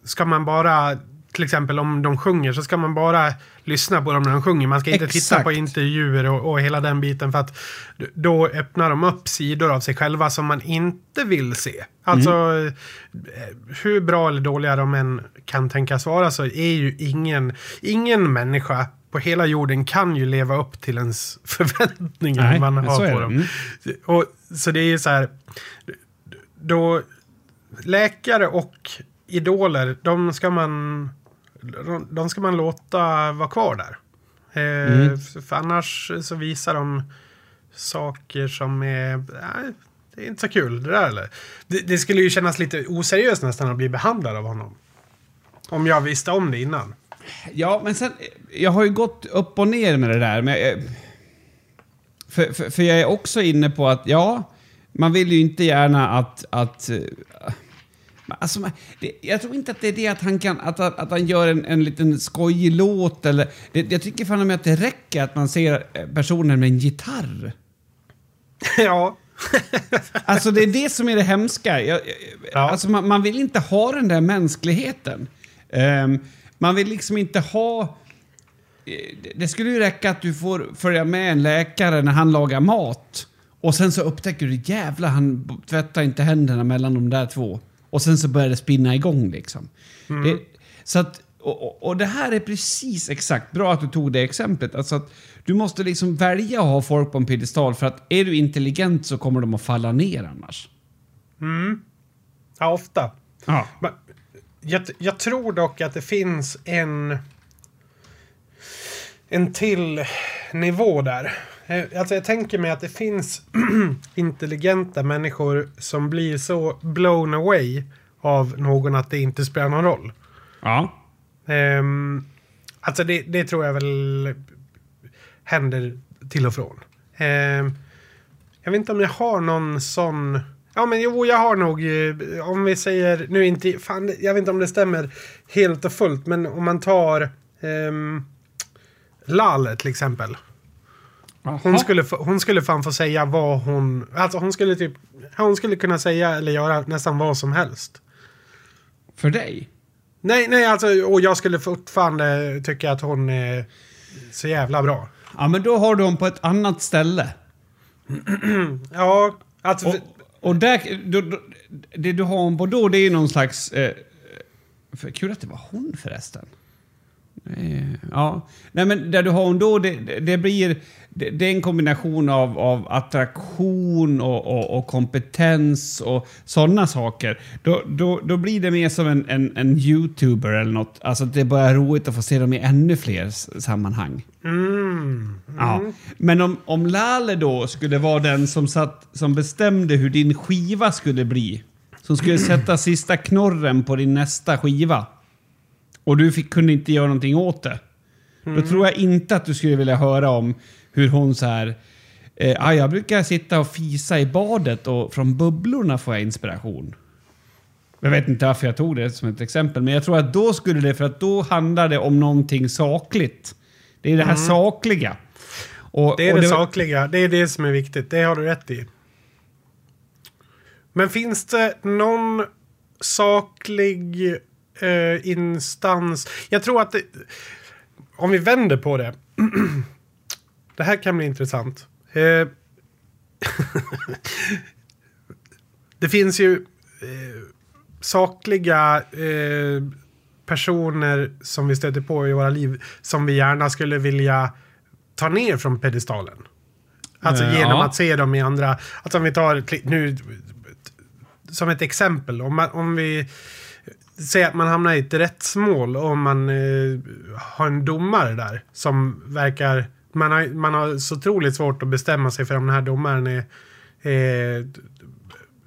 ska 0.04 0.24
man 0.24 0.44
bara... 0.44 0.98
Till 1.32 1.44
exempel 1.44 1.78
om 1.78 2.02
de 2.02 2.18
sjunger 2.18 2.52
så 2.52 2.62
ska 2.62 2.76
man 2.76 2.94
bara 2.94 3.32
lyssna 3.64 4.02
på 4.02 4.12
dem 4.12 4.22
när 4.22 4.30
de 4.30 4.42
sjunger. 4.42 4.66
Man 4.66 4.80
ska 4.80 4.90
inte 4.90 5.06
titta 5.06 5.18
Exakt. 5.18 5.44
på 5.44 5.52
intervjuer 5.52 6.24
och, 6.24 6.50
och 6.50 6.60
hela 6.60 6.80
den 6.80 7.00
biten. 7.00 7.32
För 7.32 7.38
att 7.38 7.58
då 8.14 8.46
öppnar 8.46 8.90
de 8.90 9.04
upp 9.04 9.28
sidor 9.28 9.72
av 9.72 9.80
sig 9.80 9.96
själva 9.96 10.30
som 10.30 10.46
man 10.46 10.62
inte 10.62 11.24
vill 11.24 11.54
se. 11.54 11.84
Alltså, 12.04 12.30
Mm. 12.32 12.74
hur 13.82 14.00
bra 14.00 14.28
eller 14.28 14.40
dåliga 14.40 14.76
de 14.76 14.94
än 14.94 15.20
kan 15.44 15.68
tänkas 15.68 16.06
vara 16.06 16.30
så 16.30 16.44
är 16.44 16.72
ju 16.74 16.96
ingen, 16.98 17.52
ingen 17.80 18.32
människa 18.32 18.86
på 19.10 19.18
hela 19.18 19.46
jorden 19.46 19.84
kan 19.84 20.16
ju 20.16 20.26
leva 20.26 20.56
upp 20.56 20.80
till 20.80 20.98
ens 20.98 21.38
förväntningar 21.44 22.50
Nej, 22.50 22.60
man 22.60 22.76
har 22.76 23.12
på 23.12 23.20
dem. 23.20 23.32
Mm. 23.32 23.46
Och, 24.04 24.24
så 24.56 24.70
det 24.70 24.80
är 24.80 24.84
ju 24.84 24.98
så 24.98 25.10
här, 25.10 25.28
då 26.60 27.02
läkare 27.84 28.46
och 28.46 28.90
idoler, 29.26 29.96
de 30.02 30.32
ska 30.32 30.50
man, 30.50 31.10
de, 32.10 32.28
ska 32.28 32.40
man 32.40 32.56
låta 32.56 33.32
vara 33.32 33.48
kvar 33.48 33.74
där. 33.76 33.98
Eh, 34.52 35.04
Mm. 35.04 35.18
för, 35.18 35.56
annars 35.56 36.12
så 36.22 36.34
visar 36.34 36.74
de 36.74 37.02
saker 37.74 38.48
som 38.48 38.82
är, 38.82 39.16
nej, 39.16 39.72
det 40.14 40.22
är 40.24 40.28
inte 40.28 40.40
så 40.40 40.48
kul 40.48 40.82
det 40.82 40.90
där 40.90 41.08
eller. 41.08 41.30
Det, 41.66 41.78
det 41.78 41.98
skulle 41.98 42.22
ju 42.22 42.30
kännas 42.30 42.58
lite 42.58 42.84
oseriöst 42.88 43.42
nästan 43.42 43.70
att 43.70 43.76
bli 43.76 43.88
behandlad 43.88 44.36
av 44.36 44.44
honom. 44.44 44.74
Om 45.68 45.86
jag 45.86 46.00
visste 46.00 46.30
om 46.30 46.50
det 46.50 46.60
innan. 46.60 46.94
Ja, 47.52 47.80
men 47.84 47.94
sen... 47.94 48.12
Jag 48.52 48.70
har 48.70 48.84
ju 48.84 48.90
gått 48.90 49.26
upp 49.26 49.58
och 49.58 49.68
ner 49.68 49.96
med 49.96 50.10
det 50.10 50.18
där. 50.18 50.42
Men 50.42 50.60
jag, 50.60 50.82
för, 52.28 52.52
för, 52.52 52.70
för 52.70 52.82
jag 52.82 53.00
är 53.00 53.04
också 53.06 53.42
inne 53.42 53.70
på 53.70 53.88
att, 53.88 54.02
ja, 54.04 54.50
man 54.92 55.12
vill 55.12 55.32
ju 55.32 55.40
inte 55.40 55.64
gärna 55.64 56.08
att... 56.08 56.44
att 56.50 56.88
eh, 56.90 56.98
Alltså, 58.28 58.70
det, 59.00 59.12
jag 59.20 59.40
tror 59.42 59.54
inte 59.54 59.70
att 59.70 59.80
det 59.80 59.88
är 59.88 59.92
det 59.92 60.08
att 60.08 60.20
han, 60.22 60.38
kan, 60.38 60.60
att, 60.60 60.80
att 60.80 61.10
han 61.10 61.26
gör 61.26 61.48
en, 61.48 61.64
en 61.64 61.84
liten 61.84 62.20
skojig 62.20 62.72
låt 62.72 63.26
eller... 63.26 63.48
Det, 63.72 63.92
jag 63.92 64.02
tycker 64.02 64.24
fan 64.24 64.50
att 64.50 64.64
det 64.64 64.76
räcker 64.76 65.22
att 65.22 65.34
man 65.36 65.48
ser 65.48 65.86
eh, 65.92 66.06
personen 66.06 66.60
med 66.60 66.68
en 66.68 66.78
gitarr. 66.78 67.52
ja. 68.78 69.18
Alltså 70.24 70.50
det 70.50 70.62
är 70.62 70.66
det 70.66 70.90
som 70.92 71.08
är 71.08 71.16
det 71.16 71.22
hemska. 71.22 71.80
Jag, 71.82 72.00
Ja. 72.52 72.70
Alltså 72.70 72.90
man, 72.90 73.08
man 73.08 73.22
vill 73.22 73.38
inte 73.40 73.60
ha 73.60 73.92
den 73.92 74.08
där 74.08 74.20
mänskligheten. 74.20 75.28
Ehm, 75.70 76.18
man 76.58 76.74
vill 76.74 76.88
liksom 76.88 77.18
inte 77.18 77.40
ha... 77.40 77.82
eh, 78.84 79.16
det- 79.34 79.48
skulle 79.48 79.70
ju 79.70 79.78
räcka 79.78 80.10
att 80.10 80.22
du 80.22 80.34
får 80.34 80.66
följa 80.76 81.04
med 81.04 81.32
en 81.32 81.42
läkare 81.42 82.02
när 82.02 82.12
han 82.12 82.32
lagar 82.32 82.60
mat. 82.60 83.26
Och 83.60 83.74
sen 83.74 83.92
så 83.92 84.02
upptäcker 84.02 84.46
du, 84.46 84.60
jävlar 84.64 85.08
han 85.08 85.48
tvättar 85.66 86.02
inte 86.02 86.22
händerna 86.22 86.64
mellan 86.64 86.94
de 86.94 87.10
där 87.10 87.26
två. 87.26 87.60
Och 87.94 88.02
sen 88.02 88.18
så 88.18 88.28
börjar 88.28 88.48
det 88.48 88.56
spinna 88.56 88.94
igång 88.94 89.30
liksom. 89.30 89.68
Det, 90.08 90.38
så 90.84 90.98
att, 90.98 91.22
och, 91.40 91.82
och, 91.82 91.96
det 91.96 92.06
här 92.06 92.32
är 92.32 92.40
precis 92.40 93.10
exakt, 93.10 93.52
bra 93.52 93.72
att 93.72 93.80
du 93.80 93.88
tog 93.88 94.12
det 94.12 94.20
exemplet. 94.20 94.74
Alltså 94.74 94.94
att 94.94 95.12
du 95.44 95.54
måste 95.54 95.82
liksom 95.82 96.16
välja 96.16 96.60
att 96.60 96.66
ha 96.66 96.82
folk 96.82 97.12
på 97.12 97.18
en 97.18 97.26
piedestal 97.26 97.74
för 97.74 97.86
att 97.86 98.06
är 98.08 98.24
du 98.24 98.36
intelligent 98.36 99.06
så 99.06 99.18
kommer 99.18 99.40
de 99.40 99.54
att 99.54 99.62
falla 99.62 99.92
ner 99.92 100.24
annars. 100.24 100.68
ja, 102.58 102.72
ofta. 102.72 103.10
Ja. 103.44 103.68
Men 103.80 103.92
Jag, 104.60 104.82
jag 104.98 105.18
tror 105.18 105.52
dock 105.52 105.80
att 105.80 105.94
det 105.94 106.02
finns 106.02 106.56
en... 106.64 107.18
En 109.28 109.52
till 109.52 110.04
nivå 110.52 111.02
där. 111.02 111.32
Eh, 111.66 111.84
Alltså 111.98 112.14
jag 112.14 112.24
tänker 112.24 112.58
mig 112.58 112.70
att 112.70 112.80
det 112.80 112.88
finns 112.88 113.42
intelligenta 114.14 115.02
människor 115.02 115.68
som 115.78 116.10
blir 116.10 116.38
så 116.38 116.78
blown 116.82 117.34
away 117.34 117.82
av 118.20 118.54
någon 118.58 118.94
att 118.94 119.10
det 119.10 119.18
inte 119.18 119.44
spelar 119.44 119.68
någon 119.68 119.84
roll. 119.84 120.12
Ja. 120.60 120.92
Um, 121.46 122.24
alltså 122.80 123.04
det, 123.04 123.22
det 123.22 123.44
tror 123.44 123.64
jag 123.66 123.72
väl... 123.74 124.34
händer 125.44 125.98
till 126.30 126.46
och 126.46 126.54
från. 126.54 126.80
Eh, 127.16 127.26
jag 128.62 128.70
vet 128.70 128.74
inte 128.74 128.92
om 128.92 129.00
jag 129.00 129.08
har 129.08 129.40
någon 129.40 129.80
sån... 129.80 130.40
Ja, 130.74 130.86
men 130.86 131.00
jo, 131.00 131.26
jag 131.26 131.36
har 131.38 131.56
nog... 131.56 131.80
eh, 132.40 132.48
Om 132.48 132.64
vi 132.64 132.76
säger... 132.76 133.26
Nu 133.28 133.46
inte... 133.46 133.78
Fan, 133.78 134.10
jag 134.20 134.34
vet 134.34 134.38
inte 134.40 134.50
om 134.50 134.58
det 134.58 134.68
stämmer 134.68 135.10
helt 135.48 135.84
och 135.84 135.92
fullt, 135.92 136.26
men 136.26 136.46
om 136.46 136.64
man 136.64 136.80
tar... 136.80 137.30
ehm, 137.60 138.24
Lale 139.24 139.76
till 139.76 139.90
exempel. 139.90 140.36
Hon 141.44 141.78
skulle, 141.78 142.04
hon 142.10 142.40
skulle 142.40 142.62
fan 142.62 142.82
få 142.82 142.92
säga 142.92 143.24
vad 143.24 143.60
hon... 143.60 144.06
Alltså 144.14 144.38
hon 144.38 144.52
skulle 144.52 144.76
typ... 144.76 144.92
Hon 145.36 145.56
skulle 145.56 145.76
kunna 145.76 145.98
säga 145.98 146.30
eller 146.30 146.52
göra 146.52 146.80
nästan 146.86 147.18
vad 147.18 147.36
som 147.36 147.52
helst. 147.52 148.00
För 149.16 149.30
dig? 149.30 149.68
Nej, 150.20 150.48
nej, 150.48 150.66
alltså... 150.66 150.86
Och 150.86 151.20
jag 151.20 151.36
skulle 151.36 151.58
fortfarande 151.58 152.60
tycka 152.64 152.92
att 152.92 153.00
hon 153.00 153.30
är 153.30 153.64
så 154.32 154.48
jävla 154.48 154.82
bra. 154.82 155.08
Ja, 155.38 155.48
men 155.48 155.62
då 155.62 155.76
har 155.76 155.96
du 155.96 156.04
dem 156.04 156.16
på 156.16 156.26
ett 156.26 156.44
annat 156.44 156.82
ställe. 156.82 157.28
Ja, 158.92 159.38
alltså... 159.62 159.88
Och, 159.88 159.94
och 160.40 160.56
där, 160.56 161.00
då, 161.04 161.20
då, 161.20 161.40
det 161.96 162.12
du 162.12 162.22
har 162.22 162.36
hon 162.36 162.58
på 162.58 162.66
då, 162.66 162.88
det 162.88 162.98
är 162.98 163.10
någon 163.10 163.28
slags... 163.28 163.72
Eh, 163.72 163.94
för, 164.92 165.10
kul 165.10 165.32
att 165.32 165.40
det 165.40 165.46
var 165.46 165.60
hon 165.70 165.96
förresten. 166.02 166.46
Eh, 167.56 167.94
ja. 168.10 168.48
Nej, 168.72 168.84
men 168.84 169.10
där 169.10 169.22
du 169.22 169.30
har 169.30 169.44
hon 169.44 169.58
då, 169.58 169.78
det, 169.78 170.20
det, 170.20 170.38
blir... 170.38 170.76
Det, 171.16 171.30
det 171.30 171.44
är 171.44 171.50
en 171.50 171.62
kombination 171.62 172.28
av, 172.28 172.58
av 172.58 172.86
attraktion 172.88 174.20
och, 174.20 174.46
och, 174.46 174.78
och 174.78 174.86
kompetens 174.86 176.00
och 176.00 176.26
sådana 176.44 176.86
saker. 176.86 177.40
Då, 177.62 177.82
då, 177.88 178.20
då 178.24 178.36
blir 178.36 178.60
det 178.60 178.70
mer 178.70 178.88
som 178.88 179.08
en, 179.08 179.28
en, 179.28 179.56
en 179.56 179.78
youtuber 179.78 180.52
eller 180.52 180.72
något. 180.72 180.98
Alltså 181.02 181.24
det 181.24 181.40
är 181.40 181.44
bara 181.44 181.74
roligt 181.74 182.08
att 182.08 182.14
få 182.14 182.22
se 182.22 182.38
dem 182.38 182.52
i 182.52 182.58
ännu 182.58 182.96
fler 182.96 183.30
sammanhang. 183.60 184.24
Mm. 184.44 185.34
Ja. 185.58 185.82
Men 186.18 186.40
om, 186.40 186.56
om 186.64 186.86
Lale 186.86 187.34
då 187.34 187.66
skulle 187.66 187.98
vara 187.98 188.18
den 188.18 188.46
som, 188.46 188.68
satt, 188.68 189.08
som 189.12 189.34
bestämde 189.34 189.96
hur 189.96 190.10
din 190.10 190.34
skiva 190.34 190.92
skulle 190.92 191.24
bli. 191.24 191.62
Som 192.02 192.16
skulle 192.16 192.38
sätta 192.50 192.76
sista 192.76 193.16
knorren 193.16 193.84
på 193.84 193.96
din 193.96 194.14
nästa 194.14 194.58
skiva. 194.58 195.06
Och 196.04 196.16
du 196.16 196.32
fick, 196.32 196.50
kunde 196.50 196.72
inte 196.72 196.92
göra 196.92 197.06
någonting 197.06 197.36
åt 197.36 197.62
det. 197.62 197.78
Då 198.44 198.62
tror 198.62 198.86
jag 198.86 198.94
inte 198.94 199.36
att 199.36 199.44
du 199.44 199.54
skulle 199.54 199.76
vilja 199.76 199.96
höra 199.96 200.30
om 200.30 200.54
hur 200.92 201.08
hon 201.08 201.34
så 201.34 201.46
här... 201.46 201.74
Eh, 202.36 202.66
ah, 202.66 202.72
jag 202.72 202.90
brukar 202.90 203.22
sitta 203.22 203.60
och 203.60 203.68
fisa 203.68 204.20
i 204.20 204.26
badet 204.26 204.86
och 204.86 205.14
från 205.14 205.36
bubblorna 205.36 205.98
får 205.98 206.14
jag 206.14 206.22
inspiration. 206.22 206.94
Jag 208.00 208.10
vet 208.10 208.28
inte 208.28 208.46
varför 208.46 208.66
jag 208.66 208.76
tog 208.76 208.96
det 208.96 209.10
som 209.10 209.28
ett 209.28 209.40
exempel, 209.40 209.82
men 209.82 209.94
jag 209.94 210.04
tror 210.04 210.18
att 210.18 210.32
då 210.32 210.52
skulle 210.52 210.80
det, 210.80 210.94
för 210.94 211.04
att 211.04 211.20
då 211.20 211.42
handlar 211.42 211.88
det 211.88 211.98
om 211.98 212.20
någonting 212.20 212.68
sakligt. 212.68 213.54
Det 214.00 214.12
är 214.12 214.16
det 214.16 214.24
här 214.24 214.36
sakliga. 214.36 215.16
Och, 215.76 216.14
Det 216.16 216.28
är 216.28 216.34
och 216.34 216.40
det, 216.40 216.48
sakliga. 216.48 217.08
Det 217.08 217.18
är 217.18 217.28
det 217.28 217.48
som 217.48 217.64
är 217.64 217.72
viktigt. 217.72 218.10
Det 218.10 218.22
har 218.22 218.36
du 218.36 218.42
rätt 218.42 218.70
i. 218.70 218.86
Men 220.92 221.08
finns 221.08 221.44
det 221.44 221.74
någon 221.82 222.44
saklig 223.00 224.36
eh, 224.80 225.28
instans? 225.28 226.28
Jag 226.48 226.62
tror 226.62 226.80
att 226.80 226.92
det, 226.92 227.02
om 228.16 228.30
vi 228.30 228.38
vänder 228.38 228.76
på 228.76 228.96
det. 228.96 229.14
det 230.76 230.82
här 230.82 231.02
kan 231.02 231.16
bli 231.16 231.26
intressant. 231.26 231.86
Eh, 232.12 232.48
det 235.98 236.08
finns 236.08 236.40
ju 236.40 236.52
eh, 237.00 237.42
sakliga 238.00 239.02
eh, 239.12 239.82
personer 240.46 241.36
som 241.42 241.68
vi 241.68 241.76
stöter 241.76 242.00
på 242.00 242.28
i 242.28 242.32
våra 242.32 242.50
liv 242.50 242.82
som 243.02 243.26
vi 243.26 243.32
gärna 243.32 243.70
skulle 243.70 243.98
vilja 243.98 244.52
ta 245.14 245.28
ner 245.28 245.56
från 245.56 245.80
pedestalen. 245.80 246.38
Alltså 247.20 247.44
Eh, 247.44 247.58
genom 247.58 247.78
ja. 247.78 247.84
att 247.84 247.94
se 247.94 248.16
dem 248.16 248.34
i 248.34 248.40
andra... 248.40 248.78
Alltså 249.02 249.18
om 249.18 249.24
vi 249.24 249.32
tar 249.32 249.62
nu 249.88 250.16
som 251.50 251.68
ett 251.68 251.82
exempel. 251.82 252.42
Om, 252.42 252.68
om 252.72 252.96
vi 252.96 253.28
säger 254.18 254.48
att 254.48 254.54
man 254.54 254.68
hamnar 254.68 254.94
i 254.94 254.98
ett 254.98 255.14
rättsmål 255.14 255.96
och 255.96 256.18
man 256.18 256.48
eh, 256.48 256.98
har 257.38 257.66
en 257.66 257.84
domare 257.84 258.34
där 258.34 258.62
som 258.72 259.22
verkar... 259.26 259.86
Man 260.12 260.32
har, 260.32 260.46
man 260.46 260.74
har 260.74 260.98
så 260.98 261.16
otroligt 261.16 261.54
svårt 261.56 261.82
att 261.82 261.88
bestämma 261.88 262.30
sig 262.30 262.44
för 262.44 262.56
om 262.56 262.66
den 262.66 262.74
här 262.74 262.82
domaren 262.82 263.26
är 263.26 263.38
eh, 264.02 264.66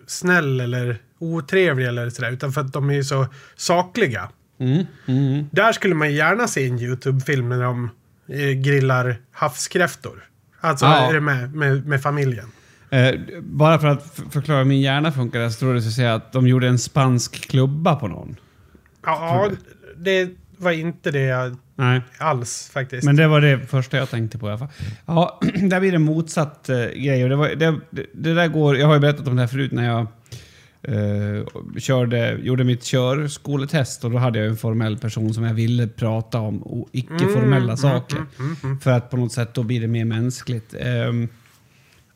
snäll 0.08 0.62
eller 0.62 0.98
otrevlig 1.20 1.88
eller 1.88 2.10
sådär. 2.10 2.32
Utan 2.32 2.52
för 2.52 2.62
att 2.62 2.74
de 2.74 2.90
är 2.90 3.02
så 3.02 3.28
sakliga. 3.56 4.30
Mm, 4.60 4.86
mm. 5.06 5.46
Där 5.52 5.72
skulle 5.72 5.96
man 5.96 6.14
gärna 6.14 6.48
se 6.48 6.68
en 6.68 6.80
YouTube-film 6.80 7.50
när 7.50 7.64
de 7.64 7.90
eh, 8.30 8.50
grillar 8.52 9.18
havskräftor. 9.32 10.24
Alltså 10.60 10.86
Ja. 10.86 11.10
är 11.10 11.14
det 11.14 11.22
med, 11.22 11.56
med, 11.56 11.88
med 11.88 12.02
familjen. 12.02 12.52
Eh, 12.90 13.16
bara 13.42 13.80
för 13.80 13.88
att 13.88 14.22
förklara 14.30 14.58
hur 14.58 14.66
min 14.66 14.82
hjärna 14.82 15.12
funkar 15.12 15.50
så 15.50 15.60
tror 15.60 15.72
jag 15.72 15.78
att 15.78 15.92
säga 15.92 16.14
att 16.14 16.32
de 16.32 16.48
gjorde 16.48 16.68
en 16.68 16.80
spansk 16.80 17.50
klubba 17.50 17.96
på 17.96 18.08
någon. 18.08 18.36
Ja, 19.06 19.50
det 19.98 20.30
var 20.58 20.72
inte 20.72 21.12
det 21.12 21.22
jag 21.22 21.56
Nej. 21.76 22.02
alls 22.18 22.70
faktiskt. 22.74 23.04
Men 23.04 23.16
det 23.16 23.28
var 23.28 23.42
det 23.42 23.60
första 23.60 23.98
jag 23.98 24.10
tänkte 24.10 24.38
på 24.38 24.48
i 24.48 24.50
alla 24.50 24.58
fall. 24.58 24.68
Ja, 25.06 25.40
där 25.62 25.80
blir 25.80 25.92
det 25.92 26.00
motsatt 26.00 26.70
eh, 26.70 26.78
grej. 26.78 27.24
Och 27.24 27.30
det, 27.30 27.36
var, 27.36 27.50
det, 27.50 27.76
det, 28.14 28.34
där 28.34 28.48
går... 28.48 28.78
Jag 28.78 28.88
har 28.88 28.94
ju 28.94 29.00
berättat 29.00 29.28
om 29.28 29.36
det 29.36 29.42
här 29.42 29.48
förut 29.48 29.72
när 29.72 29.86
jag 29.86 30.08
eh, 30.82 31.46
körde, 31.78 32.38
gjorde 32.42 32.64
mitt 32.64 32.84
körskoletest 32.84 34.04
och 34.04 34.12
då 34.12 34.18
hade 34.18 34.40
jag 34.40 34.48
en 34.48 34.58
formell 34.58 34.98
person 34.98 35.34
som 35.34 35.44
jag 35.44 35.54
ville 35.54 35.88
prata 35.88 36.40
om 36.40 36.86
icke-formella 36.92 37.78
saker. 37.78 38.26
För 38.82 38.92
att 38.92 39.10
på 39.10 39.18
något 39.18 39.32
sätt 39.32 39.54
då 39.54 39.64
blir 39.64 39.82
det 39.82 39.88
mer 39.88 40.06
mänskligt. 40.06 40.76
Ehm, 40.80 41.30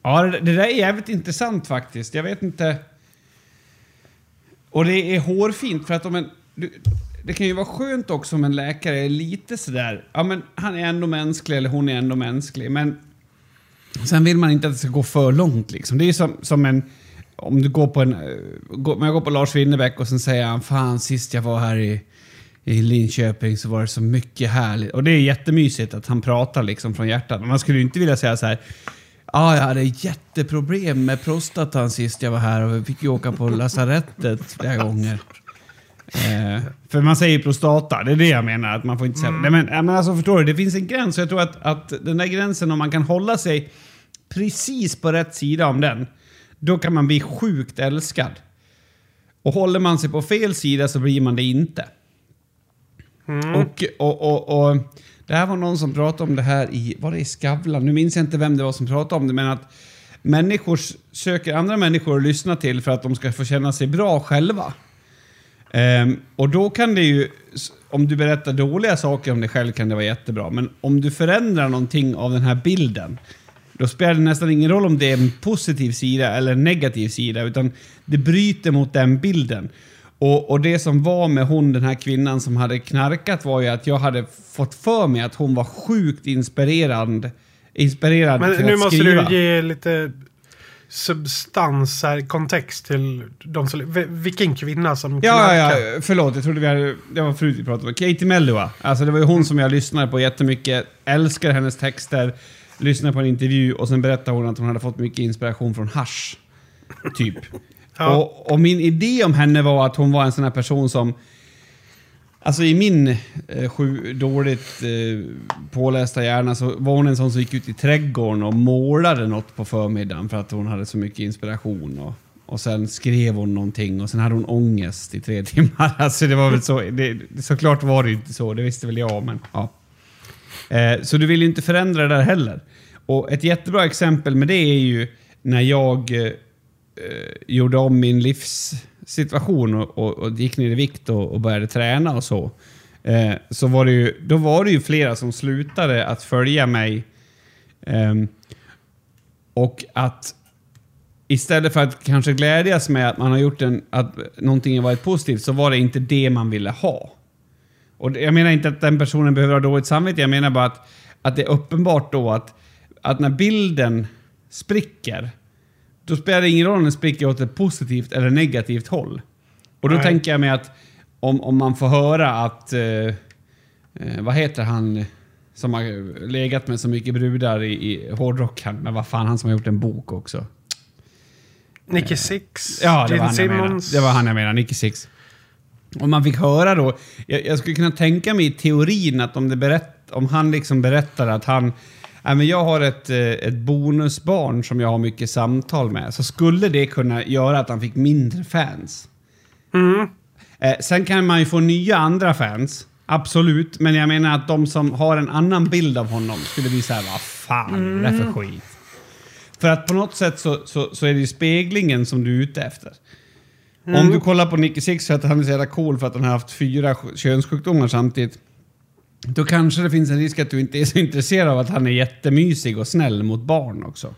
ja, 0.03 0.23
det, 0.23 0.39
det 0.39 0.55
där 0.55 0.63
är 0.63 0.75
jävligt 0.75 1.09
intressant 1.09 1.67
faktiskt. 1.67 2.13
Jag 2.13 2.23
vet 2.23 2.43
inte... 2.43 2.75
Och 4.69 4.85
det 4.85 5.15
är 5.15 5.19
hårfint 5.19 5.87
för 5.87 5.93
att 5.93 6.05
om 6.05 6.15
en... 6.15 6.29
Du, 6.55 6.71
det 7.23 7.33
kan 7.33 7.47
ju 7.47 7.53
vara 7.53 7.65
skönt 7.65 8.09
också 8.09 8.35
om 8.35 8.43
en 8.43 8.55
läkare 8.55 8.99
är 8.99 9.09
lite 9.09 9.57
sådär, 9.57 10.07
ja 10.13 10.23
men 10.23 10.41
han 10.55 10.75
är 10.75 10.85
ändå 10.85 11.07
mänsklig 11.07 11.57
eller 11.57 11.69
hon 11.69 11.89
är 11.89 11.95
ändå 11.95 12.15
mänsklig. 12.15 12.71
Men 12.71 12.97
sen 14.05 14.23
vill 14.23 14.37
man 14.37 14.51
inte 14.51 14.67
att 14.67 14.73
det 14.73 14.79
ska 14.79 14.87
gå 14.87 15.03
för 15.03 15.31
långt 15.31 15.71
liksom. 15.71 15.97
Det 15.97 16.05
är 16.05 16.13
som, 16.13 16.37
som 16.41 16.65
en... 16.65 16.83
Om 17.35 17.61
du 17.61 17.69
går 17.69 17.87
på 17.87 18.01
en... 18.01 18.15
Går, 18.69 18.95
om 18.95 19.05
jag 19.05 19.13
går 19.13 19.21
på 19.21 19.29
Lars 19.29 19.55
Winnerbäck 19.55 19.99
och 19.99 20.07
sen 20.07 20.19
säger 20.19 20.45
han 20.45 20.61
fan 20.61 20.99
sist 20.99 21.33
jag 21.33 21.41
var 21.41 21.59
här 21.59 21.77
i, 21.77 22.01
i 22.63 22.81
Linköping 22.81 23.57
så 23.57 23.69
var 23.69 23.81
det 23.81 23.87
så 23.87 24.01
mycket 24.01 24.49
härligt. 24.49 24.91
Och 24.91 25.03
det 25.03 25.11
är 25.11 25.19
jättemysigt 25.19 25.93
att 25.93 26.07
han 26.07 26.21
pratar 26.21 26.63
liksom 26.63 26.93
från 26.95 27.07
hjärtat. 27.07 27.39
Men 27.39 27.49
man 27.49 27.59
skulle 27.59 27.77
ju 27.77 27.83
inte 27.83 27.99
vilja 27.99 28.17
säga 28.17 28.37
så 28.37 28.45
här. 28.45 28.57
Ja, 29.34 29.55
jag 29.55 29.63
hade 29.63 29.84
jätteproblem 29.84 31.05
med 31.05 31.23
prostatan 31.23 31.91
sist 31.91 32.21
jag 32.21 32.32
var 32.32 32.39
här 32.39 32.61
och 32.61 32.75
vi 32.75 32.84
fick 32.84 33.03
ju 33.03 33.09
åka 33.09 33.32
på 33.32 33.49
lasarettet 33.49 34.51
flera 34.51 34.84
gånger. 34.84 35.19
Eh, 36.13 36.63
för 36.89 37.01
man 37.01 37.15
säger 37.15 37.39
prostata, 37.39 38.03
det 38.03 38.11
är 38.11 38.15
det 38.15 38.27
jag 38.27 38.45
menar. 38.45 38.75
Att 38.75 38.84
man 38.84 38.97
får 38.97 39.07
inte 39.07 39.19
säga... 39.19 39.32
Nej, 39.32 39.51
men, 39.51 39.65
men 39.65 39.89
alltså, 39.89 40.15
förstår 40.15 40.39
du? 40.39 40.43
Det 40.43 40.55
finns 40.55 40.75
en 40.75 40.88
gräns. 40.88 41.17
och 41.17 41.21
Jag 41.21 41.29
tror 41.29 41.41
att, 41.41 41.61
att 41.61 41.89
den 42.01 42.17
där 42.17 42.25
gränsen, 42.25 42.71
om 42.71 42.79
man 42.79 42.91
kan 42.91 43.03
hålla 43.03 43.38
sig 43.38 43.71
precis 44.29 44.95
på 44.95 45.11
rätt 45.11 45.36
sida 45.36 45.67
om 45.67 45.82
den, 45.82 46.07
då 46.59 46.77
kan 46.77 46.93
man 46.93 47.07
bli 47.07 47.19
sjukt 47.19 47.79
älskad. 47.79 48.32
Och 49.43 49.53
håller 49.53 49.79
man 49.79 49.99
sig 49.99 50.09
på 50.09 50.21
fel 50.21 50.55
sida 50.55 50.88
så 50.88 50.99
blir 50.99 51.21
man 51.21 51.36
det 51.36 51.43
inte. 51.43 51.86
Och, 53.55 53.84
och, 53.99 54.21
och, 54.21 54.69
och 54.69 54.77
det 55.28 55.34
här 55.34 55.45
var 55.45 55.57
någon 55.57 55.78
som 55.78 55.93
pratade 55.93 56.30
om 56.30 56.36
det 56.36 56.41
här 56.41 56.67
i, 56.72 56.95
var 56.99 57.11
det 57.11 57.19
i 57.19 57.26
Skavlan? 57.26 57.86
Nu 57.86 57.93
minns 57.93 58.15
jag 58.15 58.26
inte 58.26 58.38
vem 58.38 58.57
det 58.57 58.63
var 58.63 58.72
som 58.72 58.88
pratade 58.88 59.22
om 59.22 59.28
det, 59.28 59.34
men 59.34 59.49
att 59.49 59.74
människor 60.22 60.80
söker 61.11 61.53
andra 61.53 61.78
människor 61.78 62.17
att 62.17 62.24
lyssna 62.24 62.55
till 62.55 62.82
för 62.82 62.91
att 62.91 63.03
de 63.03 63.15
ska 63.15 63.32
få 63.32 63.45
känna 63.45 63.74
sig 63.74 63.88
bra 63.88 64.19
själva. 64.19 64.74
Um, 65.74 66.19
och 66.36 66.49
då 66.49 66.69
kan 66.69 66.95
det 66.95 67.01
ju, 67.01 67.28
om 67.89 68.07
du 68.07 68.15
berättar 68.15 68.53
dåliga 68.53 68.97
saker 68.97 69.32
om 69.32 69.39
dig 69.39 69.49
själv 69.49 69.72
kan 69.72 69.89
det 69.89 69.95
vara 69.95 70.05
jättebra, 70.05 70.49
men 70.49 70.69
om 70.82 71.01
du 71.01 71.11
förändrar 71.11 71.69
någonting 71.69 72.15
av 72.15 72.32
den 72.32 72.41
här 72.41 72.55
bilden, 72.55 73.17
då 73.74 73.88
spelar 73.88 74.13
det 74.13 74.19
nästan 74.19 74.51
ingen 74.51 74.72
roll 74.72 74.86
om 74.86 74.97
det 74.97 75.11
är 75.11 75.17
en 75.17 75.32
positiv 75.41 75.91
sida 75.91 76.38
eller 76.38 76.51
en 76.51 76.63
negativ 76.63 77.09
sida, 77.09 77.41
utan 77.41 77.72
det 78.05 78.17
bryter 78.17 78.72
mot 78.72 78.93
den 78.93 79.19
bilden. 79.19 79.69
Och, 80.22 80.49
och 80.49 80.61
det 80.61 80.80
som 80.80 81.03
var 81.03 81.28
med 81.28 81.47
hon, 81.47 81.74
den 81.74 81.84
här 81.84 81.93
kvinnan 81.93 82.41
som 82.41 82.57
hade 82.57 82.80
knarkat 82.80 83.45
var 83.45 83.61
ju 83.61 83.67
att 83.67 83.88
jag 83.88 83.97
hade 83.97 84.26
fått 84.53 84.76
för 84.76 85.07
mig 85.07 85.22
att 85.22 85.36
hon 85.36 85.55
var 85.55 85.63
sjukt 85.63 86.28
inspirerande. 86.28 87.32
Inspirerad 87.74 88.41
Men 88.41 88.55
till 88.55 88.65
nu 88.65 88.74
att 88.74 88.80
måste 88.80 88.97
skriva. 88.97 89.30
du 89.30 89.36
ge 89.36 89.61
lite 89.61 90.11
substans 90.89 92.03
här, 92.03 92.22
kontext 92.28 92.86
till 92.86 93.24
de 93.43 93.67
som... 93.67 94.05
Vilken 94.09 94.55
kvinna 94.55 94.95
som 94.95 95.22
knarkar. 95.22 95.55
ja, 95.55 95.78
ja, 95.78 96.01
förlåt. 96.01 96.36
Jag 96.36 96.43
trodde 96.43 96.59
vi 96.59 96.67
hade... 96.67 96.95
Det 97.13 97.22
var 97.22 97.34
förut 97.34 97.55
vi 97.59 97.63
pratade 97.63 97.88
om. 97.88 97.93
Katie 97.93 98.26
Melua. 98.28 98.69
Alltså 98.82 99.05
det 99.05 99.11
var 99.11 99.19
ju 99.19 99.26
hon 99.26 99.45
som 99.45 99.59
jag 99.59 99.72
lyssnade 99.72 100.07
på 100.07 100.19
jättemycket. 100.19 100.86
Älskar 101.05 101.51
hennes 101.51 101.78
texter. 101.78 102.34
Lyssnade 102.78 103.13
på 103.13 103.19
en 103.19 103.26
intervju 103.26 103.74
och 103.74 103.88
sen 103.88 104.01
berättade 104.01 104.38
hon 104.38 104.49
att 104.49 104.57
hon 104.57 104.67
hade 104.67 104.80
fått 104.80 104.97
mycket 104.99 105.19
inspiration 105.19 105.74
från 105.74 105.88
hasch. 105.88 106.38
Typ. 107.15 107.36
Ja. 108.03 108.15
och, 108.15 108.51
och 108.51 108.59
min 108.59 108.79
idé 108.79 109.23
om 109.23 109.33
henne 109.33 109.61
var 109.61 109.85
att 109.85 109.95
hon 109.95 110.11
var 110.11 110.23
en 110.23 110.31
sån 110.31 110.43
här 110.43 110.51
person 110.51 110.89
som 110.89 111.13
Alltså 112.43 112.63
i 112.63 112.75
min 112.75 113.07
eh, 113.47 113.69
sju, 113.69 114.13
dåligt 114.13 114.81
eh, 114.81 115.25
pålästa 115.71 116.23
hjärna 116.23 116.55
så 116.55 116.75
var 116.77 116.95
hon 116.95 117.07
en 117.07 117.17
sån 117.17 117.31
som 117.31 117.41
gick 117.41 117.53
ut 117.53 117.69
i 117.69 117.73
trädgården 117.73 118.43
och 118.43 118.53
målade 118.53 119.27
något 119.27 119.55
på 119.55 119.65
förmiddagen 119.65 120.29
för 120.29 120.37
att 120.37 120.51
hon 120.51 120.67
hade 120.67 120.85
så 120.85 120.97
mycket 120.97 121.19
inspiration. 121.19 121.99
Och, 121.99 122.13
och 122.45 122.59
sen 122.59 122.87
skrev 122.87 123.35
hon 123.35 123.53
någonting 123.53 124.01
och 124.01 124.09
sen 124.09 124.19
hade 124.19 124.35
hon 124.35 124.45
ångest 124.45 125.15
i 125.15 125.21
tre 125.21 125.43
timmar. 125.45 125.91
Alltså 125.97 126.27
det 126.27 126.35
var 126.35 126.49
väl 126.49 126.61
så. 126.61 126.81
Det, 126.81 127.19
såklart 127.43 127.83
var 127.83 128.03
det 128.03 128.11
inte 128.11 128.33
så, 128.33 128.53
det 128.53 128.63
visste 128.63 128.87
väl 128.87 128.97
jag, 128.97 129.23
men 129.23 129.39
ja. 129.51 129.69
Eh, 130.69 131.01
så 131.01 131.17
du 131.17 131.25
vill 131.25 131.41
ju 131.41 131.47
inte 131.47 131.61
förändra 131.61 132.07
det 132.07 132.15
där 132.15 132.21
heller. 132.21 132.59
Och 133.05 133.31
ett 133.31 133.43
jättebra 133.43 133.85
exempel 133.85 134.35
med 134.35 134.47
det 134.47 134.53
är 134.53 134.79
ju 134.79 135.07
när 135.41 135.61
jag 135.61 136.25
eh, 136.25 136.31
eh, 136.95 137.33
gjorde 137.47 137.77
om 137.77 137.99
min 137.99 138.19
livssituation 138.19 139.73
och, 139.73 139.97
och, 139.97 140.17
och 140.17 140.31
gick 140.39 140.57
ner 140.57 140.69
i 140.69 140.75
vikt 140.75 141.09
och, 141.09 141.31
och 141.31 141.41
började 141.41 141.67
träna 141.67 142.15
och 142.15 142.23
så. 142.23 142.51
Eh, 143.03 143.33
så 143.49 143.67
var 143.67 143.85
det 143.85 143.91
ju, 143.91 144.21
då 144.21 144.37
var 144.37 144.65
det 144.65 144.71
ju 144.71 144.79
flera 144.79 145.15
som 145.15 145.31
slutade 145.31 146.05
att 146.05 146.23
följa 146.23 146.67
mig. 146.67 147.03
Eh, 147.81 148.13
och 149.53 149.85
att 149.93 150.35
istället 151.27 151.73
för 151.73 151.83
att 151.83 152.03
kanske 152.03 152.33
glädjas 152.33 152.89
med 152.89 153.09
att 153.09 153.17
man 153.17 153.31
har 153.31 153.37
gjort 153.37 153.61
en, 153.61 153.81
att 153.89 154.15
någonting 154.37 154.75
har 154.77 154.83
varit 154.83 155.03
positivt 155.03 155.41
så 155.41 155.51
var 155.51 155.71
det 155.71 155.77
inte 155.77 155.99
det 155.99 156.29
man 156.29 156.49
ville 156.49 156.69
ha. 156.69 157.13
Och 157.97 158.17
jag 158.17 158.33
menar 158.33 158.51
inte 158.51 158.67
att 158.67 158.81
den 158.81 158.99
personen 158.99 159.33
behöver 159.33 159.53
ha 159.53 159.59
dåligt 159.59 159.85
samvete, 159.85 160.21
jag 160.21 160.29
menar 160.29 160.49
bara 160.49 160.65
att, 160.65 160.89
att 161.21 161.35
det 161.35 161.41
är 161.41 161.49
uppenbart 161.49 162.11
då 162.11 162.31
att, 162.31 162.55
att 163.01 163.19
när 163.19 163.29
bilden 163.29 164.07
spricker, 164.49 165.29
då 166.12 166.18
spelar 166.18 166.41
det 166.41 166.49
ingen 166.49 166.68
roll 166.68 166.78
om 166.78 166.84
den 166.84 166.91
spricker 166.91 167.26
åt 167.26 167.39
ett 167.39 167.55
positivt 167.55 168.12
eller 168.12 168.30
negativt 168.30 168.88
håll. 168.88 169.22
Och 169.82 169.89
då 169.89 169.95
Nej. 169.95 170.03
tänker 170.03 170.32
jag 170.32 170.39
mig 170.39 170.49
att 170.49 170.72
om, 171.20 171.41
om 171.41 171.57
man 171.57 171.76
får 171.76 171.88
höra 171.88 172.32
att, 172.32 172.74
eh, 172.74 172.82
eh, 172.82 173.14
vad 174.20 174.36
heter 174.36 174.64
han 174.64 175.05
som 175.53 175.74
har 175.74 175.84
legat 176.28 176.68
med 176.68 176.80
så 176.80 176.89
mycket 176.89 177.14
brudar 177.14 177.64
i, 177.64 177.74
i 177.74 178.12
hårdrock, 178.12 178.66
men 178.66 178.93
vad 178.93 179.07
fan, 179.07 179.28
han 179.28 179.38
som 179.38 179.49
har 179.49 179.57
gjort 179.57 179.68
en 179.68 179.80
bok 179.80 180.12
också. 180.12 180.45
Nicky 181.86 182.16
Six, 182.16 182.82
Ja, 182.84 183.07
det 183.07 183.18
var, 183.18 183.26
han 183.26 183.28
jag. 183.28 183.36
Simmons. 183.36 183.91
det 183.91 183.99
var 183.99 184.09
han 184.09 184.28
jag 184.28 184.36
menade. 184.36 184.53
Nicky 184.53 184.76
Six. 184.76 185.07
Om 185.99 186.09
man 186.09 186.24
fick 186.24 186.38
höra 186.38 186.76
då, 186.76 186.97
jag, 187.28 187.45
jag 187.45 187.59
skulle 187.59 187.76
kunna 187.76 187.91
tänka 187.91 188.34
mig 188.34 188.45
i 188.45 188.51
teorin 188.51 189.22
att 189.22 189.38
om, 189.38 189.49
det 189.49 189.55
berätt, 189.55 190.12
om 190.12 190.26
han 190.26 190.51
liksom 190.51 190.82
berättar 190.82 191.28
att 191.28 191.45
han, 191.45 191.74
men 192.24 192.47
jag 192.47 192.63
har 192.63 192.82
ett, 192.82 193.09
eh, 193.09 193.17
ett 193.17 193.53
bonusbarn 193.53 194.63
som 194.63 194.80
jag 194.80 194.88
har 194.88 194.97
mycket 194.97 195.30
samtal 195.30 195.91
med, 195.91 196.13
så 196.13 196.24
skulle 196.24 196.69
det 196.69 196.86
kunna 196.86 197.26
göra 197.26 197.59
att 197.59 197.69
han 197.69 197.82
fick 197.82 197.95
mindre 197.95 198.43
fans. 198.43 199.07
Mm. 199.74 200.07
Eh, 200.59 200.74
sen 200.82 201.05
kan 201.05 201.26
man 201.26 201.39
ju 201.39 201.45
få 201.45 201.59
nya 201.59 201.97
andra 201.97 202.34
fans, 202.34 202.88
absolut, 203.05 203.80
men 203.80 203.95
jag 203.95 204.07
menar 204.07 204.36
att 204.36 204.47
de 204.47 204.67
som 204.67 204.91
har 204.91 205.17
en 205.17 205.30
annan 205.30 205.65
bild 205.65 205.97
av 205.97 206.07
honom 206.07 206.38
skulle 206.39 206.69
bli 206.69 206.82
såhär, 206.82 207.03
vad 207.11 207.22
fan 207.22 208.05
är 208.05 208.11
det 208.11 208.17
för 208.17 208.32
skit? 208.34 208.63
För 209.59 209.67
att 209.67 209.88
på 209.88 209.93
något 209.93 210.15
sätt 210.15 210.39
så, 210.39 210.61
så, 210.65 210.95
så 210.95 211.05
är 211.05 211.13
det 211.13 211.19
ju 211.19 211.28
speglingen 211.28 212.05
som 212.05 212.24
du 212.24 212.38
är 212.38 212.41
ute 212.43 212.61
efter. 212.61 212.91
Om 213.86 214.11
du 214.11 214.19
kollar 214.19 214.45
på 214.45 214.57
Nicky 214.57 214.82
Six 214.82 215.05
så 215.05 215.13
att 215.13 215.24
han 215.24 215.39
är 215.39 215.43
så 215.43 215.49
jävla 215.49 215.65
cool 215.65 215.99
för 215.99 216.07
att 216.07 216.13
han 216.13 216.24
har 216.24 216.32
haft 216.32 216.51
fyra 216.51 216.93
sj- 216.93 217.15
könssjukdomar 217.15 217.88
samtidigt. 217.88 218.38
Då 219.28 219.45
kanske 219.45 219.82
det 219.82 219.89
finns 219.89 220.09
en 220.09 220.17
risk 220.17 220.39
att 220.39 220.49
du 220.49 220.59
inte 220.59 220.78
är 220.78 220.86
så 220.86 220.99
intresserad 220.99 221.47
av 221.47 221.59
att 221.59 221.69
han 221.69 221.88
är 221.88 221.91
jättemysig 221.91 222.78
och 222.78 222.88
snäll 222.88 223.24
mot 223.24 223.41
barn 223.41 223.84
också. 223.84 224.15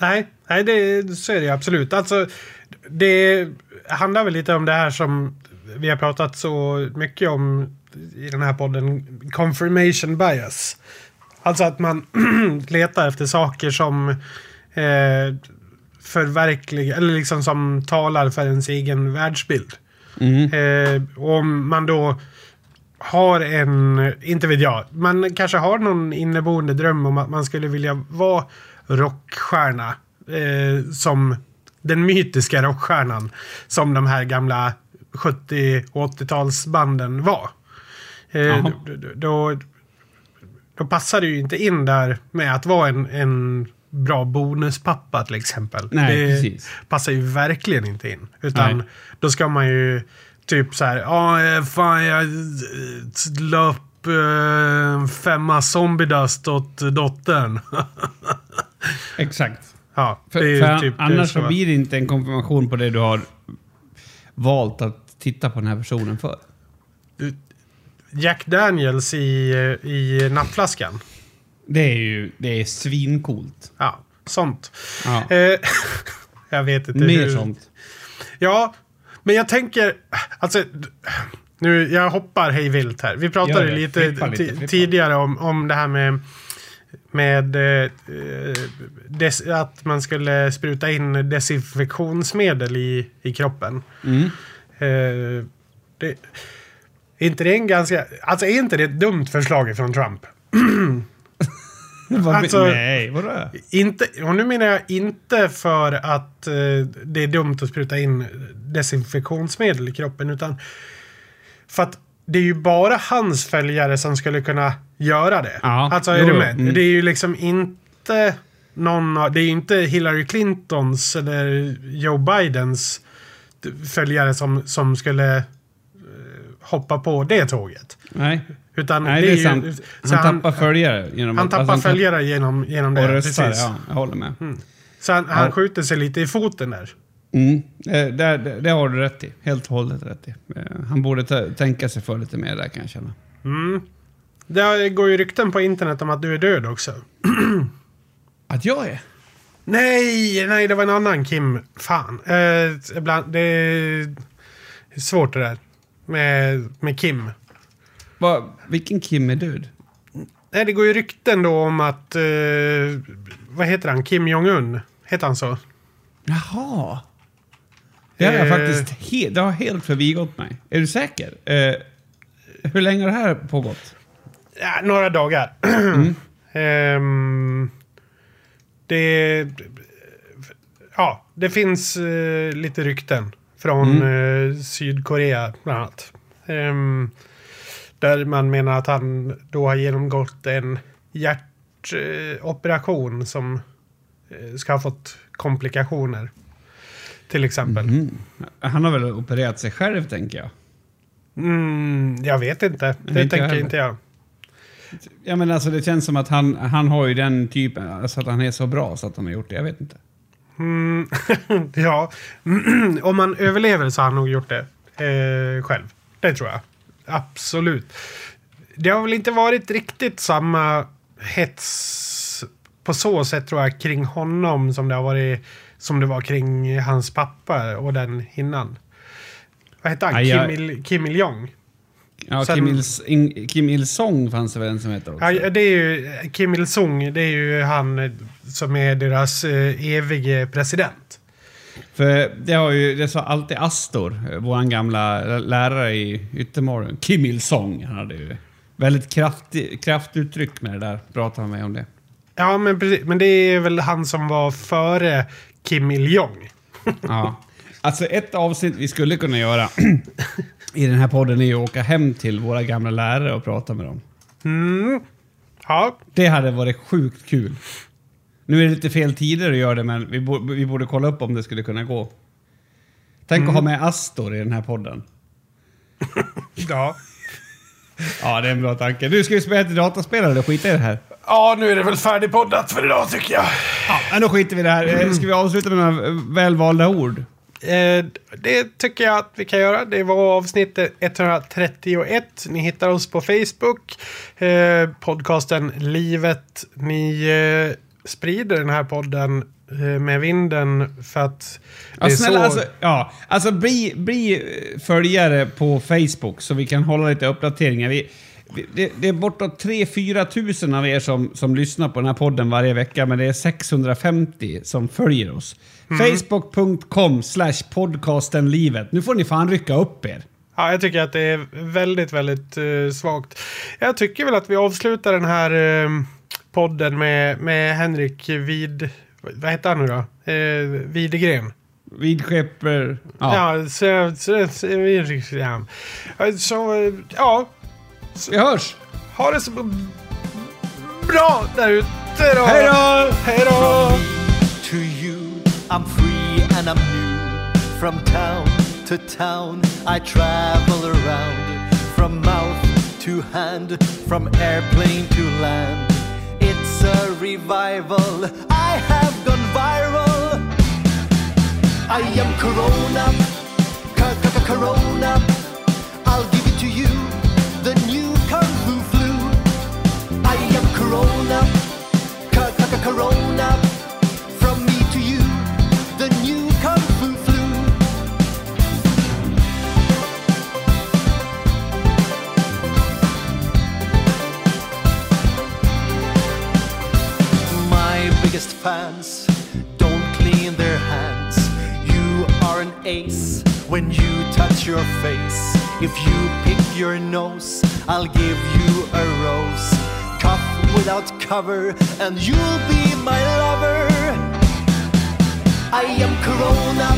Nej, 0.00 0.26
nej 0.48 0.64
det, 0.64 1.02
så 1.16 1.32
är 1.32 1.40
det 1.40 1.48
absolut. 1.48 1.92
Alltså, 1.92 2.26
det 2.88 3.48
handlar 3.88 4.24
väl 4.24 4.32
lite 4.32 4.54
om 4.54 4.64
det 4.64 4.72
här 4.72 4.90
som 4.90 5.36
vi 5.76 5.90
har 5.90 5.96
pratat 5.96 6.36
så 6.36 6.88
mycket 6.94 7.28
om 7.28 7.76
i 8.16 8.28
den 8.30 8.42
här 8.42 8.52
podden. 8.52 9.20
Confirmation 9.32 10.18
bias. 10.18 10.76
Alltså 11.42 11.64
att 11.64 11.78
man 11.78 12.06
letar 12.68 13.08
efter 13.08 13.26
saker 13.26 13.70
som 13.70 14.08
eh, 14.74 15.34
förverkligar, 16.00 16.96
eller 16.96 17.14
liksom 17.14 17.42
som 17.42 17.84
talar 17.86 18.30
för 18.30 18.46
ens 18.46 18.68
egen 18.68 19.12
världsbild. 19.12 19.72
Eh, 20.52 21.02
och 21.16 21.30
om 21.38 21.68
man 21.68 21.86
då 21.86 22.20
har 23.00 23.40
en, 23.40 24.12
inte 24.22 24.46
vet 24.46 24.60
jag, 24.60 24.84
man 24.90 25.34
kanske 25.34 25.58
har 25.58 25.78
någon 25.78 26.12
inneboende 26.12 26.74
dröm 26.74 27.06
om 27.06 27.18
att 27.18 27.30
man 27.30 27.44
skulle 27.44 27.68
vilja 27.68 28.04
vara 28.08 28.44
rockstjärna. 28.86 29.94
Eh, 30.28 30.90
som 30.92 31.36
den 31.82 32.06
mytiska 32.06 32.62
rockstjärnan. 32.62 33.30
Som 33.66 33.94
de 33.94 34.06
här 34.06 34.24
gamla 34.24 34.72
70 35.12 35.84
och 35.92 36.10
80-talsbanden 36.10 37.20
var. 37.20 37.50
Eh, 38.30 38.64
då, 38.64 38.96
då, 39.14 39.58
då 40.78 40.86
passar 40.86 41.20
det 41.20 41.26
ju 41.26 41.38
inte 41.38 41.56
in 41.56 41.84
där 41.84 42.18
med 42.30 42.54
att 42.54 42.66
vara 42.66 42.88
en, 42.88 43.06
en 43.06 43.66
bra 43.90 44.24
bonuspappa 44.24 45.24
till 45.24 45.34
exempel. 45.34 45.88
Nej, 45.92 46.16
det 46.16 46.26
precis. 46.26 46.70
passar 46.88 47.12
ju 47.12 47.20
verkligen 47.20 47.86
inte 47.86 48.10
in. 48.10 48.28
Utan 48.40 48.76
Nej. 48.78 48.86
då 49.18 49.30
ska 49.30 49.48
man 49.48 49.68
ju 49.68 50.02
typ 50.50 50.74
så 50.74 50.84
här, 50.84 50.96
ja 50.96 51.42
eh, 51.44 51.62
fan 51.64 52.04
jag 52.04 52.22
eh, 52.22 52.30
la 53.40 53.70
upp 53.70 54.06
eh, 54.06 55.06
femma 55.06 55.62
zombiedust 55.62 56.48
åt 56.48 56.78
dottern. 56.78 57.60
Exakt. 59.18 59.74
ja, 59.94 60.20
För, 60.30 60.60
för 60.60 60.78
typ 60.78 60.94
annars 60.98 61.32
så. 61.32 61.40
så 61.40 61.46
blir 61.46 61.66
det 61.66 61.72
inte 61.74 61.96
en 61.96 62.06
konfirmation 62.06 62.70
på 62.70 62.76
det 62.76 62.90
du 62.90 62.98
har 62.98 63.20
valt 64.34 64.82
att 64.82 65.16
titta 65.18 65.50
på 65.50 65.60
den 65.60 65.68
här 65.68 65.76
personen 65.76 66.18
för. 66.18 66.36
Jack 68.10 68.46
Daniels 68.46 69.14
i, 69.14 69.50
eh, 69.50 69.90
i 69.90 70.28
nappflaskan. 70.32 71.00
Det 71.66 71.80
är 71.80 71.96
ju 71.96 72.32
det 72.38 72.60
är 72.60 72.64
svincoolt. 72.64 73.72
Ja, 73.78 73.98
sånt. 74.26 74.72
Ja. 75.04 75.30
Eh, 75.30 75.58
jag 76.50 76.64
vet 76.64 76.88
inte 76.88 77.00
Mer 77.00 77.24
hur. 77.24 77.36
sånt. 77.36 77.58
Ja, 78.38 78.74
men 79.22 79.34
jag 79.34 79.48
tänker... 79.48 79.94
Alltså, 80.38 80.64
nu, 81.58 81.92
jag 81.92 82.10
hoppar 82.10 82.50
hej 82.50 82.68
vilt 82.68 83.02
här. 83.02 83.16
Vi 83.16 83.30
pratade 83.30 83.66
det. 83.66 83.74
lite, 83.74 84.00
Flippa 84.00 84.26
lite, 84.26 84.44
flippa. 84.44 84.66
tidigare 84.66 85.14
om, 85.14 85.38
om 85.38 85.68
det 85.68 85.74
här 85.74 85.88
med, 85.88 86.20
med 87.10 87.56
eh, 87.56 87.90
des, 89.08 89.46
att 89.46 89.84
man 89.84 90.02
skulle 90.02 90.52
spruta 90.52 90.90
in 90.90 91.12
desinfektionsmedel 91.30 92.76
i, 92.76 93.10
i 93.22 93.32
kroppen. 93.32 93.82
Mm. 94.04 94.24
Eh, 94.78 95.44
det, 95.98 96.16
är 97.18 97.26
inte 97.26 97.44
det 97.44 97.54
en 97.54 97.66
ganska... 97.66 98.04
Alltså 98.22 98.46
är 98.46 98.58
inte 98.58 98.76
det 98.76 98.84
ett 98.84 99.00
dumt 99.00 99.26
förslag 99.26 99.76
från 99.76 99.92
Trump? 99.92 100.26
Alltså- 102.16 102.64
nej, 102.64 103.10
vadå? 103.10 103.50
Inte, 103.70 104.06
och 104.22 104.34
nu 104.34 104.44
menar 104.44 104.66
jag 104.66 104.80
inte 104.88 105.48
för 105.48 105.92
att 105.92 106.46
eh, 106.46 106.52
det 107.04 107.22
är 107.22 107.26
dumt 107.26 107.56
att 107.62 107.68
spruta 107.68 107.98
in 107.98 108.24
desinfektionsmedel 108.54 109.88
i 109.88 109.92
kroppen. 109.92 110.30
Utan 110.30 110.56
för 111.68 111.82
att 111.82 111.98
det 112.26 112.38
är 112.38 112.42
ju 112.42 112.54
bara 112.54 112.96
hans 112.96 113.46
följare 113.46 113.98
som 113.98 114.16
skulle 114.16 114.40
kunna 114.40 114.72
göra 114.96 115.42
det. 115.42 115.60
Ja, 115.62 115.90
alltså 115.92 116.10
är 116.10 116.18
jo, 116.18 116.26
du 116.26 116.32
med? 116.32 116.60
mm. 116.60 116.74
Det 116.74 116.80
är 116.80 116.90
ju 116.90 117.02
liksom 117.02 117.36
inte 117.38 118.34
någon 118.74 119.32
Det 119.32 119.40
är 119.40 119.44
ju 119.44 119.48
inte 119.48 119.76
Hillary 119.76 120.26
Clintons 120.26 121.16
eller 121.16 121.76
Joe 121.82 122.18
Bidens 122.18 123.00
följare 123.94 124.34
som, 124.34 124.66
som 124.66 124.96
skulle 124.96 125.36
eh, 125.36 125.42
hoppa 126.60 126.98
på 126.98 127.24
det 127.24 127.46
tåget. 127.46 127.98
Nej, 128.10 128.40
Utan 128.80 129.04
nej 129.04 129.22
det 129.22 129.30
är 129.32 129.36
ju- 129.36 129.42
sant. 129.42 129.80
så 130.04 130.14
Han, 130.14 130.40
tappar 130.42 130.52
följare 130.58 131.10
genom 131.14 131.38
Han 131.38 131.48
tappar 131.48 131.72
alltså, 131.72 131.88
följare 131.88 132.24
genom, 132.24 132.64
genom 132.64 132.94
det. 132.94 133.02
Och 133.02 133.08
röstar, 133.08 133.44
precis. 133.48 133.62
ja. 133.64 133.74
Jag 133.88 133.94
håller 133.94 134.14
med. 134.14 134.34
Så 135.00 135.12
han, 135.12 135.24
han 135.28 135.44
Ja. 135.44 135.50
skjuter 135.52 135.82
sig 135.82 135.96
lite 135.96 136.20
i 136.20 136.26
foten 136.26 136.70
där. 136.70 136.90
Mm. 137.32 137.56
Eh, 137.86 138.14
Det, 138.14 138.36
det, 138.36 138.60
det 138.60 138.70
har 138.70 138.88
du 138.88 138.98
rätt 138.98 139.24
i. 139.24 139.32
Helt 139.42 139.64
och 139.66 139.70
hållet 139.76 140.02
rätt 140.02 140.28
i. 140.28 140.30
Eh, 140.56 140.62
Han 140.88 141.02
borde 141.02 141.54
tänka 141.54 141.88
sig 141.88 142.02
för 142.02 142.18
lite 142.18 142.36
mer 142.36 142.56
där 142.56 142.68
kan 142.68 142.82
jag 142.82 142.90
känna. 142.90 143.12
Mm. 143.44 143.80
Det 144.46 144.88
går 144.88 145.10
ju 145.10 145.16
rykten 145.16 145.52
på 145.52 145.60
internet 145.60 146.02
om 146.02 146.10
att 146.10 146.22
du 146.22 146.34
är 146.34 146.38
död 146.38 146.66
också. 146.66 146.94
Att 148.46 148.64
jag 148.64 148.86
är? 148.86 149.00
Nej, 149.64 150.46
nej, 150.46 150.68
det 150.68 150.74
var 150.74 150.82
en 150.82 150.90
annan 150.90 151.24
Kim. 151.24 151.58
Fan. 151.76 152.20
Eh, 152.26 152.96
ibland, 152.98 153.32
det 153.32 153.40
är 153.40 154.14
svårt 155.00 155.32
det 155.32 155.38
där. 155.40 155.58
Med, 156.06 156.68
med 156.80 156.98
Kim. 156.98 157.30
Va, 158.20 158.48
vilken 158.68 159.00
Kim 159.00 159.30
är 159.30 159.36
död? 159.36 159.68
Nej, 160.50 160.64
det 160.64 160.72
går 160.72 160.86
ju 160.86 160.92
rykten 160.92 161.42
då 161.42 161.58
om 161.58 161.80
att... 161.80 162.14
Eh, 162.16 162.22
vad 163.50 163.66
heter 163.66 163.88
han? 163.88 164.04
Kim 164.04 164.28
Jong-Un? 164.28 164.80
Heter 165.04 165.26
han 165.26 165.36
så? 165.36 165.58
Jaha. 166.24 167.00
Det 168.16 168.24
har 168.24 168.32
jag 168.32 168.46
Eh. 168.46 168.56
faktiskt 168.56 169.10
he, 169.12 169.28
det 169.30 169.40
har 169.40 169.50
helt 169.50 169.84
förbigått 169.84 170.38
mig. 170.38 170.56
Är 170.70 170.80
du 170.80 170.86
säker? 170.86 171.34
Eh, 171.44 171.74
hur 172.72 172.80
länge 172.80 173.02
har 173.02 173.10
det 173.10 173.16
här 173.16 173.34
pågått? 173.34 173.94
Ja, 174.60 174.80
några 174.82 175.10
dagar. 175.10 175.52
Mm. 175.62 176.14
Ehm, 176.52 177.70
det... 178.86 179.46
Ja, 180.96 181.24
det 181.34 181.50
finns 181.50 181.96
eh, 181.96 182.52
lite 182.52 182.82
rykten. 182.82 183.32
Från 183.58 184.02
Mm. 184.02 184.50
eh, 184.52 184.56
Sydkorea 184.62 185.54
bland 185.64 185.78
annat. 185.78 186.12
Där 188.00 188.24
man 188.24 188.50
menar 188.50 188.78
att 188.78 188.86
han 188.86 189.38
då 189.50 189.68
har 189.68 189.76
genomgått 189.76 190.46
en 190.46 190.78
hjärtoperation 191.12 193.26
som 193.26 193.60
eh, 194.28 194.54
ska 194.56 194.72
ha 194.72 194.80
fått 194.80 195.18
komplikationer. 195.32 196.30
Till 197.28 197.44
exempel. 197.44 197.88
Mm. 197.88 198.18
Han 198.60 198.84
har 198.84 198.92
väl 198.92 199.04
opererat 199.04 199.58
sig 199.58 199.70
själv, 199.70 200.08
tänker 200.08 200.38
jag. 200.38 200.50
Mm, 201.36 202.16
jag 202.22 202.38
vet 202.38 202.62
inte. 202.62 202.94
Det 203.02 203.20
jag 203.20 203.30
tänker 203.30 203.46
heller. 203.46 203.60
inte 203.60 203.76
jag. 203.76 203.96
Ja, 205.24 205.36
men 205.36 205.50
alltså 205.50 205.70
det 205.70 205.82
känns 205.82 206.04
som 206.04 206.16
att 206.16 206.28
han, 206.28 206.56
han 206.56 206.88
har 206.88 207.06
ju 207.06 207.14
den 207.14 207.48
typen, 207.48 207.92
alltså 207.92 208.20
att 208.20 208.26
han 208.26 208.40
är 208.40 208.50
så 208.50 208.66
bra 208.66 208.96
så 208.96 209.06
att 209.06 209.16
han 209.16 209.24
har 209.24 209.32
gjort 209.32 209.48
det. 209.48 209.54
Jag 209.54 209.62
vet 209.62 209.80
inte. 209.80 209.96
Mm, 210.58 211.08
ja, 211.74 212.12
om 213.02 213.16
man 213.16 213.36
överlever 213.36 213.90
så 213.90 214.00
har 214.00 214.04
han 214.04 214.14
nog 214.14 214.28
gjort 214.28 214.48
det 214.48 214.66
eh, 215.04 215.62
själv. 215.62 215.84
Det 216.20 216.34
tror 216.34 216.48
jag. 216.48 216.60
Absolut. 217.10 217.92
Det 218.76 218.90
har 218.90 219.02
väl 219.02 219.12
inte 219.14 219.30
varit 219.30 219.70
riktigt 219.70 220.20
samma 220.20 220.86
hets 221.20 222.44
på 222.84 222.94
så 222.94 223.24
sätt 223.24 223.46
tror 223.46 223.60
jag 223.60 223.80
kring 223.80 224.04
honom 224.04 224.74
som 224.74 224.88
det 224.88 224.94
har 224.94 225.02
varit 225.02 225.40
som 225.78 226.00
det 226.00 226.06
var 226.06 226.20
kring 226.20 226.80
hans 226.80 227.10
pappa 227.10 227.76
och 227.76 227.92
den 227.92 228.24
innan. 228.34 228.78
Vad 229.82 229.90
hette 229.92 230.06
han? 230.06 230.14
Ja, 230.14 230.20
jag- 230.22 230.50
Kim, 230.56 230.70
Il, 230.70 230.82
Kim 230.84 231.06
Il-Jong? 231.06 231.54
Ja, 232.26 232.44
Sen- 232.44 232.54
Kim, 232.56 232.68
Il, 232.68 232.82
In, 233.06 233.48
Kim 233.48 233.68
Il-Song 233.68 234.30
fanns 234.30 234.52
det 234.54 234.60
väl 234.60 234.68
en 234.68 234.80
som 234.80 234.90
heter 234.90 235.14
också. 235.14 235.30
Ja, 235.30 235.50
det 235.50 235.60
är 235.60 235.70
ju 235.70 236.08
Kim 236.32 236.54
Il-Sung. 236.54 237.12
Det 237.12 237.20
är 237.20 237.30
ju 237.30 237.62
han 237.62 238.18
som 238.48 238.76
är 238.76 238.94
deras 238.94 239.44
eh, 239.44 239.86
evige 239.86 240.46
president. 240.52 241.19
För 241.94 242.34
det 242.44 242.52
har 242.52 242.70
ju, 242.70 242.94
det 242.94 243.08
sa 243.08 243.20
alltid 243.20 243.56
Astor, 243.56 244.38
vår 244.38 244.62
gamla 244.62 245.20
lärare 245.38 245.94
i 245.94 246.26
Yttermorgon. 246.34 246.96
Kim 246.96 247.24
Il-Song, 247.24 247.84
han 247.84 247.96
hade 247.96 248.14
ju 248.14 248.36
väldigt 248.76 249.08
kraftig, 249.08 249.82
kraftuttryck 249.84 250.60
med 250.60 250.72
det 250.72 250.78
där. 250.78 250.98
Pratade 251.12 251.42
han 251.42 251.50
med 251.50 251.64
om 251.64 251.72
det. 251.72 251.86
Ja, 252.34 252.58
men 252.58 252.78
precis. 252.78 253.04
Men 253.04 253.18
det 253.18 253.24
är 253.24 253.60
väl 253.60 253.78
han 253.78 254.06
som 254.06 254.28
var 254.28 254.50
före 254.50 255.26
Kim 255.62 255.90
Il-Jong. 255.90 256.50
Ja. 257.00 257.36
Alltså 257.80 258.04
ett 258.04 258.34
avsnitt 258.34 258.74
vi 258.76 258.88
skulle 258.88 259.16
kunna 259.16 259.38
göra 259.38 259.68
i 260.74 260.86
den 260.86 260.98
här 260.98 261.08
podden 261.08 261.40
är 261.40 261.44
ju 261.44 261.54
att 261.54 261.70
åka 261.70 261.82
hem 261.82 262.14
till 262.14 262.40
våra 262.40 262.62
gamla 262.62 262.90
lärare 262.90 263.34
och 263.34 263.44
prata 263.44 263.74
med 263.74 263.86
dem. 263.86 264.00
Mm. 264.44 265.00
Ja, 265.68 265.98
Det 266.14 266.26
hade 266.26 266.50
varit 266.50 266.76
sjukt 266.76 267.26
kul. 267.26 267.54
Nu 268.50 268.58
är 268.58 268.68
det 268.68 268.74
lite 268.74 268.90
fel 268.90 269.14
tider 269.14 269.50
att 269.50 269.56
göra 269.56 269.74
det, 269.74 269.84
men 269.84 270.10
vi, 270.10 270.20
bo, 270.20 270.52
vi 270.52 270.66
borde 270.66 270.86
kolla 270.86 271.08
upp 271.08 271.22
om 271.22 271.34
det 271.34 271.42
skulle 271.42 271.62
kunna 271.62 271.84
gå. 271.84 272.12
Tänk 273.26 273.48
att 273.48 273.54
ha 273.54 273.60
med 273.60 273.82
Astor 273.82 274.34
i 274.34 274.38
den 274.38 274.52
här 274.52 274.62
podden. 274.62 275.02
ja. 276.54 276.96
Ja, 278.22 278.40
det 278.40 278.48
är 278.48 278.52
en 278.52 278.62
bra 278.62 278.74
tanke. 278.74 279.08
Nu 279.08 279.24
ska 279.24 279.34
vi 279.34 279.40
spela 279.40 279.64
till 279.64 279.74
dataspelare 279.74 280.38
och 280.38 280.46
skita 280.46 280.68
i 280.68 280.72
det 280.72 280.78
här. 280.78 280.98
Ja, 281.26 281.56
nu 281.58 281.70
är 281.70 281.76
det 281.76 281.82
väl 281.82 281.96
färdigpoddat 281.96 282.72
för 282.72 282.84
idag 282.84 283.10
tycker 283.10 283.34
jag. 283.34 283.44
Ja, 283.88 284.00
men 284.12 284.20
då 284.20 284.28
skiter 284.28 284.56
vi 284.56 284.60
i 284.60 284.62
det 284.62 284.70
här. 284.70 285.04
Eh, 285.06 285.12
Ska 285.12 285.26
vi 285.26 285.32
avsluta 285.32 285.70
med 285.70 285.78
några 285.78 286.10
välvalda 286.34 286.88
ord? 286.88 287.18
Eh, 287.62 288.04
det 288.38 288.78
tycker 288.78 289.04
jag 289.04 289.18
att 289.18 289.32
vi 289.34 289.44
kan 289.44 289.58
göra. 289.58 289.84
Det 289.84 290.02
var 290.02 290.36
avsnitt 290.36 290.78
131. 291.00 292.46
Ni 292.48 292.60
hittar 292.60 292.88
oss 292.88 293.10
på 293.10 293.20
Facebook. 293.20 293.98
Eh, 294.36 294.88
podcasten 295.00 295.72
Livet. 295.76 296.64
Ni 296.74 297.28
eh, 297.70 297.89
sprider 298.04 298.56
den 298.56 298.70
här 298.70 298.84
podden 298.84 299.44
eh, 299.70 299.78
med 299.78 300.20
vinden 300.20 300.94
för 301.02 301.20
att 301.20 301.60
det 301.94 302.00
Ja, 302.00 302.06
är 302.06 302.10
snälla, 302.10 302.38
så... 302.38 302.44
alltså, 302.44 302.64
ja, 302.80 303.12
alltså 303.28 303.52
bli, 303.52 303.92
bli 303.96 304.32
eh, 304.34 304.80
följare 304.80 305.46
på 305.46 305.80
Facebook 305.80 306.40
så 306.40 306.54
vi 306.54 306.66
kan 306.66 306.82
hålla 306.82 307.08
lite 307.08 307.26
uppdateringar. 307.26 307.88
Vi, 307.88 308.10
vi, 308.54 308.66
det, 308.74 308.92
det 308.96 309.08
är 309.08 309.12
bortåt 309.12 309.64
3-4 309.64 310.24
tusen 310.24 310.74
av 310.74 310.86
er 310.86 311.00
som, 311.00 311.30
som 311.34 311.54
lyssnar 311.54 311.88
på 311.88 312.00
den 312.00 312.06
här 312.06 312.14
podden 312.14 312.50
varje 312.50 312.74
vecka, 312.74 313.06
men 313.06 313.18
det 313.18 313.24
är 313.24 313.32
650 313.32 314.60
som 314.64 314.88
följer 314.88 315.36
oss. 315.36 315.56
Facebook.com 315.98 317.22
slash 317.22 317.52
podcastenlivet. 317.74 318.92
Nu 318.92 319.02
får 319.02 319.14
ni 319.14 319.24
fan 319.24 319.50
rycka 319.50 319.74
upp 319.74 320.06
er. 320.06 320.24
Ja, 320.56 320.70
jag 320.70 320.80
tycker 320.80 321.00
att 321.00 321.12
det 321.12 321.20
är 321.20 321.46
väldigt, 321.52 322.12
väldigt 322.12 322.58
uh, 322.58 322.90
svagt. 322.90 323.38
Jag 323.78 323.96
tycker 323.96 324.24
väl 324.24 324.34
att 324.34 324.50
vi 324.50 324.56
avslutar 324.56 325.12
den 325.12 325.24
här 325.24 325.50
eh, 325.84 325.90
podden 326.52 326.98
med, 326.98 327.38
med 327.38 327.76
Henrik 327.76 328.28
Vid... 328.28 328.88
Vad 329.20 329.50
heter 329.50 329.68
han 329.68 329.78
nu 329.78 329.86
då? 329.86 330.32
Uh, 330.32 330.70
Widegren. 330.86 331.52
Vidskepper... 332.00 332.98
Ja. 333.18 333.56
Ja, 333.56 333.68
så... 333.68 334.12
så, 334.16 334.48
så 334.48 334.66
ja. 335.36 335.62
Så, 336.38 336.74
eh, 336.74 336.92
ja. 337.16 337.48
Vi 338.30 338.38
hörs! 338.38 338.76
Ha 339.16 339.30
det 339.30 339.40
så 339.40 339.50
bra 341.08 341.44
där 341.56 341.68
ute 341.68 342.34
då! 342.34 342.44
Hej 342.44 342.64
då! 342.64 343.14
Hej 343.24 343.46
då! 343.50 343.90
to 344.70 344.76
you. 344.76 345.42
I'm 345.68 345.84
free 345.84 346.42
and 346.56 346.68
I'm 346.68 346.76
new. 346.76 347.60
From 347.80 347.98
town 348.04 348.46
to 348.86 348.98
town, 348.98 349.62
I 349.84 349.98
travel 349.98 350.86
around. 350.86 351.76
From 351.96 352.20
mouth 352.20 353.00
to 353.00 353.20
hand, 353.20 353.84
from 354.06 354.28
airplane 354.34 355.08
to 355.08 355.22
land. 355.42 355.99
A 356.82 357.12
revival. 357.20 358.24
I 358.48 358.78
have 358.88 359.14
gone 359.26 359.44
viral. 359.52 360.40
I 361.90 362.00
am 362.22 362.32
Corona, 362.38 363.12
Corona. 364.46 365.20
I'll 366.06 366.28
give 366.30 366.46
it 366.46 366.58
to 366.60 366.68
you, 366.68 366.88
the 367.62 367.74
new 367.86 368.14
Kung 368.30 368.52
Fu 368.64 368.80
flu. 368.90 369.12
I 370.24 370.36
am 370.56 370.66
Corona, 370.74 371.40
Corona. 372.82 373.59
Fans 388.62 389.26
don't 389.78 390.02
clean 390.16 390.54
their 390.56 390.76
hands. 390.76 391.36
You 391.92 392.26
are 392.46 392.60
an 392.60 392.72
ace 392.84 393.42
when 393.68 393.90
you 393.90 394.12
touch 394.32 394.66
your 394.66 394.84
face. 395.00 395.40
If 395.80 395.92
you 396.06 396.18
pick 396.44 396.60
your 396.76 396.98
nose, 396.98 397.62
I'll 397.88 398.06
give 398.06 398.38
you 398.58 398.72
a 398.92 399.04
rose. 399.24 399.66
Cough 400.20 400.44
without 400.74 401.08
cover, 401.20 401.74
and 402.00 402.18
you'll 402.20 402.60
be 402.68 402.94
my 403.02 403.20
lover. 403.38 403.88
I 405.72 405.84
am 406.04 406.12
Corona, 406.26 406.88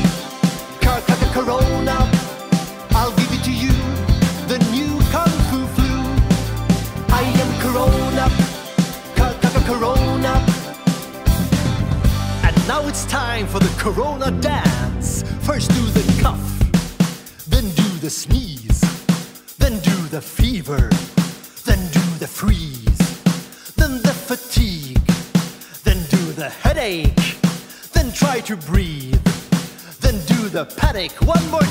ca- 0.81 1.03
ca- 1.07 1.17
ca- 1.21 1.33
Corona. 1.33 2.22
Corona 13.83 14.31
dance. 14.31 15.25
First 15.41 15.69
do 15.73 15.81
the 15.81 16.23
cough, 16.23 16.39
then 17.49 17.65
do 17.71 17.89
the 17.99 18.11
sneeze, 18.11 18.81
then 19.59 19.81
do 19.81 19.97
the 20.07 20.21
fever, 20.23 20.89
then 21.65 21.81
do 21.91 22.05
the 22.21 22.29
freeze, 22.29 23.03
then 23.75 24.01
the 24.03 24.15
fatigue, 24.15 25.05
then 25.83 25.99
do 26.11 26.33
the 26.35 26.49
headache, 26.49 27.37
then 27.93 28.13
try 28.13 28.39
to 28.43 28.57
breathe, 28.57 29.21
then 30.01 30.15
do 30.27 30.49
the 30.49 30.65
panic 30.77 31.11
one 31.23 31.45
more 31.51 31.62